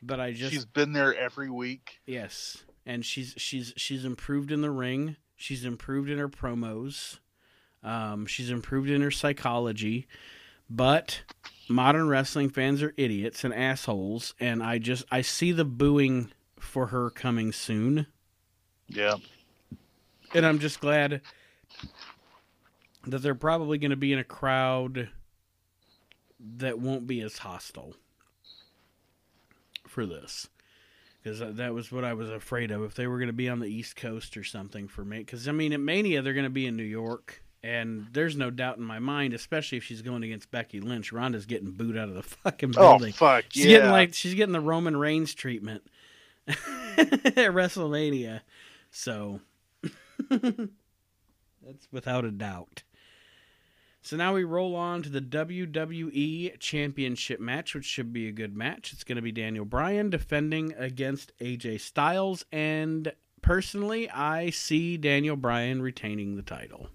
But 0.02 0.20
I 0.20 0.32
just. 0.32 0.52
She's 0.52 0.64
been 0.64 0.92
there 0.92 1.14
every 1.16 1.50
week. 1.50 2.00
Yes. 2.06 2.64
And 2.86 3.04
she's 3.04 3.34
she's 3.36 3.74
she's 3.76 4.04
improved 4.04 4.50
in 4.50 4.62
the 4.62 4.70
ring. 4.70 5.16
She's 5.36 5.64
improved 5.64 6.08
in 6.08 6.18
her 6.18 6.28
promos. 6.28 7.18
Um, 7.82 8.26
she's 8.26 8.50
improved 8.50 8.90
in 8.90 9.02
her 9.02 9.10
psychology. 9.10 10.06
But 10.70 11.22
modern 11.68 12.08
wrestling 12.08 12.50
fans 12.50 12.82
are 12.82 12.94
idiots 12.96 13.44
and 13.44 13.52
assholes, 13.52 14.34
and 14.40 14.62
I 14.62 14.78
just 14.78 15.04
I 15.10 15.20
see 15.22 15.52
the 15.52 15.64
booing 15.64 16.32
for 16.60 16.88
her 16.88 17.10
coming 17.10 17.52
soon. 17.52 18.06
Yeah. 18.88 19.16
And 20.34 20.44
I'm 20.44 20.58
just 20.58 20.80
glad 20.80 21.22
that 23.06 23.22
they're 23.22 23.34
probably 23.34 23.78
going 23.78 23.90
to 23.90 23.96
be 23.96 24.12
in 24.12 24.18
a 24.18 24.24
crowd 24.24 25.08
that 26.40 26.78
won't 26.78 27.06
be 27.06 27.20
as 27.20 27.38
hostile 27.38 27.94
for 29.86 30.06
this 30.06 30.48
because 31.22 31.56
that 31.56 31.74
was 31.74 31.90
what 31.90 32.04
I 32.04 32.14
was 32.14 32.30
afraid 32.30 32.70
of 32.70 32.82
if 32.84 32.94
they 32.94 33.06
were 33.06 33.18
going 33.18 33.28
to 33.28 33.32
be 33.32 33.48
on 33.48 33.58
the 33.58 33.66
East 33.66 33.96
Coast 33.96 34.36
or 34.36 34.44
something 34.44 34.88
for 34.88 35.04
me. 35.04 35.18
Because 35.18 35.48
I 35.48 35.52
mean, 35.52 35.72
at 35.72 35.80
Mania 35.80 36.22
they're 36.22 36.34
going 36.34 36.44
to 36.44 36.50
be 36.50 36.66
in 36.66 36.76
New 36.76 36.84
York, 36.84 37.42
and 37.62 38.06
there's 38.12 38.36
no 38.36 38.50
doubt 38.50 38.78
in 38.78 38.84
my 38.84 38.98
mind, 38.98 39.34
especially 39.34 39.78
if 39.78 39.84
she's 39.84 40.02
going 40.02 40.22
against 40.22 40.50
Becky 40.50 40.80
Lynch, 40.80 41.12
Ronda's 41.12 41.46
getting 41.46 41.72
booed 41.72 41.96
out 41.96 42.08
of 42.08 42.14
the 42.14 42.22
fucking 42.44 42.74
oh, 42.76 42.80
building. 42.80 43.12
Oh 43.16 43.18
fuck! 43.18 43.44
She's 43.48 43.66
yeah. 43.66 43.78
getting 43.78 43.90
like 43.90 44.14
she's 44.14 44.34
getting 44.34 44.52
the 44.52 44.60
Roman 44.60 44.96
Reigns 44.96 45.34
treatment 45.34 45.82
at 46.48 46.56
WrestleMania. 47.52 48.40
So 48.90 49.40
that's 50.30 51.88
without 51.92 52.24
a 52.24 52.30
doubt. 52.30 52.82
So 54.00 54.16
now 54.16 54.32
we 54.32 54.44
roll 54.44 54.74
on 54.74 55.02
to 55.02 55.10
the 55.10 55.20
WWE 55.20 56.58
Championship 56.60 57.40
match, 57.40 57.74
which 57.74 57.84
should 57.84 58.12
be 58.12 58.26
a 58.28 58.32
good 58.32 58.56
match. 58.56 58.92
It's 58.92 59.04
going 59.04 59.16
to 59.16 59.22
be 59.22 59.32
Daniel 59.32 59.66
Bryan 59.66 60.08
defending 60.08 60.72
against 60.78 61.32
AJ 61.40 61.80
Styles, 61.80 62.44
and 62.50 63.12
personally, 63.42 64.08
I 64.08 64.50
see 64.50 64.96
Daniel 64.96 65.36
Bryan 65.36 65.82
retaining 65.82 66.36
the 66.36 66.42
title. 66.42 66.88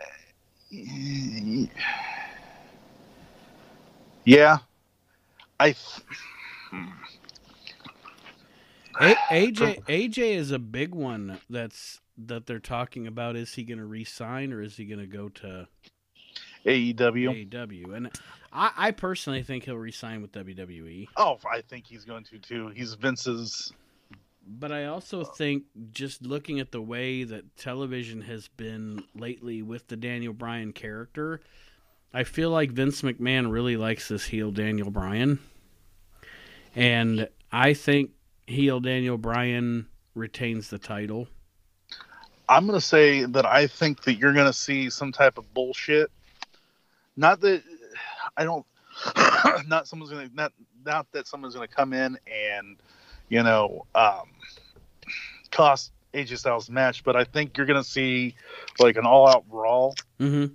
Uh, 0.00 1.66
Yeah, 4.28 4.58
I. 5.58 5.74
A- 9.00 9.14
AJ 9.30 9.84
AJ 9.86 10.18
is 10.18 10.50
a 10.50 10.58
big 10.58 10.94
one. 10.94 11.40
That's 11.48 12.02
that 12.18 12.44
they're 12.44 12.58
talking 12.58 13.06
about. 13.06 13.36
Is 13.36 13.54
he 13.54 13.64
going 13.64 13.78
to 13.78 13.86
resign 13.86 14.52
or 14.52 14.60
is 14.60 14.76
he 14.76 14.84
going 14.84 14.98
to 14.98 15.06
go 15.06 15.30
to 15.30 15.66
AEW? 16.66 17.48
AEW, 17.48 17.96
and 17.96 18.10
I, 18.52 18.70
I 18.76 18.90
personally 18.90 19.42
think 19.42 19.64
he'll 19.64 19.76
resign 19.78 20.20
with 20.20 20.32
WWE. 20.32 21.06
Oh, 21.16 21.38
I 21.50 21.62
think 21.62 21.86
he's 21.86 22.04
going 22.04 22.24
to 22.24 22.38
too. 22.38 22.68
He's 22.68 22.92
Vince's 22.92 23.72
but 24.46 24.72
I 24.72 24.86
also 24.86 25.24
think 25.24 25.64
just 25.90 26.22
looking 26.22 26.60
at 26.60 26.72
the 26.72 26.82
way 26.82 27.24
that 27.24 27.56
television 27.56 28.22
has 28.22 28.48
been 28.48 29.04
lately 29.14 29.62
with 29.62 29.88
the 29.88 29.96
Daniel 29.96 30.32
Bryan 30.32 30.72
character, 30.72 31.40
I 32.12 32.24
feel 32.24 32.50
like 32.50 32.70
Vince 32.70 33.02
McMahon 33.02 33.50
really 33.50 33.76
likes 33.76 34.08
this 34.08 34.26
heel 34.26 34.50
Daniel 34.50 34.90
Bryan. 34.90 35.38
And 36.74 37.28
I 37.52 37.74
think 37.74 38.10
heel 38.46 38.80
Daniel 38.80 39.18
Bryan 39.18 39.86
retains 40.14 40.70
the 40.70 40.78
title. 40.78 41.28
I'm 42.48 42.66
going 42.66 42.80
to 42.80 42.84
say 42.84 43.24
that 43.24 43.44
I 43.44 43.66
think 43.66 44.02
that 44.04 44.14
you're 44.14 44.32
going 44.32 44.46
to 44.46 44.52
see 44.52 44.88
some 44.88 45.12
type 45.12 45.36
of 45.36 45.52
bullshit. 45.52 46.10
Not 47.16 47.40
that 47.42 47.62
I 48.36 48.44
don't 48.44 48.64
not 49.66 49.86
someone's 49.86 50.10
going 50.10 50.28
to 50.28 50.34
not 50.34 50.52
not 50.84 51.06
that 51.12 51.26
someone's 51.26 51.54
going 51.54 51.68
to 51.68 51.74
come 51.74 51.92
in 51.92 52.18
and 52.26 52.78
you 53.28 53.42
know, 53.42 53.86
um, 53.94 54.30
cost 55.50 55.92
AJ 56.14 56.38
Styles 56.38 56.70
match, 56.70 57.04
but 57.04 57.16
I 57.16 57.24
think 57.24 57.56
you're 57.56 57.66
going 57.66 57.82
to 57.82 57.88
see 57.88 58.34
like 58.78 58.96
an 58.96 59.06
all 59.06 59.28
out 59.28 59.48
brawl. 59.48 59.94
Mm-hmm. 60.18 60.54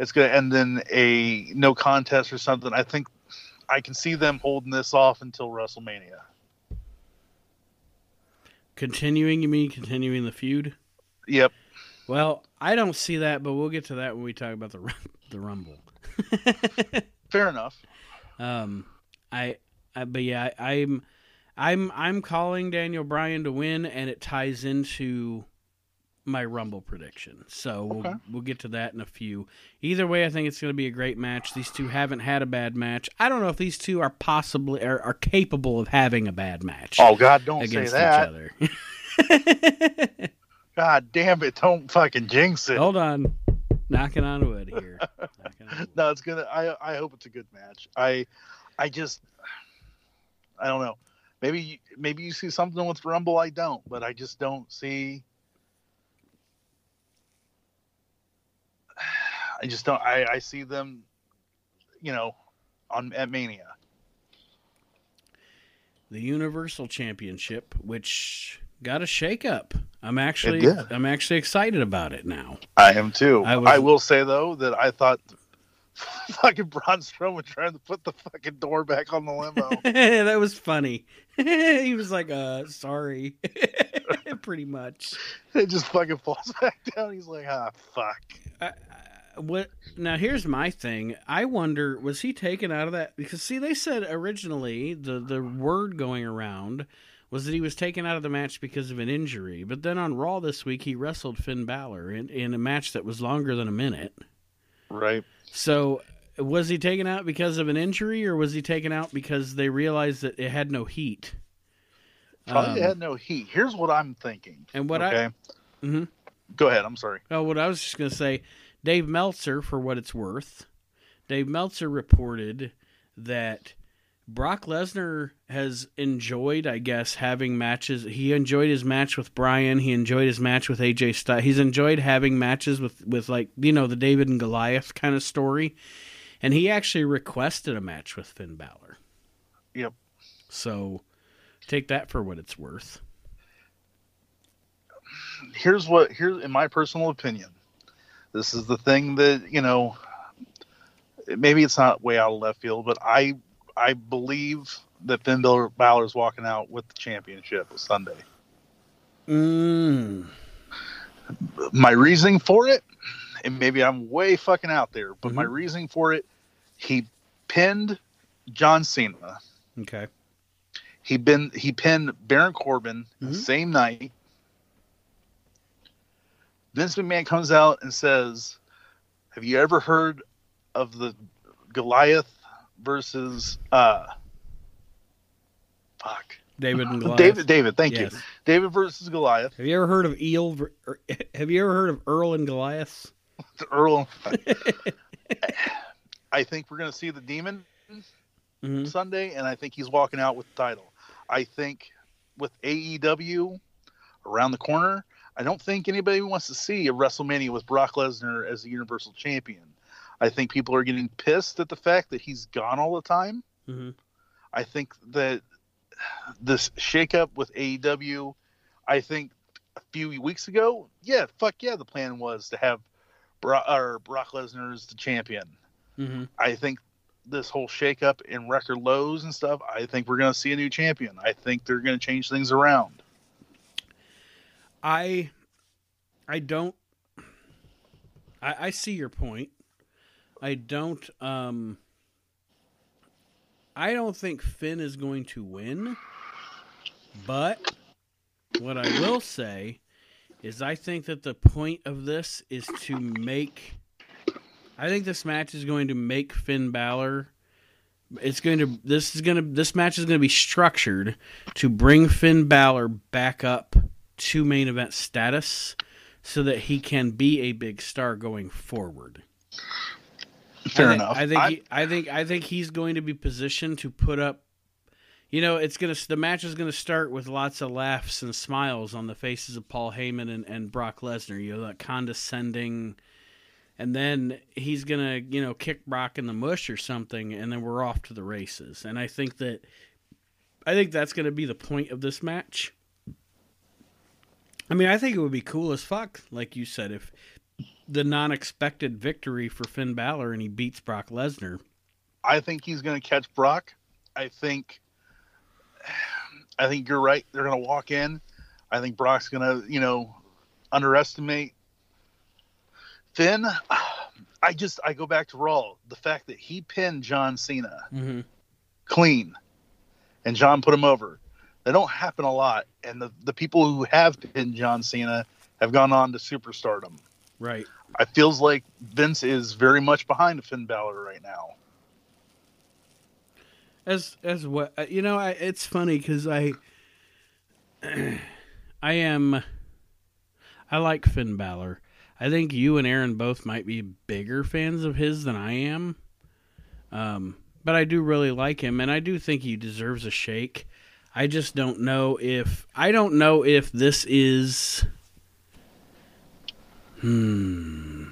It's 0.00 0.12
going 0.12 0.30
to 0.30 0.34
end 0.34 0.54
in 0.54 0.82
a 0.90 1.52
no 1.54 1.74
contest 1.74 2.32
or 2.32 2.38
something. 2.38 2.72
I 2.72 2.82
think 2.82 3.06
I 3.68 3.82
can 3.82 3.92
see 3.92 4.14
them 4.14 4.38
holding 4.38 4.70
this 4.70 4.94
off 4.94 5.20
until 5.20 5.50
WrestleMania. 5.50 6.20
Continuing, 8.76 9.42
you 9.42 9.48
mean 9.48 9.70
continuing 9.70 10.24
the 10.24 10.32
feud? 10.32 10.74
Yep. 11.28 11.52
Well, 12.08 12.42
I 12.62 12.76
don't 12.76 12.96
see 12.96 13.18
that, 13.18 13.42
but 13.42 13.52
we'll 13.52 13.68
get 13.68 13.84
to 13.86 13.96
that 13.96 14.14
when 14.14 14.24
we 14.24 14.32
talk 14.32 14.54
about 14.54 14.72
the 14.72 14.92
the 15.30 15.38
Rumble. 15.38 15.76
Fair 17.30 17.50
enough. 17.50 17.76
Um, 18.38 18.86
I 19.30 19.58
Uh, 19.94 20.06
but 20.06 20.22
yeah, 20.22 20.48
I, 20.58 20.72
I'm 20.72 21.02
I'm 21.58 21.92
I'm 21.94 22.22
calling 22.22 22.70
Daniel 22.70 23.04
Bryan 23.04 23.44
to 23.44 23.52
win, 23.52 23.84
and 23.84 24.08
it 24.08 24.22
ties 24.22 24.64
into 24.64 25.44
my 26.24 26.44
Rumble 26.44 26.80
prediction. 26.80 27.44
So 27.48 27.84
we'll, 27.84 27.98
Okay. 28.06 28.14
we'll 28.30 28.42
get 28.42 28.58
to 28.60 28.68
that 28.68 28.92
in 28.94 29.00
a 29.00 29.06
few. 29.06 29.46
Either 29.82 30.06
way, 30.06 30.24
I 30.24 30.28
think 30.30 30.46
it's 30.48 30.60
going 30.60 30.70
to 30.70 30.76
be 30.76 30.86
a 30.86 30.90
great 30.90 31.16
match. 31.18 31.54
These 31.54 31.70
two 31.70 31.88
haven't 31.88 32.20
had 32.20 32.42
a 32.42 32.46
bad 32.46 32.76
match. 32.76 33.08
I 33.18 33.28
don't 33.28 33.40
know 33.40 33.48
if 33.48 33.56
these 33.56 33.78
two 33.78 34.00
are 34.00 34.10
possibly 34.10 34.82
are, 34.84 35.00
are 35.02 35.14
capable 35.14 35.80
of 35.80 35.88
having 35.88 36.28
a 36.28 36.32
bad 36.32 36.62
match 36.62 36.98
Oh 37.00 37.16
God, 37.16 37.44
don't 37.44 37.66
say 37.66 37.86
that. 37.88 38.22
each 38.22 38.28
other. 38.28 38.50
God 40.76 41.12
damn 41.12 41.42
it! 41.42 41.56
Don't 41.56 41.90
fucking 41.90 42.28
jinx 42.28 42.68
it. 42.70 42.78
Hold 42.78 42.96
on, 42.96 43.34
knocking 43.88 44.24
on 44.24 44.48
wood 44.48 44.68
here. 44.78 44.98
On 45.18 45.78
wood. 45.78 45.88
No, 45.96 46.10
it's 46.10 46.20
gonna. 46.22 46.42
I 46.50 46.74
I 46.80 46.96
hope 46.96 47.12
it's 47.14 47.26
a 47.26 47.28
good 47.30 47.46
match. 47.52 47.88
I 47.96 48.24
I 48.78 48.88
just 48.88 49.20
I 50.58 50.68
don't 50.68 50.80
know. 50.80 50.96
Maybe 51.42 51.80
maybe 51.98 52.22
you 52.22 52.32
see 52.32 52.50
something 52.50 52.84
with 52.86 53.04
Rumble. 53.04 53.36
I 53.38 53.50
don't, 53.50 53.82
but 53.88 54.02
I 54.02 54.12
just 54.12 54.38
don't 54.38 54.70
see. 54.72 55.22
I 59.62 59.66
just 59.66 59.84
don't. 59.84 60.00
I 60.00 60.26
I 60.32 60.38
see 60.38 60.62
them, 60.62 61.02
you 62.00 62.12
know, 62.12 62.34
on 62.90 63.12
at 63.12 63.30
Mania. 63.30 63.66
the 66.10 66.20
Universal 66.20 66.88
Championship, 66.88 67.74
which 67.82 68.60
got 68.82 69.02
a 69.02 69.06
shakeup. 69.06 69.72
I'm 70.02 70.18
actually. 70.18 70.66
I'm 70.90 71.04
actually 71.06 71.36
excited 71.36 71.82
about 71.82 72.12
it 72.12 72.24
now. 72.26 72.58
I 72.76 72.94
am 72.94 73.12
too. 73.12 73.44
I 73.44 73.54
I, 73.54 73.78
will 73.78 73.98
say 73.98 74.24
though 74.24 74.54
that 74.56 74.78
I 74.78 74.90
thought 74.90 75.20
fucking 75.94 76.66
Braun 76.66 77.00
Strowman 77.00 77.44
trying 77.44 77.72
to 77.72 77.78
put 77.78 78.02
the 78.04 78.12
fucking 78.12 78.54
door 78.54 78.84
back 78.84 79.12
on 79.12 79.26
the 79.26 79.32
limo. 79.32 79.70
that 79.84 80.38
was 80.40 80.58
funny. 80.58 81.04
he 81.36 81.94
was 81.94 82.10
like, 82.10 82.30
"Uh, 82.30 82.66
sorry," 82.66 83.34
pretty 84.42 84.64
much. 84.64 85.14
it 85.54 85.66
just 85.66 85.86
fucking 85.86 86.18
falls 86.18 86.52
back 86.60 86.78
down. 86.96 87.14
He's 87.14 87.26
like, 87.26 87.46
ah, 87.48 87.70
fuck. 87.94 88.20
What 89.36 89.70
now? 89.96 90.16
Here's 90.16 90.46
my 90.46 90.70
thing. 90.70 91.16
I 91.28 91.44
wonder 91.44 91.98
was 91.98 92.20
he 92.20 92.32
taken 92.32 92.70
out 92.72 92.86
of 92.86 92.92
that 92.92 93.16
because 93.16 93.42
see 93.42 93.58
they 93.58 93.74
said 93.74 94.02
originally 94.08 94.94
the 94.94 95.20
the 95.20 95.40
word 95.42 95.96
going 95.96 96.24
around 96.24 96.86
was 97.30 97.44
that 97.44 97.52
he 97.52 97.60
was 97.60 97.74
taken 97.76 98.04
out 98.06 98.16
of 98.16 98.22
the 98.24 98.28
match 98.28 98.60
because 98.60 98.90
of 98.90 98.98
an 98.98 99.08
injury, 99.08 99.62
but 99.62 99.82
then 99.82 99.96
on 99.98 100.14
Raw 100.14 100.40
this 100.40 100.64
week 100.64 100.82
he 100.82 100.96
wrestled 100.96 101.38
Finn 101.38 101.64
Balor 101.64 102.10
in, 102.12 102.28
in 102.28 102.54
a 102.54 102.58
match 102.58 102.92
that 102.92 103.04
was 103.04 103.20
longer 103.20 103.54
than 103.54 103.68
a 103.68 103.72
minute. 103.72 104.12
Right. 104.88 105.22
So 105.52 106.02
was 106.36 106.68
he 106.68 106.76
taken 106.78 107.06
out 107.06 107.24
because 107.24 107.58
of 107.58 107.68
an 107.68 107.76
injury 107.76 108.26
or 108.26 108.34
was 108.34 108.52
he 108.52 108.62
taken 108.62 108.90
out 108.90 109.12
because 109.12 109.54
they 109.54 109.68
realized 109.68 110.22
that 110.22 110.40
it 110.40 110.50
had 110.50 110.72
no 110.72 110.84
heat? 110.84 111.34
Probably 112.48 112.80
Um, 112.82 112.88
had 112.88 112.98
no 112.98 113.14
heat. 113.14 113.46
Here's 113.48 113.76
what 113.76 113.90
I'm 113.90 114.14
thinking. 114.14 114.66
and 114.74 114.88
what 114.90 115.00
okay. 115.02 115.26
I 115.26 115.86
Mhm. 115.86 116.08
Go 116.56 116.66
ahead. 116.68 116.84
I'm 116.84 116.96
sorry. 116.96 117.20
Oh, 117.30 117.44
what 117.44 117.58
I 117.58 117.68
was 117.68 117.80
just 117.80 117.96
going 117.96 118.10
to 118.10 118.16
say, 118.16 118.42
Dave 118.82 119.06
Meltzer, 119.06 119.62
for 119.62 119.78
what 119.78 119.98
it's 119.98 120.14
worth, 120.14 120.66
Dave 121.28 121.46
Meltzer 121.46 121.88
reported 121.88 122.72
that 123.16 123.74
Brock 124.26 124.66
Lesnar 124.66 125.32
has 125.48 125.88
enjoyed, 125.96 126.66
I 126.66 126.78
guess, 126.78 127.16
having 127.16 127.58
matches. 127.58 128.04
He 128.04 128.32
enjoyed 128.32 128.68
his 128.68 128.84
match 128.84 129.16
with 129.16 129.34
Bryan. 129.34 129.80
He 129.80 129.92
enjoyed 129.92 130.26
his 130.26 130.40
match 130.40 130.68
with 130.68 130.78
AJ 130.78 131.16
Styles. 131.16 131.44
He's 131.44 131.58
enjoyed 131.58 131.98
having 131.98 132.38
matches 132.38 132.80
with, 132.80 133.04
with 133.06 133.28
like, 133.28 133.48
you 133.56 133.72
know, 133.72 133.86
the 133.86 133.96
David 133.96 134.28
and 134.28 134.40
Goliath 134.40 134.94
kind 134.94 135.14
of 135.14 135.22
story. 135.22 135.74
And 136.40 136.54
he 136.54 136.70
actually 136.70 137.04
requested 137.04 137.76
a 137.76 137.80
match 137.80 138.16
with 138.16 138.28
Finn 138.28 138.56
Balor. 138.56 138.98
Yep. 139.74 139.94
So 140.48 141.02
take 141.66 141.88
that 141.88 142.08
for 142.08 142.22
what 142.22 142.38
it's 142.38 142.58
worth. 142.58 143.00
Here's 145.54 145.88
what. 145.88 146.12
Here's 146.12 146.42
in 146.42 146.50
my 146.50 146.68
personal 146.68 147.08
opinion. 147.08 147.50
This 148.32 148.54
is 148.54 148.66
the 148.66 148.78
thing 148.78 149.16
that 149.16 149.50
you 149.50 149.60
know. 149.60 149.96
Maybe 151.26 151.62
it's 151.62 151.78
not 151.78 152.02
way 152.02 152.18
out 152.18 152.32
of 152.32 152.40
left 152.40 152.60
field, 152.60 152.86
but 152.86 152.98
I 153.02 153.34
I 153.76 153.92
believe 153.94 154.76
that 155.04 155.22
Finn 155.22 155.42
Balor 155.42 155.70
Balor's 155.70 156.14
walking 156.14 156.44
out 156.44 156.70
with 156.70 156.86
the 156.88 156.94
championship 156.94 157.68
Sunday. 157.76 158.16
Mm. 159.28 160.26
my 161.72 161.90
reasoning 161.90 162.38
for 162.40 162.66
it, 162.66 162.82
and 163.44 163.58
maybe 163.58 163.84
I'm 163.84 164.10
way 164.10 164.34
fucking 164.34 164.70
out 164.70 164.92
there, 164.92 165.14
but 165.14 165.32
my 165.32 165.44
Mhm. 165.44 165.52
reasoning 165.52 165.88
for 165.88 166.12
it, 166.12 166.24
he 166.76 167.06
pinned 167.46 167.98
John 168.52 168.82
Cena. 168.82 169.38
Okay. 169.78 170.08
He 171.02 171.16
been 171.16 171.50
he 171.54 171.70
pinned 171.72 172.12
Baron 172.26 172.52
Corbin 172.52 173.06
the 173.20 173.28
Mhm. 173.28 173.34
same 173.34 173.70
night. 173.70 174.10
Vince 176.74 176.96
McMahon 176.96 177.26
comes 177.26 177.50
out 177.50 177.78
and 177.82 177.92
says, 177.92 178.58
"Have 179.30 179.44
you 179.44 179.58
ever 179.58 179.80
heard 179.80 180.22
of 180.74 180.96
the 180.96 181.14
Goliath 181.72 182.30
versus 182.80 183.58
uh 183.72 184.06
fuck 186.02 186.36
David 186.58 186.88
and 186.88 187.00
Goliath. 187.00 187.18
David 187.18 187.46
David? 187.46 187.76
Thank 187.76 187.94
Yes. 187.94 188.12
you, 188.12 188.18
David 188.44 188.72
versus 188.72 189.08
Goliath." 189.08 189.56
Have 189.56 189.66
you 189.66 189.76
ever 189.76 189.86
heard 189.86 190.06
of 190.06 190.20
Eel? 190.20 190.56
Have 191.34 191.50
you 191.50 191.62
ever 191.62 191.72
heard 191.72 191.90
of 191.90 192.00
Earl 192.06 192.34
and 192.34 192.46
Goliath? 192.46 193.12
Earl. 193.72 194.08
I 196.32 196.44
think 196.44 196.70
we're 196.70 196.78
going 196.78 196.90
to 196.90 196.96
see 196.96 197.10
the 197.10 197.20
Demon 197.20 197.64
hmm 198.62 198.84
Sunday, 198.84 199.34
and 199.34 199.46
I 199.46 199.56
think 199.56 199.74
he's 199.74 199.90
walking 199.90 200.20
out 200.20 200.36
with 200.36 200.46
the 200.46 200.54
title. 200.54 200.92
I 201.28 201.44
think 201.44 201.88
with 202.38 202.52
AEW 202.62 203.58
around 204.26 204.52
the 204.52 204.58
corner, 204.58 205.04
I 205.36 205.42
don't 205.42 205.60
think 205.60 205.88
anybody 205.88 206.20
wants 206.20 206.46
to 206.48 206.54
see 206.54 206.88
a 206.88 206.92
WrestleMania 206.92 207.50
with 207.50 207.66
Brock 207.66 207.94
Lesnar 207.94 208.46
as 208.46 208.62
the 208.62 208.70
Universal 208.70 209.12
Champion. 209.12 209.62
I 210.20 210.28
think 210.28 210.50
people 210.50 210.74
are 210.74 210.82
getting 210.82 211.08
pissed 211.08 211.60
at 211.60 211.68
the 211.68 211.76
fact 211.76 212.10
that 212.10 212.20
he's 212.20 212.46
gone 212.46 212.78
all 212.78 212.94
the 212.94 213.02
time. 213.02 213.42
hmm 213.66 213.90
I 214.52 214.64
think 214.64 214.94
that 215.12 215.42
this 216.40 216.70
shakeup 216.70 217.30
with 217.36 217.54
AEW, 217.54 218.34
I 218.88 219.00
think 219.00 219.30
a 219.76 219.80
few 219.92 220.20
weeks 220.20 220.48
ago, 220.48 220.88
yeah, 221.02 221.26
fuck 221.38 221.54
yeah, 221.60 221.76
the 221.76 221.84
plan 221.84 222.18
was 222.18 222.48
to 222.50 222.56
have 222.56 222.80
Brock, 223.40 223.64
or 223.68 224.00
Brock 224.00 224.32
Lesnar 224.32 224.74
as 224.74 224.86
the 224.86 224.96
champion. 224.96 225.44
hmm 225.96 226.24
I 226.38 226.54
think 226.56 226.80
this 227.26 227.48
whole 227.48 227.68
shakeup 227.68 228.22
in 228.22 228.48
record 228.48 228.78
lows 228.78 229.24
and 229.24 229.34
stuff, 229.34 229.60
I 229.72 229.86
think 229.86 230.08
we're 230.08 230.16
going 230.16 230.32
to 230.32 230.38
see 230.38 230.52
a 230.52 230.56
new 230.56 230.70
champion. 230.70 231.16
I 231.22 231.32
think 231.32 231.64
they're 231.64 231.78
going 231.78 231.98
to 231.98 232.04
change 232.04 232.28
things 232.28 232.50
around. 232.50 232.99
I, 234.82 235.30
I 236.28 236.38
don't. 236.38 236.74
I, 238.42 238.54
I 238.58 238.70
see 238.70 238.92
your 238.92 239.08
point. 239.08 239.50
I 240.40 240.54
don't. 240.54 241.08
Um. 241.20 241.78
I 243.76 243.92
don't 243.92 244.16
think 244.16 244.42
Finn 244.42 244.80
is 244.80 244.96
going 244.96 245.24
to 245.26 245.44
win, 245.44 245.96
but 247.26 247.74
what 248.58 248.76
I 248.76 249.00
will 249.00 249.20
say 249.20 249.80
is 250.42 250.60
I 250.60 250.74
think 250.74 251.06
that 251.06 251.22
the 251.22 251.34
point 251.34 251.80
of 251.84 252.04
this 252.04 252.42
is 252.50 252.66
to 252.80 252.98
make. 252.98 253.74
I 254.76 254.88
think 254.88 255.04
this 255.04 255.24
match 255.24 255.54
is 255.54 255.64
going 255.64 255.88
to 255.88 255.94
make 255.94 256.32
Finn 256.32 256.70
Balor. 256.70 257.28
It's 258.20 258.40
going 258.40 258.58
to. 258.58 258.78
This 258.82 259.14
is 259.14 259.22
going 259.22 259.36
to. 259.36 259.42
This 259.42 259.74
match 259.74 259.98
is 259.98 260.04
going 260.04 260.18
to 260.18 260.22
be 260.22 260.28
structured 260.28 261.16
to 261.54 261.68
bring 261.68 262.08
Finn 262.08 262.48
Balor 262.48 262.88
back 262.88 263.44
up 263.44 263.76
to 264.20 264.44
main 264.44 264.68
event 264.68 264.92
status, 264.94 265.74
so 266.22 266.42
that 266.44 266.58
he 266.60 266.78
can 266.80 267.10
be 267.10 267.40
a 267.40 267.52
big 267.52 267.80
star 267.82 268.14
going 268.16 268.48
forward. 268.50 269.22
Fair 270.68 270.86
I 270.86 270.90
think, 270.90 271.02
enough. 271.02 271.16
I 271.16 271.26
think. 271.26 271.40
I- 271.40 271.50
he, 271.50 271.62
I 271.70 271.86
think. 271.86 272.08
I 272.08 272.24
think 272.24 272.44
he's 272.44 272.70
going 272.70 272.94
to 272.94 273.00
be 273.00 273.14
positioned 273.14 273.78
to 273.78 273.90
put 273.90 274.18
up. 274.18 274.42
You 275.30 275.40
know, 275.40 275.56
it's 275.56 275.76
gonna. 275.76 275.94
The 276.08 276.16
match 276.16 276.44
is 276.44 276.54
gonna 276.54 276.72
start 276.72 277.10
with 277.10 277.28
lots 277.28 277.60
of 277.60 277.70
laughs 277.70 278.22
and 278.22 278.34
smiles 278.34 278.94
on 278.94 279.06
the 279.06 279.14
faces 279.14 279.56
of 279.56 279.68
Paul 279.68 279.92
Heyman 279.92 280.28
and, 280.28 280.44
and 280.44 280.70
Brock 280.72 281.00
Lesnar. 281.00 281.42
You 281.42 281.56
know, 281.56 281.66
that 281.66 281.78
condescending, 281.78 282.96
and 283.78 283.94
then 283.94 284.38
he's 284.56 284.84
gonna, 284.84 285.20
you 285.28 285.40
know, 285.40 285.54
kick 285.54 285.86
Brock 285.86 286.18
in 286.18 286.26
the 286.26 286.32
mush 286.32 286.68
or 286.68 286.76
something, 286.76 287.32
and 287.32 287.50
then 287.50 287.62
we're 287.62 287.82
off 287.84 288.02
to 288.02 288.14
the 288.14 288.24
races. 288.24 288.84
And 288.84 288.98
I 288.98 289.06
think 289.06 289.38
that, 289.38 289.60
I 290.66 290.74
think 290.74 290.90
that's 290.90 291.12
gonna 291.12 291.30
be 291.30 291.44
the 291.46 291.54
point 291.54 291.90
of 291.90 292.00
this 292.00 292.22
match. 292.22 292.74
I 294.70 294.74
mean, 294.74 294.88
I 294.88 294.98
think 294.98 295.16
it 295.16 295.20
would 295.20 295.32
be 295.32 295.40
cool 295.40 295.72
as 295.72 295.82
fuck, 295.82 296.20
like 296.30 296.54
you 296.56 296.64
said, 296.64 296.92
if 296.92 297.12
the 297.88 298.04
non-expected 298.04 298.96
victory 298.98 299.48
for 299.48 299.64
Finn 299.64 299.94
Balor 299.94 300.32
and 300.32 300.40
he 300.40 300.48
beats 300.48 300.78
Brock 300.80 301.08
Lesnar. 301.10 301.58
I 302.22 302.40
think 302.40 302.64
he's 302.64 302.80
going 302.82 303.00
to 303.00 303.06
catch 303.06 303.32
Brock. 303.34 303.74
I 304.14 304.28
think. 304.28 304.80
I 306.58 306.68
think 306.68 306.88
you're 306.88 307.00
right. 307.00 307.24
They're 307.32 307.44
going 307.44 307.62
to 307.62 307.66
walk 307.68 307.90
in. 307.90 308.20
I 308.70 308.80
think 308.80 308.96
Brock's 308.96 309.28
going 309.28 309.42
to, 309.62 309.70
you 309.72 309.80
know, 309.80 310.14
underestimate 310.70 311.54
Finn. 313.14 313.46
I 314.42 314.54
just 314.54 314.80
I 314.84 314.94
go 314.94 315.06
back 315.06 315.28
to 315.28 315.36
Raw. 315.36 315.74
The 315.88 315.96
fact 315.96 316.26
that 316.28 316.38
he 316.38 316.62
pinned 316.62 317.02
John 317.02 317.36
Cena 317.36 317.84
Mm-hmm. 317.92 318.20
clean. 318.86 319.34
and 320.24 320.34
John 320.36 320.62
put 320.62 320.72
him 320.74 320.84
over. 320.84 321.19
They 321.64 321.72
don't 321.72 321.90
happen 321.90 322.24
a 322.24 322.32
lot, 322.32 322.66
and 322.84 323.00
the 323.00 323.10
the 323.24 323.32
people 323.32 323.72
who 323.72 323.84
have 323.84 324.18
pinned 324.20 324.54
John 324.54 324.82
Cena 324.82 325.26
have 325.60 325.72
gone 325.72 325.92
on 325.92 326.12
to 326.12 326.18
superstardom. 326.18 326.98
Right. 327.38 327.66
I 327.98 328.04
feels 328.04 328.40
like 328.40 328.64
Vince 328.80 329.22
is 329.22 329.52
very 329.52 329.80
much 329.80 330.06
behind 330.06 330.44
Finn 330.44 330.66
Balor 330.66 331.02
right 331.02 331.22
now. 331.22 331.54
As 333.86 334.16
as 334.22 334.46
what 334.46 334.72
uh, 334.78 334.86
you 334.88 335.02
know, 335.02 335.18
I, 335.18 335.30
it's 335.30 335.66
funny 335.66 335.98
because 335.98 336.26
I 336.26 336.52
I 337.82 338.92
am 338.92 339.42
I 340.70 340.78
like 340.78 341.04
Finn 341.06 341.36
Balor. 341.36 341.80
I 342.20 342.28
think 342.28 342.52
you 342.52 342.76
and 342.76 342.86
Aaron 342.86 343.14
both 343.14 343.46
might 343.46 343.66
be 343.66 343.80
bigger 343.80 344.44
fans 344.44 344.84
of 344.84 344.96
his 344.96 345.24
than 345.24 345.36
I 345.36 345.52
am. 345.52 345.96
Um, 346.92 347.36
but 347.64 347.74
I 347.74 347.84
do 347.84 348.02
really 348.02 348.30
like 348.30 348.60
him, 348.60 348.80
and 348.80 348.90
I 348.90 349.00
do 349.00 349.18
think 349.18 349.42
he 349.42 349.56
deserves 349.56 350.04
a 350.04 350.10
shake. 350.10 350.66
I 351.14 351.26
just 351.26 351.54
don't 351.54 351.80
know 351.80 352.18
if 352.20 352.66
I 352.74 352.92
don't 352.92 353.18
know 353.18 353.44
if 353.44 353.72
this 353.72 354.04
is. 354.04 354.84
Hmm. 357.00 358.08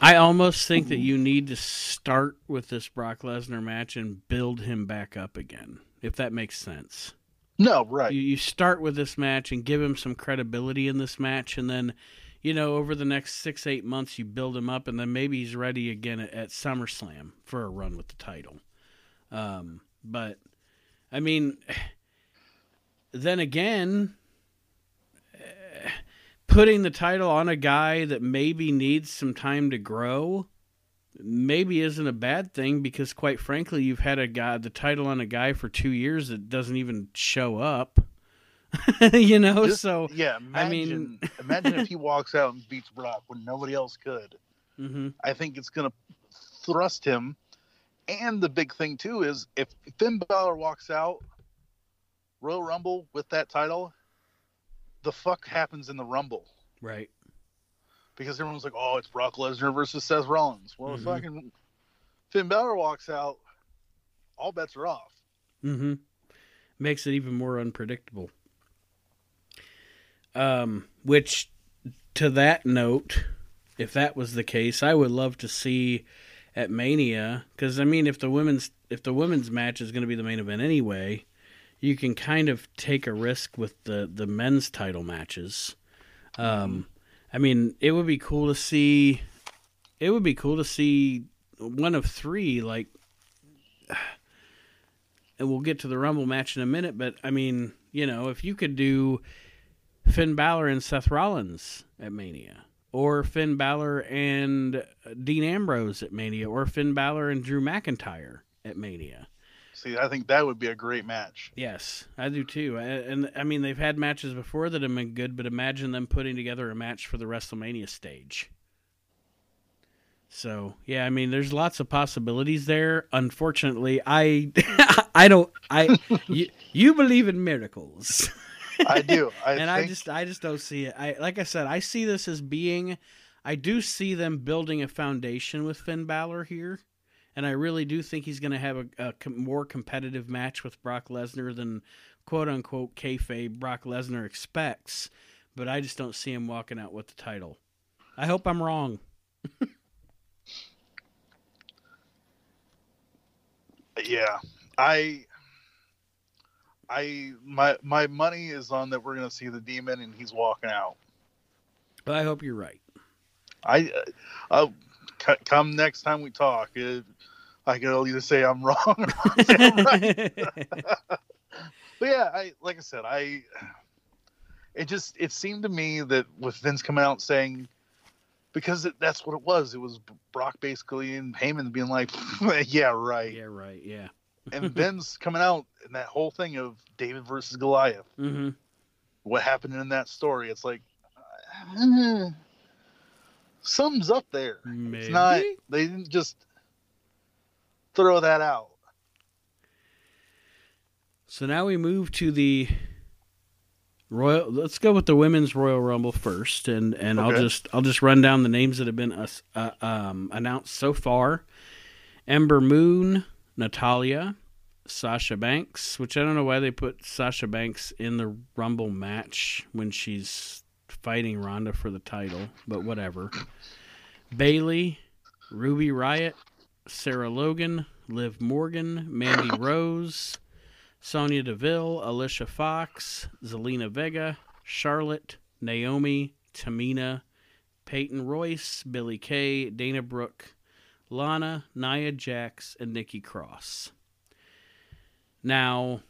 I 0.00 0.16
almost 0.16 0.68
think 0.68 0.88
that 0.88 0.98
you 0.98 1.16
need 1.16 1.46
to 1.48 1.56
start 1.56 2.36
with 2.46 2.68
this 2.68 2.86
Brock 2.88 3.20
Lesnar 3.20 3.62
match 3.62 3.96
and 3.96 4.26
build 4.28 4.60
him 4.60 4.84
back 4.86 5.16
up 5.16 5.36
again, 5.36 5.80
if 6.02 6.16
that 6.16 6.32
makes 6.32 6.58
sense. 6.58 7.14
No, 7.58 7.86
right. 7.86 8.12
You, 8.12 8.20
you 8.20 8.36
start 8.36 8.82
with 8.82 8.94
this 8.94 9.16
match 9.16 9.50
and 9.52 9.64
give 9.64 9.80
him 9.80 9.96
some 9.96 10.14
credibility 10.14 10.86
in 10.86 10.98
this 10.98 11.18
match, 11.18 11.56
and 11.56 11.70
then, 11.70 11.94
you 12.42 12.52
know, 12.52 12.76
over 12.76 12.94
the 12.94 13.06
next 13.06 13.36
six, 13.36 13.66
eight 13.66 13.84
months, 13.84 14.18
you 14.18 14.26
build 14.26 14.56
him 14.56 14.68
up, 14.68 14.86
and 14.86 15.00
then 15.00 15.12
maybe 15.12 15.38
he's 15.38 15.56
ready 15.56 15.90
again 15.90 16.20
at, 16.20 16.34
at 16.34 16.48
SummerSlam 16.50 17.32
for 17.42 17.62
a 17.62 17.70
run 17.70 17.96
with 17.96 18.08
the 18.08 18.16
title. 18.16 18.60
Um, 19.32 19.80
but, 20.04 20.38
I 21.16 21.20
mean, 21.20 21.56
then 23.12 23.40
again, 23.40 24.16
putting 26.46 26.82
the 26.82 26.90
title 26.90 27.30
on 27.30 27.48
a 27.48 27.56
guy 27.56 28.04
that 28.04 28.20
maybe 28.20 28.70
needs 28.70 29.10
some 29.10 29.32
time 29.32 29.70
to 29.70 29.78
grow 29.78 30.46
maybe 31.18 31.80
isn't 31.80 32.06
a 32.06 32.12
bad 32.12 32.52
thing 32.52 32.82
because 32.82 33.14
quite 33.14 33.40
frankly 33.40 33.82
you've 33.82 34.00
had 34.00 34.18
a 34.18 34.26
guy 34.26 34.58
the 34.58 34.68
title 34.68 35.06
on 35.06 35.18
a 35.18 35.24
guy 35.24 35.54
for 35.54 35.66
two 35.70 35.88
years 35.88 36.28
that 36.28 36.50
doesn't 36.50 36.76
even 36.76 37.08
show 37.14 37.56
up 37.56 37.98
you 39.14 39.38
know 39.38 39.64
Just- 39.66 39.80
so 39.80 40.08
yeah, 40.12 40.36
imagine, 40.36 40.54
I 40.54 40.68
mean- 40.68 41.20
imagine 41.40 41.74
if 41.80 41.88
he 41.88 41.96
walks 41.96 42.34
out 42.34 42.52
and 42.52 42.68
beats 42.68 42.90
Brock 42.90 43.22
when 43.28 43.42
nobody 43.46 43.72
else 43.72 43.96
could. 43.96 44.34
hmm 44.76 45.08
I 45.24 45.32
think 45.32 45.56
it's 45.56 45.70
going 45.70 45.90
to 45.90 45.96
thrust 46.66 47.02
him. 47.02 47.36
And 48.08 48.40
the 48.40 48.48
big 48.48 48.74
thing 48.74 48.96
too 48.96 49.22
is 49.22 49.46
if 49.56 49.68
Finn 49.98 50.18
Balor 50.28 50.56
walks 50.56 50.90
out 50.90 51.18
Royal 52.40 52.62
Rumble 52.62 53.08
with 53.12 53.28
that 53.30 53.48
title, 53.48 53.92
the 55.02 55.12
fuck 55.12 55.46
happens 55.46 55.88
in 55.88 55.96
the 55.96 56.04
Rumble? 56.04 56.46
right 56.82 57.10
Because 58.16 58.40
everyone's 58.40 58.64
like, 58.64 58.74
"Oh, 58.76 58.96
it's 58.96 59.08
Brock 59.08 59.34
Lesnar 59.34 59.74
versus 59.74 60.04
Seth 60.04 60.26
Rollins." 60.26 60.76
Well, 60.78 60.94
if 60.94 61.00
Mhm. 61.00 61.04
fucking 61.04 61.52
Finn 62.30 62.48
Balor 62.48 62.76
walks 62.76 63.08
out, 63.08 63.38
all 64.36 64.52
bets 64.52 64.76
are 64.76 64.86
off. 64.86 65.12
Mm 65.64 65.78
hmm 65.78 65.94
makes 66.78 67.06
it 67.06 67.12
even 67.12 67.32
more 67.32 67.58
unpredictable 67.58 68.30
um 70.34 70.86
which 71.02 71.48
to 72.12 72.28
that 72.28 72.66
note 72.66 73.24
if 73.78 73.94
that 73.94 74.14
was 74.14 74.34
the 74.34 74.44
case 74.44 74.82
i 74.82 74.92
would 74.92 75.10
love 75.10 75.38
to 75.38 75.48
see 75.48 76.04
at 76.56 76.70
mania 76.70 77.44
because 77.54 77.78
i 77.78 77.84
mean 77.84 78.06
if 78.06 78.18
the 78.18 78.30
women's 78.30 78.70
if 78.90 79.02
the 79.02 79.12
women's 79.12 79.50
match 79.50 79.80
is 79.80 79.92
going 79.92 80.00
to 80.00 80.06
be 80.06 80.14
the 80.14 80.22
main 80.22 80.40
event 80.40 80.60
anyway 80.60 81.24
you 81.80 81.96
can 81.96 82.14
kind 82.14 82.48
of 82.48 82.74
take 82.76 83.06
a 83.06 83.12
risk 83.12 83.58
with 83.58 83.74
the 83.84 84.10
the 84.12 84.26
men's 84.26 84.70
title 84.70 85.04
matches. 85.04 85.76
Um 86.38 86.86
i 87.32 87.38
mean 87.38 87.74
it 87.80 87.92
would 87.92 88.06
be 88.06 88.18
cool 88.18 88.48
to 88.48 88.54
see 88.54 89.20
it 90.00 90.10
would 90.10 90.22
be 90.22 90.34
cool 90.34 90.56
to 90.56 90.64
see 90.64 91.24
one 91.58 91.94
of 91.94 92.06
three 92.06 92.60
like 92.60 92.88
and 95.38 95.48
we'll 95.48 95.60
get 95.60 95.78
to 95.80 95.88
the 95.88 95.98
Rumble 95.98 96.26
match 96.26 96.56
in 96.56 96.62
a 96.62 96.66
minute, 96.66 96.96
but 96.96 97.14
I 97.22 97.30
mean, 97.30 97.74
you 97.92 98.06
know, 98.06 98.28
if 98.30 98.42
you 98.42 98.54
could 98.54 98.74
do 98.74 99.20
Finn 100.06 100.34
Balor 100.34 100.68
and 100.68 100.82
Seth 100.82 101.10
Rollins 101.10 101.84
at 102.00 102.10
Mania, 102.10 102.64
or 102.92 103.22
Finn 103.22 103.56
Balor 103.56 104.00
and 104.00 104.84
Dean 105.22 105.44
Ambrose 105.44 106.02
at 106.02 106.12
Mania, 106.12 106.48
or 106.48 106.66
Finn 106.66 106.94
Balor 106.94 107.30
and 107.30 107.42
Drew 107.42 107.60
McIntyre 107.60 108.40
at 108.64 108.76
Mania. 108.76 109.28
See, 109.76 109.98
I 109.98 110.08
think 110.08 110.28
that 110.28 110.46
would 110.46 110.58
be 110.58 110.68
a 110.68 110.74
great 110.74 111.04
match. 111.04 111.52
Yes, 111.54 112.06
I 112.16 112.30
do 112.30 112.44
too. 112.44 112.78
And, 112.78 113.24
and 113.24 113.32
I 113.36 113.44
mean, 113.44 113.60
they've 113.60 113.76
had 113.76 113.98
matches 113.98 114.32
before 114.32 114.70
that 114.70 114.80
have 114.80 114.94
been 114.94 115.12
good, 115.12 115.36
but 115.36 115.44
imagine 115.44 115.92
them 115.92 116.06
putting 116.06 116.34
together 116.34 116.70
a 116.70 116.74
match 116.74 117.06
for 117.06 117.18
the 117.18 117.26
WrestleMania 117.26 117.86
stage. 117.86 118.50
So 120.30 120.74
yeah, 120.86 121.04
I 121.04 121.10
mean, 121.10 121.30
there's 121.30 121.52
lots 121.52 121.78
of 121.78 121.90
possibilities 121.90 122.64
there. 122.64 123.06
Unfortunately, 123.12 124.00
I, 124.06 124.50
I 125.14 125.28
don't, 125.28 125.52
I, 125.70 125.98
you, 126.26 126.48
you 126.72 126.94
believe 126.94 127.28
in 127.28 127.44
miracles, 127.44 128.30
I 128.86 129.02
do. 129.02 129.32
I 129.46 129.52
and 129.52 129.60
think, 129.60 129.70
I 129.70 129.86
just, 129.86 130.08
I 130.08 130.24
just 130.24 130.42
don't 130.42 130.60
see 130.60 130.86
it. 130.86 130.94
I, 130.98 131.16
like 131.18 131.38
I 131.38 131.44
said, 131.44 131.66
I 131.66 131.78
see 131.78 132.04
this 132.04 132.28
as 132.28 132.40
being, 132.40 132.98
I 133.44 133.54
do 133.54 133.80
see 133.80 134.14
them 134.14 134.38
building 134.38 134.82
a 134.82 134.88
foundation 134.88 135.64
with 135.64 135.78
Finn 135.78 136.04
Balor 136.04 136.44
here, 136.44 136.80
and 137.34 137.46
I 137.46 137.50
really 137.50 137.84
do 137.84 138.02
think 138.02 138.24
he's 138.24 138.40
going 138.40 138.52
to 138.52 138.58
have 138.58 138.76
a, 138.76 138.86
a 138.98 139.12
com- 139.12 139.38
more 139.42 139.64
competitive 139.64 140.28
match 140.28 140.64
with 140.64 140.82
Brock 140.82 141.08
Lesnar 141.08 141.54
than 141.54 141.82
quote 142.24 142.48
unquote 142.48 142.96
kayfabe 142.96 143.58
Brock 143.58 143.84
Lesnar 143.84 144.26
expects. 144.26 145.10
But 145.54 145.68
I 145.68 145.80
just 145.80 145.96
don't 145.96 146.14
see 146.14 146.32
him 146.32 146.46
walking 146.48 146.78
out 146.78 146.92
with 146.92 147.06
the 147.06 147.14
title. 147.14 147.56
I 148.18 148.26
hope 148.26 148.46
I'm 148.46 148.62
wrong. 148.62 148.98
yeah. 154.04 154.38
I 154.78 155.24
I 156.88 157.32
my 157.44 157.76
my 157.82 158.06
money 158.06 158.48
is 158.48 158.70
on 158.70 158.90
that 158.90 159.02
we're 159.02 159.16
going 159.16 159.28
to 159.28 159.34
see 159.34 159.48
the 159.48 159.60
demon 159.60 160.00
and 160.00 160.14
he's 160.14 160.32
walking 160.32 160.70
out. 160.70 160.96
But 162.04 162.16
I 162.16 162.22
hope 162.22 162.42
you're 162.42 162.54
right. 162.54 162.80
I 163.64 163.92
uh, 164.50 164.68
c- 165.24 165.34
come 165.44 165.74
next 165.74 166.02
time 166.02 166.22
we 166.22 166.30
talk, 166.30 166.70
uh, 166.76 167.00
I 167.66 167.78
can 167.78 167.88
either 168.06 168.20
say 168.20 168.44
I'm 168.44 168.62
wrong 168.64 168.76
or 168.86 169.06
I'm 169.48 169.84
right. 169.84 170.32
But 171.98 172.08
yeah, 172.08 172.30
I 172.32 172.52
like 172.60 172.76
I 172.76 172.80
said, 172.80 173.04
I 173.04 173.42
it 174.74 174.86
just 174.86 175.16
it 175.18 175.32
seemed 175.32 175.62
to 175.62 175.68
me 175.68 176.02
that 176.02 176.26
with 176.38 176.56
Vince 176.56 176.82
coming 176.82 177.02
out 177.02 177.20
saying 177.22 177.68
because 178.52 178.84
it, 178.84 178.94
that's 179.00 179.26
what 179.26 179.34
it 179.34 179.42
was. 179.42 179.74
It 179.74 179.78
was 179.78 180.00
Brock 180.32 180.60
basically 180.60 181.16
and 181.16 181.34
Heyman 181.34 181.72
being 181.72 181.88
like, 181.88 182.10
"Yeah, 182.72 182.92
right," 182.94 183.32
yeah, 183.32 183.42
right. 183.42 183.82
Yeah. 183.82 184.08
And 184.52 184.72
Ben's 184.74 185.16
coming 185.16 185.42
out 185.42 185.66
and 185.84 185.94
that 185.94 186.06
whole 186.06 186.30
thing 186.30 186.56
of 186.56 186.76
David 186.96 187.24
versus 187.26 187.56
Goliath. 187.56 188.08
Mm-hmm. 188.18 188.50
What 189.22 189.42
happened 189.42 189.74
in 189.74 189.88
that 189.90 190.08
story? 190.08 190.50
It's 190.50 190.64
like 190.64 190.82
uh, 191.78 192.30
something's 193.60 194.10
up 194.10 194.26
there. 194.30 194.58
Maybe. 194.64 195.04
It's 195.04 195.12
not. 195.12 195.42
They 195.68 195.86
didn't 195.86 196.08
just 196.08 196.36
throw 197.94 198.20
that 198.20 198.40
out. 198.40 198.68
So 201.26 201.46
now 201.46 201.66
we 201.66 201.76
move 201.76 202.12
to 202.12 202.30
the 202.30 202.68
Royal. 204.08 204.50
Let's 204.50 204.78
go 204.78 204.92
with 204.92 205.06
the 205.06 205.16
women's 205.16 205.56
Royal 205.56 205.80
Rumble 205.80 206.12
first, 206.12 206.68
and 206.68 206.94
and 206.94 207.20
I'll 207.20 207.32
just 207.32 207.66
I'll 207.72 207.82
just 207.82 208.02
run 208.02 208.20
down 208.20 208.44
the 208.44 208.48
names 208.48 208.78
that 208.78 208.86
have 208.86 208.94
been 208.94 209.12
uh, 209.12 209.26
uh, 209.56 209.70
um, 209.82 210.30
announced 210.32 210.72
so 210.74 210.92
far: 210.92 211.44
Ember 212.28 212.60
Moon, 212.60 213.24
Natalya, 213.56 214.36
Sasha 214.86 215.36
Banks. 215.36 215.98
Which 215.98 216.16
I 216.16 216.20
don't 216.20 216.34
know 216.34 216.44
why 216.44 216.60
they 216.60 216.70
put 216.70 217.04
Sasha 217.04 217.46
Banks 217.46 217.92
in 217.98 218.16
the 218.16 218.36
Rumble 218.56 218.90
match 218.90 219.66
when 219.72 219.90
she's 219.90 220.62
fighting 220.88 221.40
Ronda 221.40 221.72
for 221.72 221.90
the 221.90 221.98
title, 221.98 222.48
but 222.66 222.84
whatever. 222.84 223.30
Bayley, 224.36 224.98
Ruby 225.50 225.88
Riott, 225.88 226.34
Sarah 226.88 227.30
Logan, 227.30 227.86
Liv 228.08 228.40
Morgan, 228.40 229.06
Mandy 229.08 229.56
Rose. 229.56 230.38
Sonya 231.06 231.44
Deville, 231.44 232.00
Alicia 232.02 232.46
Fox, 232.46 233.28
Zelina 233.44 233.88
Vega, 233.88 234.38
Charlotte, 234.64 235.36
Naomi, 235.60 236.34
Tamina, 236.52 237.22
Peyton 237.84 238.26
Royce, 238.26 238.82
Billie 238.82 239.16
Kay, 239.16 239.70
Dana 239.70 240.02
Brooke, 240.02 240.55
Lana, 241.10 241.64
Nia 241.74 242.12
Jax, 242.12 242.76
and 242.80 242.92
Nikki 242.92 243.20
Cross. 243.20 243.92
Now, 245.42 246.00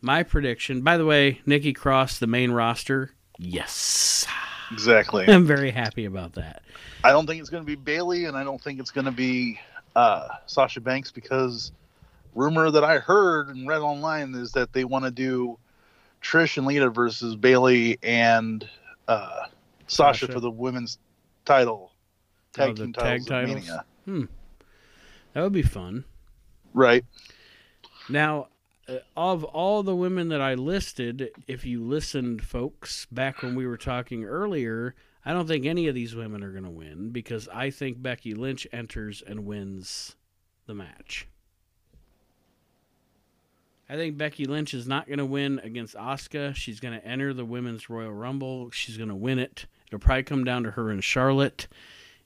my 0.00 0.22
prediction, 0.22 0.82
by 0.82 0.96
the 0.96 1.04
way, 1.04 1.40
Nikki 1.46 1.72
Cross, 1.72 2.18
the 2.18 2.26
main 2.26 2.50
roster, 2.50 3.10
yes. 3.38 4.26
Exactly. 4.72 5.26
I'm 5.28 5.44
very 5.46 5.70
happy 5.70 6.06
about 6.06 6.32
that. 6.34 6.62
I 7.04 7.10
don't 7.10 7.26
think 7.26 7.40
it's 7.40 7.50
going 7.50 7.62
to 7.62 7.66
be 7.66 7.74
Bayley, 7.74 8.24
and 8.24 8.36
I 8.36 8.42
don't 8.44 8.60
think 8.62 8.80
it's 8.80 8.90
going 8.90 9.04
to 9.04 9.10
be 9.12 9.60
uh, 9.94 10.28
Sasha 10.46 10.80
Banks 10.80 11.10
because 11.10 11.72
rumor 12.34 12.70
that 12.70 12.82
I 12.84 12.98
heard 12.98 13.48
and 13.48 13.68
read 13.68 13.82
online 13.82 14.34
is 14.34 14.52
that 14.52 14.72
they 14.72 14.84
want 14.84 15.04
to 15.04 15.10
do 15.10 15.58
Trish 16.22 16.56
and 16.56 16.66
Lita 16.66 16.88
versus 16.88 17.36
Bayley 17.36 17.98
and 18.02 18.66
uh, 19.08 19.40
Sasha, 19.88 20.20
Sasha. 20.26 20.32
for 20.32 20.40
the 20.40 20.50
women's 20.50 20.98
title 21.44 21.92
tag 22.54 22.70
Oh, 22.70 22.74
team 22.74 22.92
tag 22.94 23.04
titles. 23.04 23.22
of 23.22 23.28
titles? 23.28 23.54
Mania. 23.66 23.84
Hmm. 24.04 24.24
That 25.32 25.42
would 25.42 25.52
be 25.52 25.62
fun. 25.62 26.04
Right. 26.74 27.04
Now, 28.08 28.48
uh, 28.88 28.96
of 29.16 29.44
all 29.44 29.82
the 29.82 29.96
women 29.96 30.28
that 30.28 30.40
I 30.40 30.54
listed, 30.54 31.30
if 31.46 31.64
you 31.64 31.82
listened, 31.82 32.42
folks, 32.42 33.06
back 33.12 33.42
when 33.42 33.54
we 33.54 33.66
were 33.66 33.76
talking 33.76 34.24
earlier, 34.24 34.94
I 35.24 35.32
don't 35.32 35.46
think 35.46 35.66
any 35.66 35.86
of 35.86 35.94
these 35.94 36.16
women 36.16 36.42
are 36.42 36.50
going 36.50 36.64
to 36.64 36.70
win 36.70 37.10
because 37.10 37.48
I 37.48 37.70
think 37.70 38.02
Becky 38.02 38.34
Lynch 38.34 38.66
enters 38.72 39.22
and 39.22 39.46
wins 39.46 40.16
the 40.66 40.74
match. 40.74 41.28
I 43.88 43.96
think 43.96 44.16
Becky 44.16 44.46
Lynch 44.46 44.74
is 44.74 44.88
not 44.88 45.06
going 45.06 45.18
to 45.18 45.26
win 45.26 45.60
against 45.62 45.94
Asuka. 45.94 46.54
She's 46.54 46.80
going 46.80 46.98
to 46.98 47.06
enter 47.06 47.34
the 47.34 47.44
Women's 47.44 47.90
Royal 47.90 48.12
Rumble. 48.12 48.70
She's 48.70 48.96
going 48.96 49.10
to 49.10 49.14
win 49.14 49.38
it. 49.38 49.66
It'll 49.86 49.98
probably 49.98 50.22
come 50.22 50.44
down 50.44 50.62
to 50.62 50.70
her 50.72 50.90
and 50.90 51.04
Charlotte, 51.04 51.68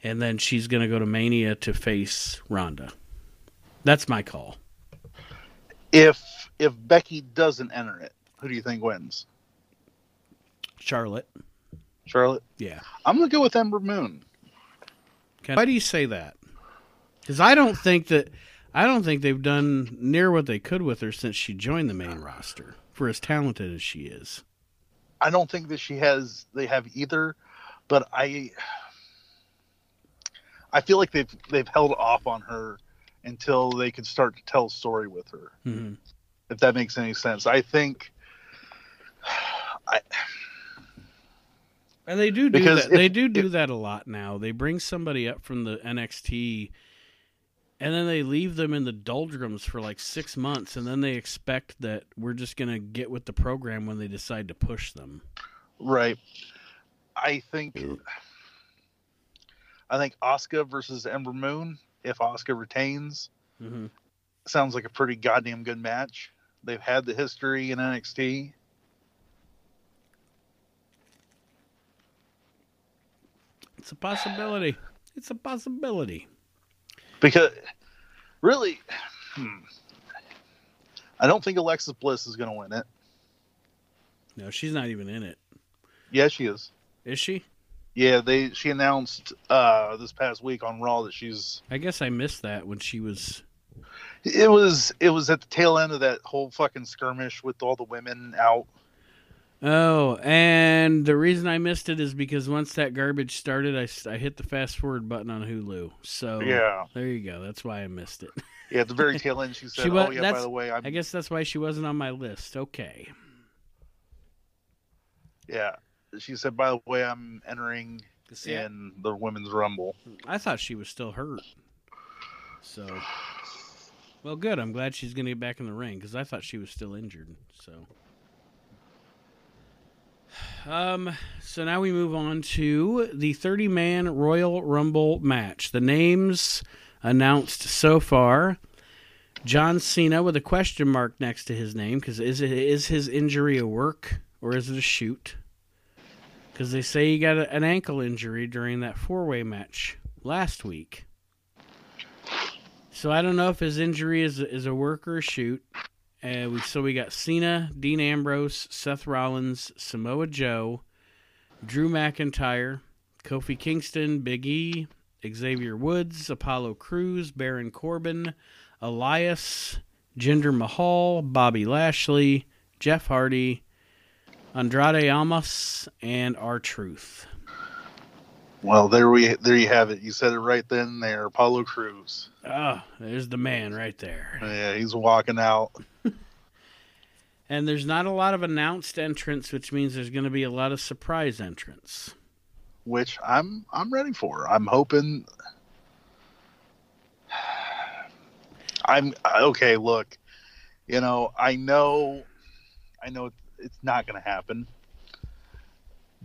and 0.03 0.21
then 0.21 0.39
she's 0.39 0.67
going 0.69 0.83
to 0.83 0.89
go 0.89 0.99
to 0.99 1.07
Mania 1.07 1.55
to 1.57 1.75
face 1.75 2.41
Ronda. 2.49 2.91
That's 3.85 4.09
my 4.09 4.23
call. 4.23 4.57
If 5.93 6.21
if 6.59 6.73
Becky 6.77 7.21
doesn't 7.21 7.71
enter 7.73 7.99
it, 8.01 8.13
who 8.39 8.49
do 8.49 8.55
you 8.55 8.63
think 8.63 8.83
wins? 8.83 9.27
Charlotte. 10.79 11.29
Charlotte. 12.05 12.43
Yeah. 12.59 12.81
I'm 13.05 13.17
gonna 13.17 13.29
go 13.29 13.41
with 13.41 13.57
Ember 13.57 13.81
Moon. 13.81 14.25
Why 15.47 15.65
do 15.65 15.73
you 15.73 15.81
say 15.81 16.07
that? 16.07 16.37
Because 17.21 17.41
I 17.41 17.55
don't 17.55 17.77
think 17.77 18.09
that 18.09 18.31
I 18.75 18.85
don't 18.87 19.05
think 19.05 19.23
they've 19.23 19.41
done 19.41 19.97
near 20.01 20.31
what 20.31 20.47
they 20.47 20.59
could 20.59 20.83
with 20.83 21.01
her 21.01 21.13
since 21.13 21.37
she 21.37 21.55
joined 21.55 21.89
the 21.89 21.95
main 21.95 22.19
roster. 22.19 22.77
For 22.93 23.09
as 23.09 23.21
talented 23.21 23.75
as 23.75 23.83
she 23.83 24.01
is, 24.01 24.43
I 25.21 25.31
don't 25.31 25.51
think 25.51 25.69
that 25.69 25.79
she 25.79 25.97
has. 25.99 26.47
They 26.55 26.67
have 26.67 26.87
either, 26.95 27.37
but 27.89 28.09
I. 28.13 28.53
I 30.77 30.83
feel 30.83 30.99
like 30.99 31.11
they've 31.11 31.35
they've 31.51 31.67
held 31.69 31.93
off 31.93 32.27
on 32.27 32.43
her 32.43 32.79
until 33.25 33.71
they 33.73 33.91
could 33.91 34.07
start 34.07 34.37
to 34.37 34.43
tell 34.45 34.67
a 34.67 34.71
story 34.71 35.09
with 35.09 35.27
her. 35.31 35.53
mm-hmm. 35.67 35.95
If 36.51 36.59
that 36.59 36.75
makes 36.75 36.99
any 36.99 37.15
sense, 37.15 37.47
I 37.47 37.63
think. 37.63 38.13
I, 39.89 40.01
and 42.07 42.21
they 42.21 42.31
do 42.31 42.51
do 42.51 42.59
Because 42.59 42.83
that. 42.85 42.93
they 42.93 43.09
do 43.09 43.29
do 43.29 43.47
if- 43.47 43.53
that 43.53 43.71
a 43.71 43.75
lot 43.75 44.07
now. 44.07 44.37
They 44.39 44.51
bring 44.53 44.79
somebody 44.79 45.29
up 45.29 45.43
from 45.43 45.65
the 45.65 45.79
NXT, 45.79 46.71
and 47.81 47.95
then 47.95 48.07
they 48.07 48.23
leave 48.23 48.57
them 48.57 48.73
in 48.75 48.85
the 48.85 48.93
doldrums 48.93 49.65
for 49.65 49.81
like 49.81 49.99
six 49.99 50.37
months, 50.37 50.77
and 50.77 50.87
then 50.87 51.01
they 51.01 51.15
expect 51.15 51.81
that 51.81 52.05
we're 52.19 52.35
just 52.35 52.57
gonna 52.57 52.79
get 52.79 53.11
with 53.11 53.25
the 53.25 53.33
program 53.33 53.87
when 53.87 53.99
they 53.99 54.09
decide 54.09 54.49
to 54.49 54.55
push 54.55 54.93
them. 54.93 55.23
right. 55.81 56.19
I 57.17 57.41
think. 57.51 57.83
I 59.89 59.99
think 59.99 60.15
Asuka 60.23 60.69
versus 60.69 61.07
Ember 61.07 61.33
Moon. 61.33 61.79
If 62.05 62.19
Asuka 62.19 62.59
retains, 62.59 63.31
Mm-hmm. 63.63 63.87
sounds 64.47 64.75
like 64.75 64.85
a 64.85 64.91
pretty 64.91 65.17
goddamn 65.17 65.63
good 65.63 65.79
match. 65.81 66.31
They've 66.63 66.81
had 66.81 67.07
the 67.07 67.15
history 67.15 67.71
in 67.71 67.79
NXT. 67.79 68.53
It's 73.79 73.93
a 73.93 73.97
possibility. 73.97 74.77
It's 75.17 75.31
a 75.31 75.35
possibility. 75.35 76.29
because 77.21 77.51
really 78.43 78.81
hmm, 79.35 79.59
i 81.19 81.27
don't 81.27 81.43
think 81.43 81.57
alexa 81.57 81.95
bliss 81.95 82.27
is 82.27 82.37
going 82.37 82.51
to 82.51 82.55
win 82.57 82.73
it 82.73 82.85
No, 84.37 84.51
she's 84.51 84.75
not 84.75 84.89
even 84.89 85.09
in 85.09 85.23
it, 85.23 85.39
yeah 86.13 86.29
she 86.29 86.45
is 86.47 86.71
is 87.07 87.19
she? 87.19 87.45
Yeah 87.97 88.21
they 88.21 88.51
she 88.51 88.71
announced 88.71 89.33
uh 89.51 89.97
this 89.97 90.13
past 90.13 90.45
week 90.45 90.63
on 90.63 90.81
raw 90.81 91.03
that 91.03 91.13
she's 91.13 91.63
I 91.69 91.79
guess 91.79 92.01
I 92.01 92.11
missed 92.11 92.43
that 92.43 92.67
when 92.67 92.79
she 92.79 93.01
was. 93.01 93.43
it 94.23 94.49
was 94.51 94.93
it 95.01 95.11
was 95.11 95.29
at 95.31 95.41
the 95.41 95.47
tail 95.49 95.79
end 95.79 95.91
of 95.91 96.01
that 96.01 96.21
whole 96.23 96.51
fucking 96.51 96.85
skirmish 96.85 97.43
with 97.43 97.61
all 97.63 97.75
the 97.75 97.85
women 97.85 98.37
out 98.39 98.67
Oh, 99.63 100.17
and 100.17 101.07
the 101.07 101.17
reason 101.17 101.49
I 101.49 101.57
missed 101.57 101.89
it 101.89 101.99
is 101.99 102.13
because 102.13 102.47
once 102.47 102.75
that 102.75 102.93
garbage 102.93 103.39
started, 103.39 103.75
I, 103.75 103.89
I 104.09 104.19
hit 104.19 104.37
the 104.37 104.43
fast 104.43 104.77
forward 104.77 105.09
button 105.09 105.31
on 105.31 105.43
Hulu. 105.43 105.93
So 106.03 106.41
yeah 106.41 106.85
there 106.95 107.07
you 107.07 107.25
go. 107.25 107.41
That's 107.41 107.65
why 107.65 107.81
I 107.83 107.89
missed 107.89 108.23
it. 108.23 108.31
yeah 108.71 108.83
at 108.83 108.89
the 108.89 108.95
very 108.95 109.19
tail 109.19 109.41
end 109.41 109.57
she 109.57 109.69
said 109.69 109.85
She 109.85 109.89
wa- 109.89 110.09
oh 110.09 110.11
yeah 110.11 110.31
by 110.31 110.41
the 110.41 110.51
way 110.51 110.71
i'm 110.71 110.85
I 110.85 110.91
guess 110.91 111.11
that's 111.11 111.31
why 111.31 111.43
she 111.45 111.57
wasn't 111.57 111.87
on 111.87 111.97
my 111.97 112.11
list. 112.11 112.57
Okay. 112.57 113.09
yeah 115.49 115.77
she 116.19 116.37
said 116.37 116.57
by 116.57 116.71
the 116.71 116.81
way 116.87 117.05
i'm 117.05 117.41
entering 117.47 118.01
in 118.47 118.93
the 119.03 119.15
women's 119.15 119.51
rumble 119.51 119.95
I 120.27 120.39
thought 120.39 120.59
she 120.59 120.75
was 120.75 120.89
still 120.89 121.13
hurt. 121.13 121.43
So, 122.61 123.01
well, 124.23 124.37
good. 124.37 124.59
I'm 124.59 124.73
glad 124.73 124.95
she's 124.95 125.15
going 125.15 125.27
to 125.27 125.31
get 125.31 125.41
back 125.41 125.61
in 125.61 125.67
the 125.67 125.73
ring 125.73 125.99
because 125.99 126.15
I 126.17 126.25
thought 126.25 126.43
she 126.43 126.59
was 126.59 126.71
still 126.71 126.95
injured. 126.95 127.29
So, 127.63 127.87
um, 130.69 131.17
so 131.41 131.65
now 131.65 131.81
we 131.81 131.93
move 131.93 132.15
on 132.15 132.43
to 132.43 133.09
the 133.15 133.33
30 133.33 133.69
man 133.69 134.09
Royal 134.17 134.63
Rumble 134.63 135.21
match. 135.21 135.71
The 135.71 135.81
names 135.81 136.63
announced 137.03 137.63
so 137.63 138.01
far. 138.01 138.59
John 139.45 139.79
Cena 139.79 140.25
with 140.25 140.35
a 140.35 140.41
question 140.41 140.89
mark 140.89 141.15
next 141.21 141.45
to 141.45 141.55
his 141.55 141.77
name 141.77 142.01
because 142.01 142.19
is 142.19 142.41
it 142.41 142.51
is 142.51 142.89
his 142.89 143.07
injury 143.07 143.59
a 143.59 143.67
work 143.67 144.21
or 144.41 144.57
is 144.57 144.69
it 144.69 144.77
a 144.77 144.81
shoot? 144.81 145.37
Because 146.57 146.73
they 146.73 146.81
say 146.81 147.09
he 147.13 147.19
got 147.19 147.37
a, 147.37 147.53
an 147.53 147.65
ankle 147.65 148.01
injury 148.01 148.47
during 148.47 148.81
that 148.81 148.97
four 148.97 149.27
way 149.27 149.43
match 149.43 149.99
last 150.25 150.65
week. 150.65 151.05
So 152.91 153.13
I 153.13 153.21
don't 153.21 153.37
know 153.37 153.51
if 153.51 153.59
his 153.59 153.79
injury 153.79 154.23
is 154.23 154.41
is 154.41 154.65
a 154.65 154.75
work 154.75 155.07
or 155.07 155.19
a 155.19 155.21
shoot. 155.21 155.63
Uh, 156.25 156.49
we 156.51 156.61
so 156.61 156.81
we 156.81 156.95
got 156.95 157.13
Cena, 157.13 157.71
Dean 157.79 158.01
Ambrose, 158.01 158.69
Seth 158.71 159.07
Rollins, 159.07 159.71
Samoa 159.77 160.29
Joe, 160.29 160.81
Drew 161.63 161.91
McIntyre, 161.91 162.81
Kofi 163.23 163.59
Kingston, 163.59 164.21
Big 164.21 164.47
E, 164.47 164.89
Xavier 165.31 165.77
Woods, 165.77 166.31
Apollo 166.31 166.77
Crews, 166.77 167.33
Baron 167.33 167.71
Corbin, 167.71 168.33
Elias, 168.81 169.81
Jinder 170.19 170.57
Mahal, 170.57 171.21
Bobby 171.21 171.67
Lashley, 171.67 172.47
Jeff 172.81 173.09
Hardy, 173.09 173.63
Andrade 174.57 175.09
Almas, 175.11 175.87
and 176.01 176.35
R-Truth. 176.37 177.27
well 178.63 178.89
there 178.89 179.11
we 179.11 179.35
there 179.35 179.55
you 179.57 179.69
have 179.69 179.91
it 179.91 180.01
you 180.01 180.11
said 180.13 180.33
it 180.33 180.39
right 180.39 180.67
then 180.71 180.89
and 180.89 181.03
there 181.03 181.27
apollo 181.27 181.63
crews 181.65 182.31
Oh, 182.47 182.81
there's 182.99 183.29
the 183.29 183.37
man 183.37 183.75
right 183.75 183.97
there. 183.99 184.39
yeah 184.43 184.75
he's 184.75 184.95
walking 184.95 185.39
out 185.39 185.73
And 187.49 187.69
there's 187.69 187.87
not 187.87 188.07
a 188.07 188.11
lot 188.11 188.35
of 188.35 188.43
announced 188.43 188.99
entrants, 188.99 189.53
which 189.53 189.71
means 189.73 189.95
there's 189.95 190.11
going 190.11 190.25
to 190.25 190.31
be 190.31 190.43
a 190.43 190.51
lot 190.51 190.73
of 190.73 190.81
surprise 190.81 191.41
entrants. 191.41 192.13
which 192.83 193.19
I'm 193.25 193.65
I'm 193.73 193.93
ready 193.93 194.13
for. 194.13 194.51
I'm 194.51 194.67
hoping. 194.67 195.25
I'm 198.85 199.15
okay. 199.43 199.77
Look, 199.77 200.19
you 200.89 201.01
know, 201.01 201.31
I 201.39 201.55
know, 201.55 202.25
I 203.01 203.11
know 203.11 203.31
it's 203.59 203.79
not 203.83 204.07
going 204.07 204.21
to 204.21 204.29
happen. 204.29 204.67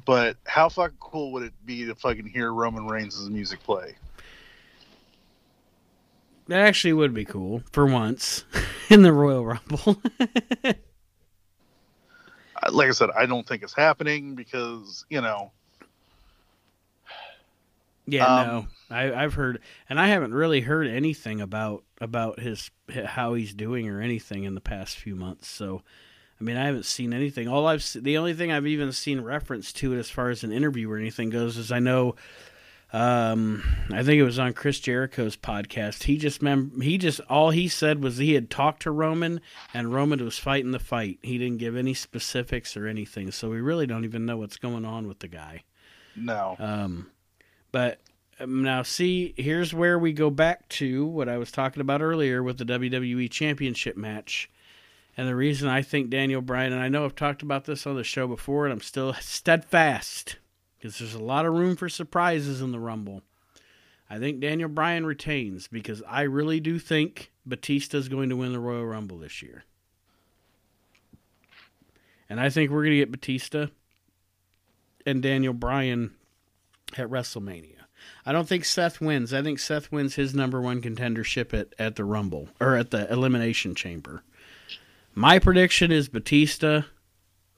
But 0.06 0.38
how 0.46 0.70
fucking 0.70 0.98
cool 1.00 1.32
would 1.34 1.44
it 1.44 1.54
be 1.66 1.86
to 1.86 1.96
fucking 1.96 2.28
hear 2.28 2.52
Roman 2.54 2.88
Reigns' 2.88 3.30
music 3.30 3.62
play? 3.64 3.96
That 6.48 6.62
actually 6.62 6.94
would 6.94 7.14
be 7.14 7.26
cool 7.26 7.64
for 7.72 7.86
once 7.86 8.44
in 8.90 9.02
the 9.04 9.14
Royal 9.14 9.46
Rumble. 9.46 10.02
Like 12.72 12.90
I 12.90 12.92
said, 12.92 13.10
I 13.16 13.26
don't 13.26 13.48
think 13.48 13.64
it's 13.64 13.74
happening 13.74 14.36
because 14.36 15.06
you 15.10 15.22
know, 15.22 15.52
yeah, 18.06 18.26
Um, 18.26 18.48
no, 18.48 18.68
I, 18.90 19.14
I've 19.14 19.34
heard, 19.36 19.60
and 19.90 20.00
I 20.00 20.08
haven't 20.08 20.34
really 20.34 20.62
heard 20.62 20.88
anything 20.88 21.42
about 21.42 21.84
about 22.00 22.40
his 22.40 22.70
how 23.06 23.34
he's 23.34 23.54
doing 23.54 23.88
or 23.90 24.02
anything 24.02 24.44
in 24.44 24.54
the 24.56 24.62
past 24.62 24.98
few 24.98 25.16
months. 25.16 25.48
So, 25.48 25.82
I 26.42 26.44
mean, 26.44 26.58
I 26.58 26.66
haven't 26.66 26.86
seen 26.86 27.14
anything. 27.14 27.48
All 27.48 27.68
I've 27.68 27.84
se- 27.84 28.00
the 28.00 28.18
only 28.18 28.34
thing 28.34 28.52
I've 28.52 28.66
even 28.66 28.92
seen 28.94 29.22
reference 29.22 29.72
to 29.74 29.94
it 29.94 30.00
as 30.00 30.10
far 30.10 30.32
as 30.32 30.44
an 30.44 30.52
interview 30.52 30.90
or 30.92 30.98
anything 30.98 31.30
goes 31.30 31.56
is 31.56 31.72
I 31.72 31.78
know. 31.78 32.16
Um, 32.92 33.64
I 33.94 34.02
think 34.02 34.20
it 34.20 34.24
was 34.24 34.40
on 34.40 34.54
Chris 34.54 34.80
Jericho's 34.80 35.38
podcast. 35.38 36.04
He 36.04 36.18
just 36.18 36.42
mem- 36.42 36.82
he 36.82 36.98
just 36.98 37.22
all 37.30 37.52
he 37.52 37.68
said 37.68 38.04
was 38.04 38.18
he 38.18 38.34
had 38.34 38.50
talked 38.50 38.82
to 38.82 38.92
Roman 38.92 39.40
and 39.72 39.94
Roman 39.94 40.26
was 40.26 40.40
fighting 40.40 40.72
the 40.72 40.80
fight. 40.80 41.20
He 41.22 41.38
didn't 41.38 41.60
give 41.60 41.78
any 41.78 41.94
specifics 41.94 42.76
or 42.76 42.88
anything, 42.88 43.32
so 43.32 43.48
we 43.52 43.62
really 43.62 43.86
don't 43.86 44.04
even 44.04 44.26
know 44.26 44.38
what's 44.38 44.58
going 44.58 44.84
on 44.84 45.08
with 45.08 45.20
the 45.20 45.28
guy. 45.28 45.62
no. 46.16 46.56
Um, 46.58 47.12
but 47.72 48.00
um, 48.40 48.64
now 48.64 48.82
see, 48.82 49.36
here's 49.38 49.76
where 49.76 50.00
we 50.00 50.12
go 50.12 50.32
back 50.32 50.68
to 50.70 51.06
what 51.06 51.30
I 51.30 51.38
was 51.38 51.52
talking 51.52 51.82
about 51.82 52.02
earlier 52.02 52.42
with 52.42 52.58
the 52.58 52.66
WWE 52.66 53.30
Championship 53.30 53.96
match. 53.96 54.50
And 55.22 55.30
the 55.30 55.36
reason 55.36 55.70
I 55.70 55.84
think 55.84 56.10
Daniel 56.10 56.42
Bryan, 56.42 56.74
and 56.74 56.82
I 56.82 56.90
know 56.90 57.06
I've 57.06 57.16
talked 57.16 57.44
about 57.44 57.66
this 57.66 57.86
on 57.86 57.96
the 57.96 58.04
show 58.04 58.26
before, 58.26 58.66
and 58.66 58.74
I'm 58.74 58.82
still 58.82 59.14
steadfast 59.22 60.38
because 60.76 60.98
there's 60.98 61.14
a 61.14 61.20
lot 61.20 61.46
of 61.46 61.54
room 61.54 61.76
for 61.76 61.90
surprises 61.90 62.60
in 62.60 62.72
the 62.72 62.80
Rumble. 62.80 63.22
I 64.10 64.18
think 64.18 64.40
Daniel 64.40 64.68
Bryan 64.68 65.06
retains 65.06 65.68
because 65.68 66.02
I 66.08 66.24
really 66.24 66.60
do 66.60 66.80
think 66.80 67.32
Batista 67.46 68.00
is 68.00 68.10
going 68.10 68.30
to 68.30 68.36
win 68.36 68.52
the 68.52 68.60
Royal 68.60 68.84
Rumble 68.84 69.20
this 69.20 69.44
year. 69.44 69.64
And 72.28 72.40
I 72.40 72.50
think 72.50 72.72
we're 72.72 72.82
going 72.82 72.94
to 72.94 73.06
get 73.06 73.12
Batista 73.12 73.68
and 75.06 75.22
Daniel 75.22 75.54
Bryan 75.54 76.16
at 76.98 77.12
WrestleMania. 77.12 77.76
I 78.26 78.32
don't 78.32 78.48
think 78.48 78.66
Seth 78.66 79.00
wins. 79.00 79.36
I 79.36 79.44
think 79.44 79.60
Seth 79.60 79.92
wins 79.92 80.16
his 80.16 80.34
number 80.34 80.60
one 80.60 80.82
contendership 80.82 81.54
at, 81.54 81.76
at 81.78 81.96
the 81.96 82.06
Rumble 82.06 82.50
or 82.60 82.76
at 82.76 82.90
the 82.90 83.08
Elimination 83.14 83.76
Chamber. 83.76 84.24
My 85.14 85.40
prediction 85.40 85.92
is 85.92 86.08
Batista 86.08 86.84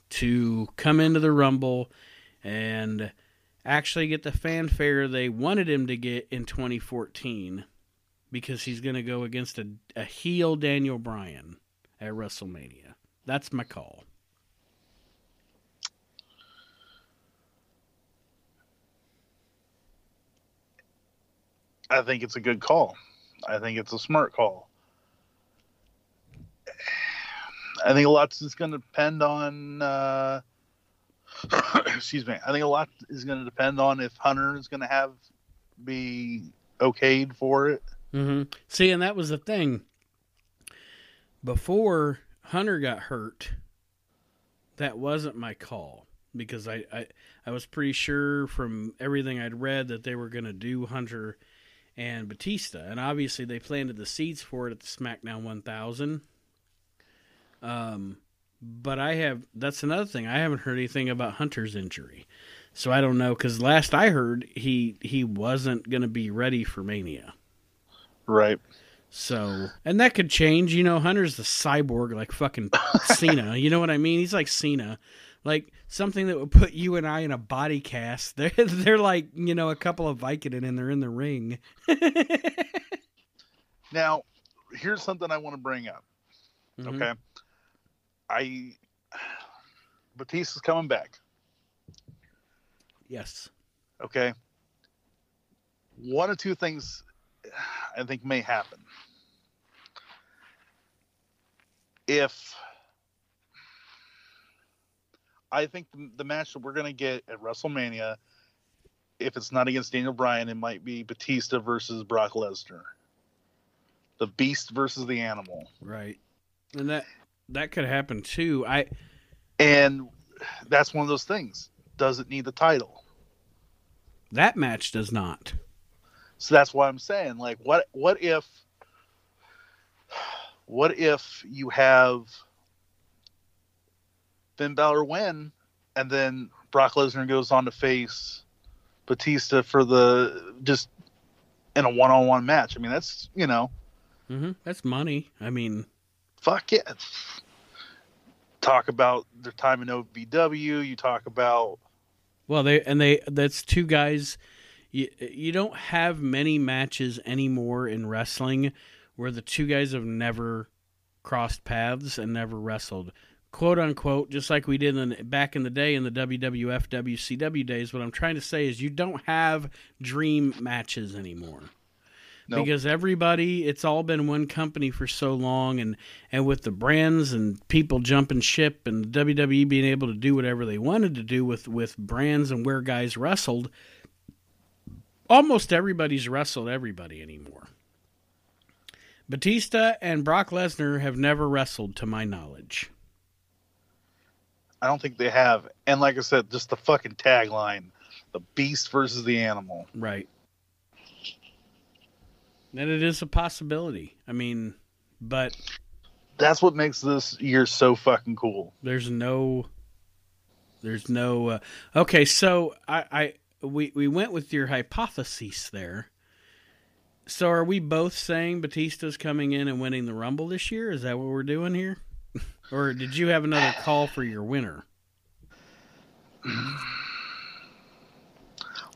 to 0.09 0.67
come 0.75 0.99
into 0.99 1.19
the 1.19 1.31
Rumble 1.31 1.91
and 2.43 3.11
actually 3.63 4.07
get 4.07 4.23
the 4.23 4.31
fanfare 4.31 5.07
they 5.07 5.29
wanted 5.29 5.69
him 5.69 5.85
to 5.87 5.95
get 5.95 6.27
in 6.31 6.45
2014 6.45 7.65
because 8.31 8.63
he's 8.63 8.81
going 8.81 8.95
to 8.95 9.03
go 9.03 9.23
against 9.23 9.59
a, 9.59 9.67
a 9.95 10.03
heel 10.03 10.55
Daniel 10.55 10.97
Bryan 10.97 11.57
at 12.01 12.13
WrestleMania. 12.13 12.95
That's 13.25 13.53
my 13.53 13.63
call. 13.63 14.03
I 21.91 22.01
think 22.01 22.23
it's 22.23 22.35
a 22.35 22.41
good 22.41 22.59
call. 22.59 22.97
I 23.47 23.59
think 23.59 23.77
it's 23.77 23.93
a 23.93 23.99
smart 23.99 24.33
call. 24.33 24.67
I 27.85 27.93
think 27.93 28.07
a 28.07 28.09
lot 28.09 28.33
is 28.41 28.55
going 28.55 28.71
to 28.71 28.77
depend 28.77 29.21
on. 29.21 29.81
Uh, 29.81 30.41
excuse 31.87 32.25
me. 32.25 32.35
I 32.45 32.51
think 32.51 32.63
a 32.63 32.67
lot 32.67 32.89
is 33.09 33.25
going 33.25 33.39
to 33.39 33.45
depend 33.45 33.79
on 33.79 33.99
if 33.99 34.15
Hunter 34.17 34.55
is 34.55 34.67
going 34.67 34.81
to 34.81 34.87
have 34.87 35.11
be 35.83 36.51
okayed 36.79 37.35
for 37.35 37.69
it. 37.69 37.83
Mm-hmm. 38.13 38.43
See, 38.67 38.91
and 38.91 39.01
that 39.01 39.15
was 39.15 39.29
the 39.29 39.37
thing. 39.37 39.81
Before 41.43 42.19
Hunter 42.41 42.79
got 42.79 42.99
hurt, 42.99 43.51
that 44.77 44.97
wasn't 44.97 45.35
my 45.35 45.53
call 45.53 46.07
because 46.35 46.67
I, 46.67 46.85
I, 46.91 47.07
I 47.45 47.51
was 47.51 47.65
pretty 47.65 47.91
sure 47.91 48.47
from 48.47 48.93
everything 48.99 49.39
I'd 49.39 49.61
read 49.61 49.87
that 49.89 50.03
they 50.03 50.15
were 50.15 50.29
going 50.29 50.45
to 50.45 50.53
do 50.53 50.85
Hunter 50.85 51.37
and 51.95 52.27
Batista, 52.27 52.79
and 52.79 52.99
obviously 52.99 53.45
they 53.45 53.59
planted 53.59 53.97
the 53.97 54.05
seeds 54.05 54.41
for 54.41 54.67
it 54.67 54.71
at 54.71 54.79
the 54.79 54.87
SmackDown 54.87 55.43
1000. 55.43 56.21
Um, 57.63 58.17
but 58.61 58.99
I 58.99 59.15
have 59.15 59.45
that's 59.55 59.81
another 59.83 60.05
thing. 60.05 60.27
I 60.27 60.37
haven't 60.37 60.59
heard 60.59 60.77
anything 60.77 61.09
about 61.09 61.33
Hunter's 61.33 61.75
injury, 61.75 62.27
so 62.73 62.91
I 62.91 63.01
don't 63.01 63.17
know. 63.17 63.33
Because 63.33 63.59
last 63.59 63.93
I 63.93 64.09
heard, 64.09 64.47
he 64.55 64.97
he 65.01 65.23
wasn't 65.23 65.89
going 65.89 66.01
to 66.03 66.07
be 66.07 66.29
ready 66.29 66.63
for 66.63 66.83
Mania. 66.83 67.33
Right. 68.27 68.59
So, 69.09 69.67
and 69.85 69.99
that 69.99 70.13
could 70.15 70.29
change. 70.29 70.73
You 70.73 70.83
know, 70.83 70.99
Hunter's 70.99 71.37
the 71.37 71.43
cyborg, 71.43 72.15
like 72.15 72.31
fucking 72.31 72.71
Cena. 73.03 73.55
You 73.55 73.69
know 73.69 73.79
what 73.79 73.91
I 73.91 73.97
mean? 73.97 74.19
He's 74.19 74.33
like 74.33 74.47
Cena, 74.47 74.97
like 75.43 75.71
something 75.87 76.27
that 76.27 76.39
would 76.39 76.51
put 76.51 76.73
you 76.73 76.95
and 76.95 77.07
I 77.07 77.19
in 77.19 77.31
a 77.31 77.37
body 77.37 77.79
cast. 77.79 78.35
They're 78.37 78.49
they're 78.49 78.97
like 78.97 79.27
you 79.35 79.55
know 79.55 79.69
a 79.69 79.75
couple 79.75 80.07
of 80.07 80.19
Vicodin 80.19 80.67
and 80.67 80.77
they're 80.77 80.89
in 80.89 80.99
the 80.99 81.09
ring. 81.09 81.59
now, 83.93 84.23
here's 84.73 85.03
something 85.03 85.29
I 85.31 85.37
want 85.37 85.53
to 85.53 85.61
bring 85.61 85.87
up. 85.87 86.03
Mm-hmm. 86.79 86.95
Okay, 86.95 87.13
I 88.33 88.73
Batista's 90.17 90.61
coming 90.61 90.87
back. 90.87 91.19
Yes. 93.07 93.49
Okay. 94.03 94.33
One 95.97 96.29
or 96.29 96.35
two 96.35 96.55
things 96.55 97.03
I 97.95 98.03
think 98.03 98.25
may 98.25 98.41
happen. 98.41 98.79
If 102.07 102.55
I 105.51 105.67
think 105.67 105.87
the, 105.91 106.09
the 106.17 106.23
match 106.23 106.53
that 106.53 106.59
we're 106.59 106.73
going 106.73 106.87
to 106.87 106.93
get 106.93 107.23
at 107.29 107.41
WrestleMania, 107.41 108.17
if 109.19 109.37
it's 109.37 109.51
not 109.51 109.67
against 109.67 109.93
Daniel 109.93 110.11
Bryan, 110.11 110.49
it 110.49 110.55
might 110.55 110.83
be 110.83 111.03
Batista 111.03 111.59
versus 111.59 112.03
Brock 112.03 112.31
Lesnar. 112.31 112.81
The 114.17 114.27
beast 114.27 114.71
versus 114.71 115.05
the 115.05 115.21
animal. 115.21 115.69
Right. 115.81 116.17
And 116.75 116.89
that 116.89 117.05
that 117.49 117.71
could 117.71 117.85
happen 117.85 118.21
too. 118.21 118.65
I 118.67 118.87
and 119.59 120.09
that's 120.67 120.93
one 120.93 121.03
of 121.03 121.09
those 121.09 121.23
things. 121.23 121.69
Does 121.97 122.19
it 122.19 122.29
need 122.29 122.45
the 122.45 122.51
title? 122.51 123.03
That 124.31 124.57
match 124.57 124.91
does 124.91 125.11
not. 125.11 125.53
So 126.37 126.55
that's 126.55 126.73
why 126.73 126.87
I'm 126.87 126.99
saying, 126.99 127.37
like, 127.37 127.59
what 127.61 127.87
what 127.91 128.21
if 128.21 128.45
what 130.65 130.97
if 130.97 131.43
you 131.47 131.69
have 131.69 132.25
Finn 134.57 134.75
Balor 134.75 135.03
win, 135.03 135.51
and 135.95 136.09
then 136.09 136.49
Brock 136.71 136.93
Lesnar 136.93 137.27
goes 137.27 137.51
on 137.51 137.65
to 137.65 137.71
face 137.71 138.43
Batista 139.05 139.61
for 139.61 139.83
the 139.83 140.55
just 140.63 140.89
in 141.75 141.85
a 141.85 141.89
one-on-one 141.89 142.45
match. 142.45 142.75
I 142.75 142.79
mean, 142.79 142.91
that's 142.91 143.29
you 143.35 143.47
know, 143.47 143.69
mm-hmm. 144.29 144.51
that's 144.63 144.83
money. 144.83 145.29
I 145.39 145.49
mean, 145.49 145.85
fuck 146.43 146.73
it. 146.73 146.87
Talk 148.61 148.87
about 148.89 149.25
their 149.41 149.51
time 149.53 149.81
in 149.81 149.87
OVW. 149.87 150.85
You 150.85 150.95
talk 150.95 151.25
about 151.25 151.79
well, 152.47 152.63
they 152.63 152.81
and 152.81 152.99
they 152.99 153.21
that's 153.27 153.63
two 153.63 153.85
guys. 153.85 154.37
You 154.91 155.07
you 155.19 155.51
don't 155.51 155.75
have 155.75 156.21
many 156.21 156.59
matches 156.59 157.19
anymore 157.25 157.87
in 157.87 158.07
wrestling 158.07 158.73
where 159.15 159.31
the 159.31 159.41
two 159.41 159.65
guys 159.67 159.93
have 159.93 160.05
never 160.05 160.69
crossed 161.23 161.63
paths 161.63 162.17
and 162.17 162.33
never 162.33 162.59
wrestled 162.59 163.11
quote 163.51 163.79
unquote, 163.79 164.29
just 164.29 164.49
like 164.49 164.67
we 164.67 164.77
did 164.77 164.97
in, 164.97 165.15
back 165.29 165.55
in 165.55 165.63
the 165.63 165.69
day 165.69 165.95
in 165.95 166.03
the 166.03 166.11
WWF, 166.11 166.87
WCW 166.89 167.65
days. 167.65 167.93
What 167.93 168.01
I'm 168.01 168.11
trying 168.11 168.35
to 168.35 168.41
say 168.41 168.67
is 168.67 168.81
you 168.81 168.89
don't 168.89 169.21
have 169.25 169.69
dream 170.01 170.53
matches 170.59 171.15
anymore. 171.15 171.61
Nope. 172.47 172.65
Because 172.65 172.85
everybody, 172.85 173.65
it's 173.65 173.85
all 173.85 174.03
been 174.03 174.27
one 174.27 174.47
company 174.47 174.91
for 174.91 175.07
so 175.07 175.33
long, 175.33 175.79
and, 175.79 175.95
and 176.31 176.45
with 176.45 176.63
the 176.63 176.71
brands 176.71 177.31
and 177.31 177.65
people 177.69 177.99
jumping 177.99 178.41
ship, 178.41 178.85
and 178.85 179.07
WWE 179.07 179.67
being 179.67 179.85
able 179.85 180.07
to 180.07 180.13
do 180.13 180.35
whatever 180.35 180.65
they 180.65 180.77
wanted 180.77 181.15
to 181.15 181.23
do 181.23 181.45
with, 181.45 181.67
with 181.67 181.97
brands 181.97 182.51
and 182.51 182.65
where 182.65 182.81
guys 182.81 183.15
wrestled, 183.15 183.69
almost 185.29 185.71
everybody's 185.71 186.27
wrestled 186.27 186.67
everybody 186.67 187.21
anymore. 187.21 187.67
Batista 189.29 189.93
and 190.01 190.25
Brock 190.25 190.49
Lesnar 190.49 190.99
have 190.99 191.17
never 191.17 191.47
wrestled, 191.47 191.95
to 191.95 192.05
my 192.05 192.25
knowledge. 192.25 192.91
I 194.81 194.87
don't 194.87 195.01
think 195.01 195.17
they 195.17 195.29
have. 195.29 195.69
And 195.87 196.01
like 196.01 196.17
I 196.17 196.21
said, 196.21 196.51
just 196.51 196.69
the 196.69 196.75
fucking 196.75 197.13
tagline, 197.13 197.85
the 198.33 198.41
beast 198.53 198.91
versus 198.91 199.23
the 199.23 199.39
animal. 199.39 199.87
Right. 199.95 200.27
And 202.75 202.89
it 202.89 203.03
is 203.03 203.21
a 203.21 203.27
possibility. 203.27 204.17
I 204.27 204.31
mean, 204.31 204.73
but 205.21 205.55
that's 206.37 206.61
what 206.61 206.75
makes 206.75 207.01
this 207.01 207.39
year 207.39 207.65
so 207.65 207.95
fucking 207.95 208.35
cool. 208.35 208.73
There's 208.81 209.09
no 209.09 209.67
there's 210.81 211.07
no 211.07 211.49
uh, 211.49 211.59
Okay, 211.95 212.25
so 212.25 212.75
I 212.87 213.05
I 213.11 213.33
we 213.61 213.91
we 213.95 214.07
went 214.07 214.31
with 214.31 214.51
your 214.51 214.67
hypothesis 214.67 215.69
there. 215.69 216.09
So 217.25 217.49
are 217.49 217.63
we 217.63 217.79
both 217.79 218.13
saying 218.13 218.61
Batista's 218.61 219.15
coming 219.15 219.53
in 219.53 219.69
and 219.69 219.79
winning 219.79 220.05
the 220.05 220.13
Rumble 220.13 220.49
this 220.49 220.71
year? 220.71 220.91
Is 220.91 221.03
that 221.03 221.17
what 221.17 221.27
we're 221.27 221.43
doing 221.43 221.73
here? 221.73 221.99
or 222.71 222.93
did 222.93 223.15
you 223.15 223.27
have 223.27 223.45
another 223.45 223.73
call 223.81 224.07
for 224.07 224.23
your 224.23 224.43
winner? 224.43 224.85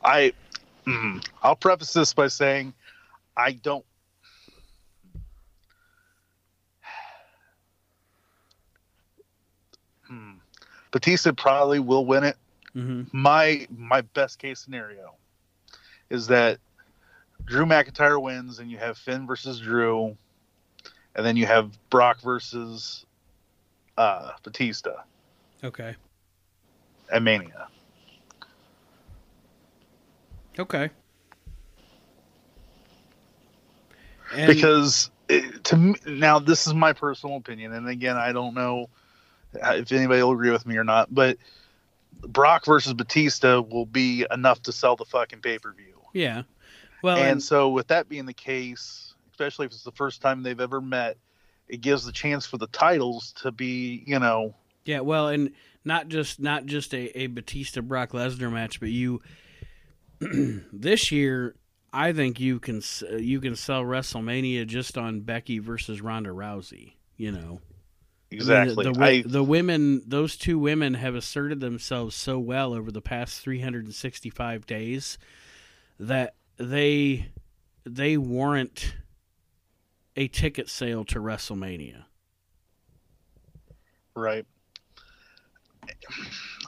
I 0.04 0.34
mm, 0.86 1.26
I'll 1.42 1.56
preface 1.56 1.94
this 1.94 2.14
by 2.14 2.28
saying 2.28 2.74
I 3.38 3.54
don't 3.54 3.86
hmm, 10.08 10.34
Batista 10.92 11.32
probably 11.32 11.80
will 11.80 12.06
win 12.06 12.24
it. 12.24 12.38
Mm-hmm. 12.76 13.18
My 13.18 13.68
my 13.76 14.02
best 14.02 14.38
case 14.40 14.60
scenario 14.60 15.16
is 16.10 16.28
that 16.28 16.60
Drew 17.46 17.66
McIntyre 17.66 18.22
wins, 18.22 18.60
and 18.60 18.70
you 18.70 18.78
have 18.78 18.98
Finn 18.98 19.26
versus 19.26 19.60
Drew, 19.60 20.18
and 21.16 21.26
then 21.26 21.38
you 21.38 21.46
have 21.46 21.72
Brock 21.90 22.22
versus 22.22 23.06
uh, 23.98 24.32
Batista. 24.44 24.92
Okay. 25.64 25.96
At 27.12 27.24
Mania. 27.24 27.68
Okay. 30.60 30.90
And, 34.34 34.48
because 34.48 35.12
it, 35.30 35.64
to 35.66 35.78
me, 35.78 35.96
now 36.06 36.40
this 36.40 36.68
is 36.68 36.74
my 36.74 36.94
personal 36.94 37.38
opinion, 37.38 37.74
and 37.74 37.88
again, 37.88 38.18
I 38.18 38.32
don't 38.32 38.54
know 38.54 38.90
uh, 39.64 39.74
if 39.76 39.92
anybody 39.92 40.22
will 40.22 40.32
agree 40.32 40.52
with 40.52 40.66
me 40.66 40.78
or 40.78 40.84
not, 40.84 41.14
but 41.14 41.38
Brock 42.22 42.66
versus 42.66 42.94
Batista 42.94 43.62
will 43.62 43.86
be 43.86 44.26
enough 44.32 44.62
to 44.64 44.72
sell 44.72 44.96
the 44.96 45.06
fucking 45.06 45.42
pay 45.42 45.60
per 45.60 45.74
view. 45.74 46.00
Yeah. 46.14 46.44
Well, 47.04 47.18
and, 47.18 47.28
and, 47.28 47.44
so 47.44 47.70
with 47.70 47.88
that 47.88 48.10
being 48.10 48.26
the 48.26 48.34
case, 48.34 49.14
especially 49.32 49.68
if 49.68 49.72
it's 49.72 49.84
the 49.84 49.92
first 49.92 50.22
time 50.22 50.44
they've 50.44 50.60
ever 50.60 50.82
met, 50.82 51.18
it 51.68 51.82
gives 51.82 52.06
the 52.06 52.12
chance 52.12 52.46
for 52.46 52.58
the 52.58 52.68
titles 52.68 53.34
to 53.44 53.52
be, 53.52 54.04
you 54.08 54.20
know. 54.20 54.56
Yeah, 54.86 55.02
well, 55.02 55.28
and 55.28 55.52
not 55.86 56.08
just 56.08 56.40
not 56.40 56.66
just 56.66 56.94
a, 56.94 57.18
a 57.20 57.28
Batista 57.28 57.82
Brock 57.82 58.12
Lesnar 58.12 58.52
match, 58.52 58.80
but 58.80 58.90
you 58.90 59.22
this 60.20 61.12
year 61.12 61.56
I 61.94 62.14
think 62.14 62.40
you 62.40 62.60
can 62.60 62.82
uh, 63.10 63.16
you 63.16 63.40
can 63.40 63.56
sell 63.56 63.84
WrestleMania 63.84 64.68
just 64.68 64.98
on 64.98 65.22
Becky 65.22 65.60
versus 65.60 66.02
Ronda 66.02 66.30
Rousey. 66.30 66.94
You 67.16 67.32
know, 67.32 67.62
exactly. 68.30 68.86
I 68.86 68.90
mean, 68.90 68.94
the, 68.94 69.00
the, 69.00 69.06
I, 69.06 69.24
the, 69.26 69.44
women, 69.44 70.04
those 70.06 70.38
two 70.38 70.60
women, 70.60 70.96
have 70.96 71.16
asserted 71.16 71.60
themselves 71.60 72.16
so 72.16 72.38
well 72.38 72.74
over 72.74 72.92
the 72.92 73.02
past 73.02 73.42
365 73.42 74.66
days 74.66 75.18
that 76.00 76.36
they 76.58 77.30
they 77.86 78.18
warrant 78.18 78.96
a 80.16 80.28
ticket 80.28 80.70
sale 80.70 81.06
to 81.06 81.20
WrestleMania. 81.20 82.04
Right. 84.16 84.46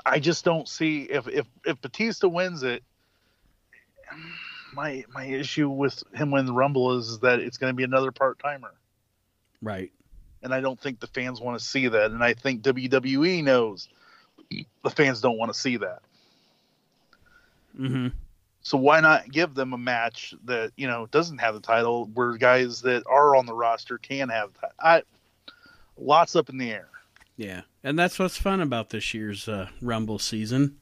I 0.06 0.20
just 0.20 0.46
don't 0.46 0.68
see 0.68 1.04
if 1.04 1.28
if 1.28 1.46
if 1.66 1.82
Batista 1.82 2.28
wins 2.28 2.64
it. 2.64 2.84
My 4.74 5.04
my 5.14 5.26
issue 5.26 5.70
with 5.70 6.04
him 6.14 6.32
winning 6.32 6.48
the 6.48 6.54
Rumble 6.54 6.98
is 6.98 7.20
that 7.20 7.40
it's 7.40 7.58
going 7.58 7.72
to 7.72 7.76
be 7.76 7.84
another 7.84 8.12
part 8.12 8.40
timer. 8.40 8.74
Right. 9.62 9.91
And 10.41 10.54
I 10.54 10.62
don't 10.62 10.80
think 10.80 11.00
the 11.00 11.08
fans 11.08 11.41
want 11.41 11.60
to 11.60 11.66
see 11.66 11.88
that, 11.88 12.12
and 12.12 12.24
I 12.24 12.34
think 12.34 12.62
WWE 12.62 13.44
knows 13.44 13.90
the 14.50 14.90
fans 14.90 15.22
don't 15.22 15.38
want 15.38 15.54
to 15.54 15.60
see 15.60 15.78
that. 15.78 16.02
Mm-hmm. 17.78 18.08
So 18.62 18.78
why 18.78 19.00
not 19.00 19.32
give 19.32 19.54
them 19.54 19.74
a 19.74 19.78
match 19.78 20.34
that 20.46 20.72
you 20.76 20.88
know 20.88 21.08
doesn't 21.08 21.40
have 21.40 21.56
the 21.56 21.62
title, 21.62 22.10
where 22.14 22.38
guys 22.38 22.82
that 22.82 23.04
are 23.08 23.36
on 23.36 23.46
the 23.46 23.54
roster 23.54 23.98
can 23.98 24.30
have 24.30 24.52
that? 24.62 24.74
I 24.80 25.04
lots 25.98 26.36
up 26.36 26.50
in 26.50 26.58
the 26.58 26.72
air. 26.72 26.90
Yeah, 27.38 27.62
and 27.84 27.98
that's 27.98 28.20
what's 28.20 28.38
fun 28.38 28.60
about 28.60 28.90
this 28.90 29.14
year's 29.14 29.48
uh, 29.48 29.70
Rumble 29.82 30.20
season. 30.20 30.78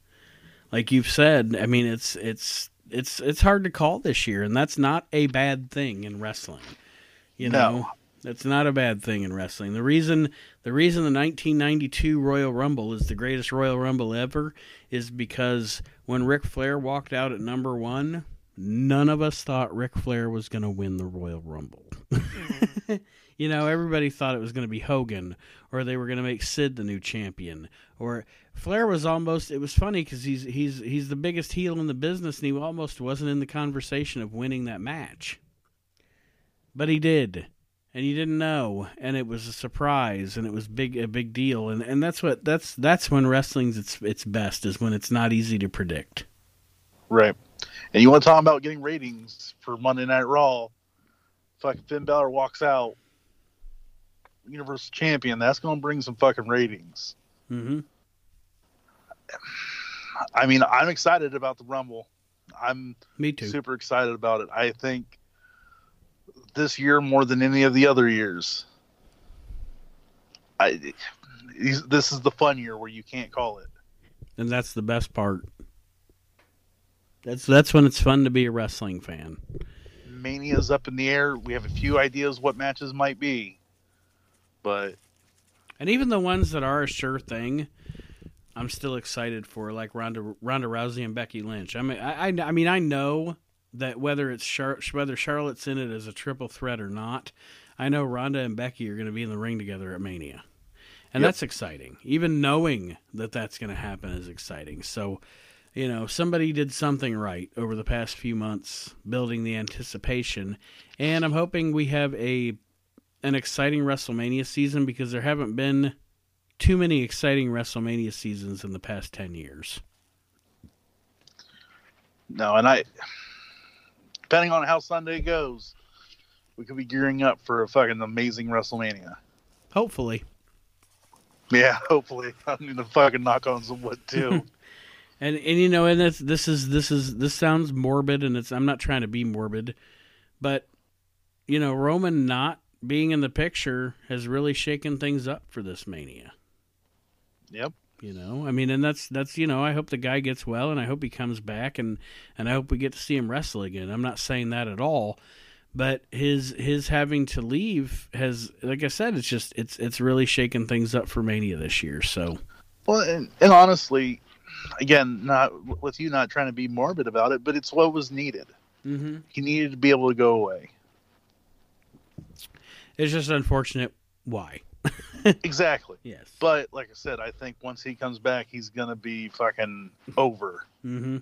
Like 0.72 0.90
you've 0.90 1.08
said, 1.08 1.56
I 1.58 1.66
mean, 1.66 1.86
it's 1.86 2.16
it's 2.16 2.70
it's 2.90 3.20
it's 3.20 3.40
hard 3.40 3.64
to 3.64 3.70
call 3.70 3.98
this 3.98 4.26
year, 4.26 4.42
and 4.42 4.56
that's 4.56 4.78
not 4.78 5.06
a 5.12 5.26
bad 5.28 5.70
thing 5.70 6.04
in 6.04 6.20
wrestling. 6.20 6.62
You 7.36 7.50
know, 7.50 7.78
no. 7.78 7.90
that's 8.22 8.44
not 8.44 8.66
a 8.66 8.72
bad 8.72 9.02
thing 9.02 9.22
in 9.22 9.32
wrestling. 9.32 9.74
The 9.74 9.82
reason 9.82 10.30
the 10.62 10.72
reason 10.72 11.02
the 11.02 11.18
1992 11.18 12.20
Royal 12.20 12.52
Rumble 12.52 12.92
is 12.92 13.06
the 13.06 13.14
greatest 13.14 13.52
Royal 13.52 13.78
Rumble 13.78 14.14
ever 14.14 14.54
is 14.90 15.10
because 15.10 15.82
when 16.06 16.24
Ric 16.24 16.44
Flair 16.44 16.78
walked 16.78 17.12
out 17.12 17.32
at 17.32 17.40
number 17.40 17.76
one, 17.76 18.24
none 18.56 19.08
of 19.08 19.22
us 19.22 19.44
thought 19.44 19.74
Ric 19.74 19.96
Flair 19.96 20.28
was 20.28 20.48
going 20.48 20.62
to 20.62 20.70
win 20.70 20.96
the 20.96 21.06
Royal 21.06 21.42
Rumble. 21.42 21.84
You 23.38 23.48
know, 23.48 23.68
everybody 23.68 24.10
thought 24.10 24.34
it 24.34 24.40
was 24.40 24.50
going 24.50 24.64
to 24.64 24.68
be 24.68 24.80
Hogan, 24.80 25.36
or 25.70 25.84
they 25.84 25.96
were 25.96 26.06
going 26.06 26.16
to 26.16 26.24
make 26.24 26.42
Sid 26.42 26.74
the 26.74 26.82
new 26.82 26.98
champion, 26.98 27.68
or 28.00 28.26
Flair 28.58 28.86
was 28.86 29.06
almost. 29.06 29.50
It 29.50 29.60
was 29.60 29.74
funny 29.74 30.02
because 30.02 30.24
he's 30.24 30.42
he's 30.42 30.78
he's 30.78 31.08
the 31.08 31.16
biggest 31.16 31.52
heel 31.52 31.78
in 31.78 31.86
the 31.86 31.94
business, 31.94 32.38
and 32.38 32.46
he 32.46 32.52
almost 32.52 33.00
wasn't 33.00 33.30
in 33.30 33.40
the 33.40 33.46
conversation 33.46 34.22
of 34.22 34.34
winning 34.34 34.64
that 34.64 34.80
match. 34.80 35.40
But 36.74 36.88
he 36.88 36.98
did, 36.98 37.46
and 37.94 38.04
you 38.04 38.14
didn't 38.14 38.38
know, 38.38 38.88
and 38.98 39.16
it 39.16 39.26
was 39.26 39.46
a 39.46 39.52
surprise, 39.52 40.36
and 40.36 40.46
it 40.46 40.52
was 40.52 40.68
big 40.68 40.96
a 40.96 41.08
big 41.08 41.32
deal, 41.32 41.68
and 41.68 41.82
and 41.82 42.02
that's 42.02 42.22
what 42.22 42.44
that's 42.44 42.74
that's 42.74 43.10
when 43.10 43.26
wrestling's 43.26 43.78
its 43.78 44.00
its 44.02 44.24
best 44.24 44.66
is 44.66 44.80
when 44.80 44.92
it's 44.92 45.10
not 45.10 45.32
easy 45.32 45.58
to 45.58 45.68
predict. 45.68 46.26
Right, 47.08 47.34
and 47.94 48.02
you 48.02 48.10
want 48.10 48.22
to 48.22 48.28
talk 48.28 48.40
about 48.40 48.62
getting 48.62 48.82
ratings 48.82 49.54
for 49.60 49.76
Monday 49.76 50.04
Night 50.04 50.26
Raw? 50.26 50.68
Fucking 51.60 51.82
Finn 51.88 52.04
Balor 52.04 52.30
walks 52.30 52.62
out 52.62 52.96
Universal 54.48 54.90
Champion, 54.92 55.38
that's 55.38 55.58
going 55.58 55.78
to 55.78 55.80
bring 55.80 56.02
some 56.02 56.14
fucking 56.16 56.48
ratings. 56.48 57.16
Mm-hmm. 57.50 57.80
I 60.34 60.46
mean, 60.46 60.62
I'm 60.62 60.88
excited 60.88 61.34
about 61.34 61.58
the 61.58 61.64
Rumble. 61.64 62.08
I'm 62.60 62.96
me 63.18 63.32
too. 63.32 63.48
Super 63.48 63.74
excited 63.74 64.14
about 64.14 64.40
it. 64.40 64.48
I 64.54 64.72
think 64.72 65.18
this 66.54 66.78
year 66.78 67.00
more 67.00 67.24
than 67.24 67.42
any 67.42 67.62
of 67.62 67.74
the 67.74 67.86
other 67.86 68.08
years. 68.08 68.64
I 70.58 70.92
this 71.86 72.12
is 72.12 72.20
the 72.20 72.30
fun 72.30 72.58
year 72.58 72.76
where 72.76 72.90
you 72.90 73.02
can't 73.02 73.30
call 73.30 73.58
it. 73.58 73.68
And 74.36 74.48
that's 74.48 74.72
the 74.72 74.82
best 74.82 75.12
part. 75.12 75.44
That's 77.24 77.46
that's 77.46 77.74
when 77.74 77.84
it's 77.86 78.00
fun 78.00 78.24
to 78.24 78.30
be 78.30 78.46
a 78.46 78.50
wrestling 78.50 79.00
fan. 79.00 79.36
Mania's 80.08 80.70
up 80.70 80.88
in 80.88 80.96
the 80.96 81.08
air. 81.08 81.36
We 81.36 81.52
have 81.52 81.64
a 81.64 81.70
few 81.70 81.98
ideas 81.98 82.40
what 82.40 82.56
matches 82.56 82.92
might 82.92 83.20
be 83.20 83.58
but 84.62 84.96
and 85.80 85.88
even 85.88 86.08
the 86.08 86.20
ones 86.20 86.50
that 86.50 86.62
are 86.62 86.82
a 86.82 86.86
sure 86.86 87.18
thing, 87.18 87.68
I'm 88.58 88.68
still 88.68 88.96
excited 88.96 89.46
for, 89.46 89.72
like 89.72 89.94
Ronda 89.94 90.34
Ronda 90.42 90.66
Rousey 90.66 91.04
and 91.04 91.14
Becky 91.14 91.42
Lynch. 91.42 91.76
I 91.76 91.82
mean, 91.82 91.98
I, 91.98 92.28
I, 92.28 92.48
I 92.48 92.50
mean, 92.50 92.66
I 92.66 92.80
know 92.80 93.36
that 93.72 94.00
whether 94.00 94.30
it's 94.30 94.44
Char- 94.44 94.80
whether 94.92 95.14
Charlotte's 95.14 95.68
in 95.68 95.78
it 95.78 95.90
as 95.94 96.06
a 96.06 96.12
triple 96.12 96.48
threat 96.48 96.80
or 96.80 96.88
not, 96.88 97.30
I 97.78 97.88
know 97.88 98.02
Ronda 98.02 98.40
and 98.40 98.56
Becky 98.56 98.90
are 98.90 98.96
going 98.96 99.06
to 99.06 99.12
be 99.12 99.22
in 99.22 99.30
the 99.30 99.38
ring 99.38 99.58
together 99.58 99.94
at 99.94 100.00
Mania, 100.00 100.42
and 101.14 101.22
yep. 101.22 101.28
that's 101.28 101.42
exciting. 101.42 101.98
Even 102.02 102.40
knowing 102.40 102.96
that 103.14 103.30
that's 103.30 103.58
going 103.58 103.70
to 103.70 103.76
happen 103.76 104.10
is 104.10 104.26
exciting. 104.26 104.82
So, 104.82 105.20
you 105.72 105.86
know, 105.86 106.06
somebody 106.06 106.52
did 106.52 106.72
something 106.72 107.16
right 107.16 107.50
over 107.56 107.76
the 107.76 107.84
past 107.84 108.16
few 108.16 108.34
months, 108.34 108.94
building 109.08 109.44
the 109.44 109.54
anticipation, 109.54 110.58
and 110.98 111.24
I'm 111.24 111.32
hoping 111.32 111.72
we 111.72 111.86
have 111.86 112.12
a 112.16 112.54
an 113.22 113.34
exciting 113.34 113.80
WrestleMania 113.80 114.46
season 114.46 114.84
because 114.84 115.12
there 115.12 115.22
haven't 115.22 115.54
been 115.54 115.94
too 116.58 116.76
many 116.76 117.02
exciting 117.02 117.48
WrestleMania 117.48 118.12
seasons 118.12 118.64
in 118.64 118.72
the 118.72 118.80
past 118.80 119.12
10 119.12 119.34
years. 119.34 119.80
No, 122.28 122.56
and 122.56 122.68
I, 122.68 122.84
depending 124.22 124.52
on 124.52 124.66
how 124.66 124.80
Sunday 124.80 125.20
goes, 125.20 125.74
we 126.56 126.64
could 126.64 126.76
be 126.76 126.84
gearing 126.84 127.22
up 127.22 127.40
for 127.40 127.62
a 127.62 127.68
fucking 127.68 128.00
amazing 128.00 128.48
WrestleMania. 128.48 129.16
Hopefully. 129.72 130.24
Yeah, 131.50 131.78
hopefully. 131.88 132.34
I 132.46 132.56
need 132.60 132.76
to 132.76 132.84
fucking 132.84 133.22
knock 133.22 133.46
on 133.46 133.62
some 133.62 133.80
wood 133.80 134.00
too. 134.06 134.44
and 135.20 135.36
and 135.36 135.58
you 135.58 135.68
know, 135.68 135.86
and 135.86 135.98
this 135.98 136.18
this 136.18 136.48
is 136.48 136.68
this 136.68 136.90
is 136.90 137.16
this 137.16 137.34
sounds 137.34 137.72
morbid, 137.72 138.22
and 138.22 138.36
it's 138.36 138.52
I'm 138.52 138.66
not 138.66 138.80
trying 138.80 139.00
to 139.02 139.08
be 139.08 139.24
morbid, 139.24 139.74
but 140.40 140.68
you 141.46 141.58
know, 141.58 141.72
Roman 141.72 142.26
not 142.26 142.60
being 142.86 143.10
in 143.10 143.20
the 143.20 143.30
picture 143.30 143.94
has 144.08 144.28
really 144.28 144.52
shaken 144.52 144.98
things 144.98 145.26
up 145.26 145.44
for 145.48 145.62
this 145.62 145.86
mania. 145.86 146.32
Yep. 147.50 147.72
You 148.00 148.12
know, 148.12 148.46
I 148.46 148.52
mean, 148.52 148.70
and 148.70 148.82
that's 148.82 149.08
that's 149.08 149.36
you 149.36 149.48
know, 149.48 149.64
I 149.64 149.72
hope 149.72 149.90
the 149.90 149.96
guy 149.96 150.20
gets 150.20 150.46
well, 150.46 150.70
and 150.70 150.78
I 150.78 150.84
hope 150.84 151.02
he 151.02 151.10
comes 151.10 151.40
back, 151.40 151.78
and 151.78 151.98
and 152.36 152.48
I 152.48 152.52
hope 152.52 152.70
we 152.70 152.78
get 152.78 152.92
to 152.92 152.98
see 152.98 153.16
him 153.16 153.28
wrestle 153.28 153.62
again. 153.62 153.90
I'm 153.90 154.02
not 154.02 154.20
saying 154.20 154.50
that 154.50 154.68
at 154.68 154.80
all, 154.80 155.18
but 155.74 156.02
his 156.12 156.54
his 156.56 156.86
having 156.88 157.26
to 157.26 157.42
leave 157.42 158.08
has, 158.14 158.52
like 158.62 158.84
I 158.84 158.88
said, 158.88 159.16
it's 159.16 159.26
just 159.26 159.52
it's 159.56 159.80
it's 159.80 160.00
really 160.00 160.26
shaken 160.26 160.68
things 160.68 160.94
up 160.94 161.08
for 161.08 161.24
Mania 161.24 161.56
this 161.56 161.82
year. 161.82 162.00
So, 162.00 162.38
well, 162.86 163.00
and, 163.00 163.30
and 163.40 163.52
honestly, 163.52 164.20
again, 164.80 165.26
not 165.26 165.82
with 165.82 165.98
you 165.98 166.08
not 166.08 166.30
trying 166.30 166.46
to 166.46 166.52
be 166.52 166.68
morbid 166.68 167.08
about 167.08 167.32
it, 167.32 167.42
but 167.42 167.56
it's 167.56 167.72
what 167.72 167.92
was 167.92 168.12
needed. 168.12 168.46
Mm-hmm. 168.86 169.18
He 169.28 169.40
needed 169.40 169.72
to 169.72 169.76
be 169.76 169.90
able 169.90 170.08
to 170.08 170.14
go 170.14 170.34
away. 170.34 170.70
It's 172.96 173.12
just 173.12 173.30
unfortunate 173.30 173.92
why. 174.24 174.60
exactly. 175.24 175.98
Yes. 176.02 176.30
But 176.40 176.68
like 176.72 176.88
I 176.90 176.94
said, 176.94 177.20
I 177.20 177.30
think 177.30 177.56
once 177.62 177.82
he 177.82 177.94
comes 177.94 178.18
back, 178.18 178.46
he's 178.50 178.68
gonna 178.68 178.96
be 178.96 179.28
fucking 179.28 179.90
over. 180.16 180.66
Mm-hmm. 180.84 181.18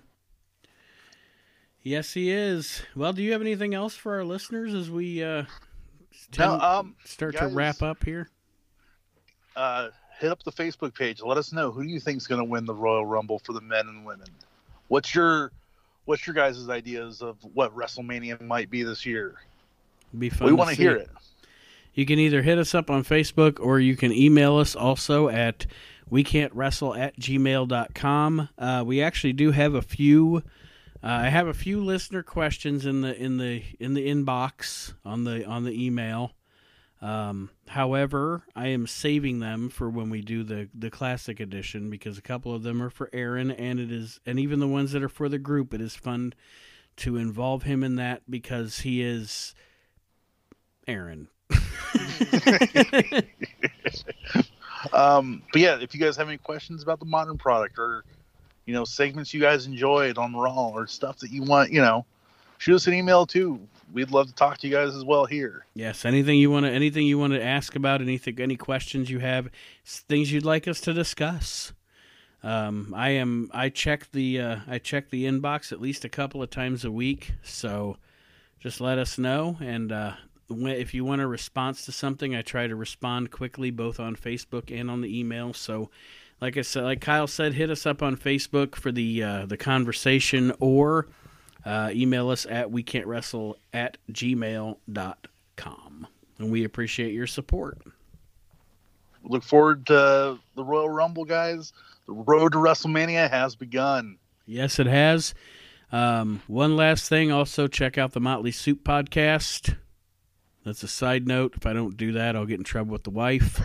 Yes, 1.83 2.13
he 2.13 2.31
is. 2.31 2.81
Well, 2.95 3.13
do 3.13 3.23
you 3.23 3.31
have 3.31 3.41
anything 3.41 3.73
else 3.73 3.95
for 3.95 4.15
our 4.15 4.23
listeners 4.23 4.73
as 4.73 4.91
we 4.91 5.23
uh, 5.23 5.43
now, 6.37 6.59
um, 6.59 6.95
start 7.05 7.35
guys, 7.35 7.49
to 7.49 7.55
wrap 7.55 7.81
up 7.81 8.03
here? 8.03 8.29
Uh, 9.55 9.89
hit 10.19 10.31
up 10.31 10.43
the 10.43 10.51
Facebook 10.51 10.93
page. 10.93 11.21
Let 11.21 11.37
us 11.37 11.53
know 11.53 11.71
who 11.71 11.83
do 11.83 11.89
you 11.89 11.99
think 11.99 12.17
is 12.17 12.27
going 12.27 12.39
to 12.39 12.45
win 12.45 12.65
the 12.65 12.73
Royal 12.73 13.05
Rumble 13.05 13.39
for 13.39 13.53
the 13.53 13.61
men 13.61 13.87
and 13.87 14.05
women. 14.05 14.27
What's 14.89 15.15
your 15.15 15.51
What's 16.05 16.25
your 16.25 16.33
guys' 16.33 16.69
ideas 16.69 17.21
of 17.21 17.35
what 17.53 17.75
WrestleMania 17.75 18.39
might 18.41 18.69
be 18.69 18.83
this 18.83 19.05
year? 19.05 19.35
Be 20.17 20.29
fun. 20.29 20.47
We 20.47 20.53
want 20.53 20.69
to 20.69 20.75
hear 20.75 20.95
it. 20.95 21.09
You 21.97 22.05
can 22.05 22.19
either 22.19 22.43
hit 22.43 22.59
us 22.59 22.75
up 22.75 22.91
on 22.91 23.03
Facebook 23.03 23.59
or 23.59 23.79
you 23.79 23.95
can 23.95 24.13
email 24.13 24.57
us 24.57 24.75
also 24.75 25.29
at 25.29 25.65
we 26.07 26.23
can't 26.23 26.53
wrestle 26.53 26.93
at 26.93 27.19
gmail.com. 27.19 28.49
Uh, 28.55 28.83
we 28.85 29.01
actually 29.01 29.33
do 29.33 29.49
have 29.49 29.73
a 29.73 29.81
few 29.81 30.43
I 31.01 31.29
have 31.29 31.47
a 31.47 31.55
few 31.55 31.83
listener 31.83 32.21
questions 32.21 32.85
in 32.85 33.01
the 33.01 33.19
in 33.19 33.37
the 33.37 33.63
in 33.79 33.95
the 33.95 34.07
inbox 34.07 34.93
on 35.03 35.23
the 35.23 35.43
on 35.43 35.63
the 35.63 35.85
email. 35.85 36.33
Um, 37.01 37.49
however, 37.67 38.43
I 38.55 38.67
am 38.67 38.85
saving 38.85 39.39
them 39.39 39.69
for 39.69 39.89
when 39.89 40.11
we 40.11 40.21
do 40.21 40.43
the 40.43 40.69
the 40.75 40.91
classic 40.91 41.39
edition 41.39 41.89
because 41.89 42.19
a 42.19 42.23
couple 42.23 42.53
of 42.53 42.61
them 42.61 42.79
are 42.83 42.91
for 42.91 43.09
Aaron, 43.11 43.49
and 43.49 43.79
it 43.79 43.91
is, 43.91 44.19
and 44.23 44.39
even 44.39 44.59
the 44.59 44.67
ones 44.67 44.91
that 44.91 45.01
are 45.01 45.09
for 45.09 45.29
the 45.29 45.39
group, 45.39 45.73
it 45.73 45.81
is 45.81 45.95
fun 45.95 46.35
to 46.97 47.17
involve 47.17 47.63
him 47.63 47.83
in 47.83 47.95
that 47.95 48.21
because 48.29 48.81
he 48.81 49.01
is 49.01 49.55
Aaron. 50.87 51.29
um, 54.93 55.41
but 55.51 55.61
yeah, 55.61 55.79
if 55.79 55.93
you 55.93 55.99
guys 55.99 56.15
have 56.17 56.27
any 56.27 56.37
questions 56.37 56.83
about 56.83 56.99
the 56.99 57.05
modern 57.05 57.37
product 57.37 57.77
or 57.77 58.03
you 58.65 58.73
know 58.73 58.83
segments 58.83 59.33
you 59.33 59.41
guys 59.41 59.65
enjoyed 59.65 60.17
on 60.17 60.35
Raw 60.35 60.69
or 60.69 60.87
stuff 60.87 61.19
that 61.19 61.31
you 61.31 61.43
want, 61.43 61.71
you 61.71 61.81
know, 61.81 62.05
shoot 62.57 62.75
us 62.75 62.87
an 62.87 62.93
email 62.93 63.25
too. 63.25 63.59
We'd 63.93 64.11
love 64.11 64.27
to 64.27 64.33
talk 64.33 64.57
to 64.59 64.67
you 64.67 64.73
guys 64.73 64.95
as 64.95 65.05
well 65.05 65.25
here. 65.25 65.65
Yes, 65.73 66.03
anything 66.03 66.37
you 66.37 66.51
want 66.51 66.65
to 66.65 66.71
anything 66.71 67.07
you 67.07 67.17
want 67.17 67.33
to 67.33 67.43
ask 67.43 67.75
about, 67.75 68.01
anything 68.01 68.39
any 68.39 68.57
questions 68.57 69.09
you 69.09 69.19
have, 69.19 69.49
things 69.85 70.31
you'd 70.31 70.45
like 70.45 70.67
us 70.67 70.81
to 70.81 70.93
discuss. 70.93 71.73
Um, 72.43 72.93
I 72.95 73.09
am 73.09 73.49
I 73.53 73.69
check 73.69 74.11
the 74.11 74.39
uh, 74.39 74.57
I 74.67 74.77
check 74.77 75.09
the 75.09 75.25
inbox 75.25 75.71
at 75.71 75.81
least 75.81 76.05
a 76.05 76.09
couple 76.09 76.43
of 76.43 76.49
times 76.49 76.85
a 76.85 76.91
week, 76.91 77.33
so 77.43 77.97
just 78.59 78.81
let 78.81 78.97
us 78.97 79.17
know 79.17 79.57
and 79.61 79.91
uh, 79.91 80.13
if 80.49 80.93
you 80.93 81.03
want 81.05 81.21
a 81.21 81.27
response 81.27 81.85
to 81.85 81.91
something, 81.91 82.35
I 82.35 82.41
try 82.41 82.67
to 82.67 82.75
respond 82.75 83.31
quickly 83.31 83.71
both 83.71 83.99
on 83.99 84.15
Facebook 84.15 84.77
and 84.77 84.89
on 84.89 85.01
the 85.01 85.19
email. 85.19 85.53
So, 85.53 85.89
like 86.39 86.57
I 86.57 86.61
said, 86.61 86.83
like 86.83 87.01
Kyle 87.01 87.27
said, 87.27 87.53
hit 87.53 87.69
us 87.69 87.85
up 87.85 88.01
on 88.01 88.15
Facebook 88.15 88.75
for 88.75 88.91
the 88.91 89.23
uh, 89.23 89.45
the 89.45 89.57
conversation 89.57 90.53
or 90.59 91.07
uh, 91.65 91.89
email 91.93 92.29
us 92.29 92.45
at 92.45 92.71
we 92.71 92.83
can't 92.83 93.07
wrestle 93.07 93.57
at 93.73 93.97
gmail.com. 94.11 96.07
And 96.39 96.51
we 96.51 96.63
appreciate 96.63 97.13
your 97.13 97.27
support. 97.27 97.79
Look 99.23 99.43
forward 99.43 99.85
to 99.87 100.37
the 100.55 100.63
Royal 100.63 100.89
Rumble, 100.89 101.25
guys. 101.25 101.73
The 102.05 102.13
road 102.13 102.53
to 102.53 102.59
WrestleMania 102.59 103.29
has 103.29 103.55
begun. 103.55 104.17
Yes, 104.45 104.79
it 104.79 104.87
has. 104.87 105.33
Um, 105.91 106.41
one 106.47 106.75
last 106.77 107.09
thing 107.09 107.31
also, 107.31 107.67
check 107.67 107.97
out 107.97 108.13
the 108.13 108.21
Motley 108.21 108.51
Soup 108.51 108.81
podcast. 108.83 109.75
That's 110.67 110.83
a 110.83 110.87
side 110.89 111.29
note. 111.29 111.53
If 111.55 111.65
I 111.65 111.71
don't 111.71 111.95
do 111.95 112.11
that, 112.11 112.35
I'll 112.35 112.45
get 112.45 112.57
in 112.57 112.65
trouble 112.65 112.91
with 112.91 113.03
the 113.03 113.09
wife. 113.09 113.61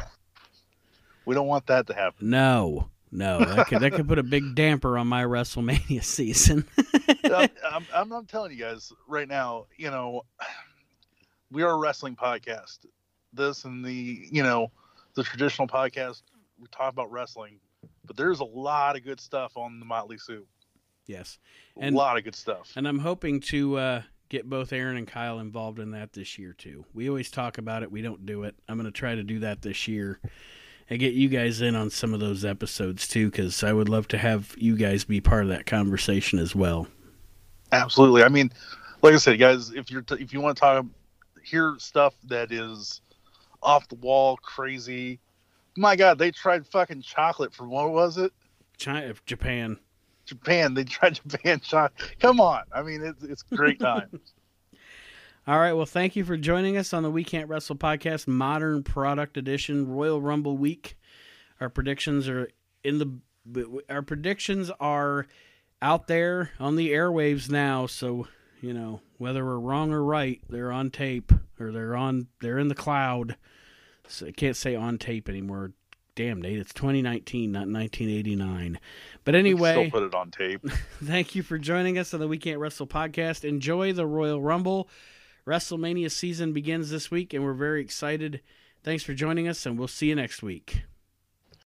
We 1.24 1.34
don't 1.34 1.48
want 1.48 1.66
that 1.66 1.88
to 1.88 1.94
happen. 1.94 2.30
No, 2.30 2.90
no, 3.10 3.40
that 3.40 3.66
could 3.66 3.80
that 3.80 3.92
could 3.92 4.06
put 4.06 4.20
a 4.20 4.22
big 4.22 4.54
damper 4.54 4.96
on 4.96 5.08
my 5.08 5.24
WrestleMania 5.24 6.04
season. 6.04 6.64
I'm, 7.24 7.84
I'm, 7.92 8.12
I'm 8.12 8.26
telling 8.26 8.52
you 8.52 8.58
guys 8.58 8.92
right 9.08 9.26
now. 9.26 9.66
You 9.76 9.90
know, 9.90 10.22
we 11.50 11.64
are 11.64 11.70
a 11.70 11.76
wrestling 11.76 12.14
podcast. 12.14 12.86
This 13.32 13.64
and 13.64 13.84
the 13.84 14.28
you 14.30 14.44
know 14.44 14.70
the 15.14 15.24
traditional 15.24 15.66
podcast 15.66 16.22
we 16.60 16.68
talk 16.70 16.92
about 16.92 17.10
wrestling, 17.10 17.58
but 18.04 18.16
there's 18.16 18.38
a 18.38 18.44
lot 18.44 18.94
of 18.94 19.02
good 19.02 19.18
stuff 19.18 19.56
on 19.56 19.80
the 19.80 19.86
Motley 19.86 20.18
Soup. 20.18 20.46
Yes, 21.06 21.40
and, 21.76 21.96
a 21.96 21.98
lot 21.98 22.16
of 22.16 22.22
good 22.22 22.36
stuff. 22.36 22.70
And 22.76 22.86
I'm 22.86 23.00
hoping 23.00 23.40
to 23.40 23.76
uh, 23.76 24.02
get 24.32 24.48
both 24.48 24.72
Aaron 24.72 24.96
and 24.96 25.06
Kyle 25.06 25.40
involved 25.40 25.78
in 25.78 25.90
that 25.90 26.14
this 26.14 26.38
year 26.38 26.54
too. 26.54 26.86
We 26.94 27.10
always 27.10 27.30
talk 27.30 27.58
about 27.58 27.82
it, 27.82 27.92
we 27.92 28.00
don't 28.00 28.24
do 28.24 28.44
it. 28.44 28.56
I'm 28.66 28.78
going 28.78 28.86
to 28.86 28.90
try 28.90 29.14
to 29.14 29.22
do 29.22 29.40
that 29.40 29.60
this 29.60 29.86
year 29.86 30.20
and 30.88 30.98
get 30.98 31.12
you 31.12 31.28
guys 31.28 31.60
in 31.60 31.76
on 31.76 31.90
some 31.90 32.14
of 32.14 32.20
those 32.20 32.42
episodes 32.42 33.06
too 33.06 33.30
cuz 33.30 33.62
I 33.62 33.74
would 33.74 33.90
love 33.90 34.08
to 34.08 34.18
have 34.18 34.54
you 34.56 34.74
guys 34.74 35.04
be 35.04 35.20
part 35.20 35.42
of 35.42 35.50
that 35.50 35.66
conversation 35.66 36.38
as 36.38 36.54
well. 36.54 36.88
Absolutely. 37.72 38.22
I 38.22 38.30
mean, 38.30 38.50
like 39.02 39.12
I 39.12 39.18
said, 39.18 39.38
guys, 39.38 39.70
if 39.70 39.90
you're 39.90 40.00
t- 40.00 40.22
if 40.22 40.32
you 40.32 40.40
want 40.40 40.56
to 40.56 40.60
talk 40.60 40.86
hear 41.44 41.76
stuff 41.78 42.14
that 42.24 42.52
is 42.52 43.02
off 43.62 43.86
the 43.88 43.96
wall 43.96 44.38
crazy, 44.38 45.20
my 45.76 45.94
god, 45.94 46.18
they 46.18 46.30
tried 46.30 46.66
fucking 46.66 47.02
chocolate 47.02 47.52
from 47.52 47.68
what 47.68 47.90
was 47.90 48.16
it? 48.16 48.32
China, 48.78 49.10
uh, 49.10 49.14
Japan. 49.26 49.78
Japan. 50.32 50.74
They 50.74 50.84
tried 50.84 51.16
to 51.16 51.38
ban 51.38 51.60
shot. 51.60 51.92
Come 52.18 52.40
on. 52.40 52.62
I 52.74 52.82
mean, 52.82 53.02
it's 53.02 53.22
it's 53.22 53.42
great 53.42 53.78
times. 53.78 54.34
All 55.46 55.58
right. 55.58 55.72
Well, 55.72 55.86
thank 55.86 56.16
you 56.16 56.24
for 56.24 56.36
joining 56.36 56.76
us 56.76 56.94
on 56.94 57.02
the 57.02 57.10
We 57.10 57.24
Can't 57.24 57.48
Wrestle 57.48 57.76
podcast, 57.76 58.28
Modern 58.28 58.82
Product 58.82 59.36
Edition, 59.36 59.88
Royal 59.88 60.22
Rumble 60.22 60.56
Week. 60.56 60.96
Our 61.60 61.68
predictions 61.68 62.28
are 62.28 62.48
in 62.82 62.98
the. 62.98 63.82
Our 63.90 64.02
predictions 64.02 64.70
are 64.80 65.26
out 65.82 66.06
there 66.06 66.52
on 66.60 66.76
the 66.76 66.92
airwaves 66.92 67.50
now. 67.50 67.86
So 67.86 68.28
you 68.60 68.72
know 68.72 69.00
whether 69.18 69.44
we're 69.44 69.58
wrong 69.58 69.92
or 69.92 70.02
right, 70.02 70.40
they're 70.48 70.72
on 70.72 70.90
tape 70.90 71.32
or 71.58 71.72
they're 71.72 71.96
on. 71.96 72.28
They're 72.40 72.58
in 72.58 72.68
the 72.68 72.74
cloud. 72.74 73.36
So 74.08 74.26
I 74.26 74.32
can't 74.32 74.56
say 74.56 74.74
on 74.74 74.98
tape 74.98 75.28
anymore 75.28 75.72
damn 76.14 76.40
Nate, 76.40 76.58
it's 76.58 76.72
2019, 76.74 77.52
not 77.52 77.68
1989. 77.68 78.78
But 79.24 79.34
anyway, 79.34 79.88
still 79.88 80.00
put 80.00 80.02
it 80.06 80.14
on 80.14 80.30
tape. 80.30 80.64
thank 81.04 81.34
you 81.34 81.42
for 81.42 81.58
joining 81.58 81.98
us 81.98 82.12
on 82.14 82.20
the 82.20 82.28
We 82.28 82.38
Can't 82.38 82.58
Wrestle 82.58 82.86
podcast. 82.86 83.44
Enjoy 83.44 83.92
the 83.92 84.06
Royal 84.06 84.40
Rumble. 84.42 84.88
WrestleMania 85.46 86.10
season 86.10 86.52
begins 86.52 86.90
this 86.90 87.10
week, 87.10 87.34
and 87.34 87.42
we're 87.42 87.52
very 87.52 87.80
excited. 87.80 88.40
Thanks 88.84 89.02
for 89.02 89.14
joining 89.14 89.48
us, 89.48 89.64
and 89.66 89.78
we'll 89.78 89.88
see 89.88 90.08
you 90.08 90.14
next 90.14 90.42
week. 90.42 90.82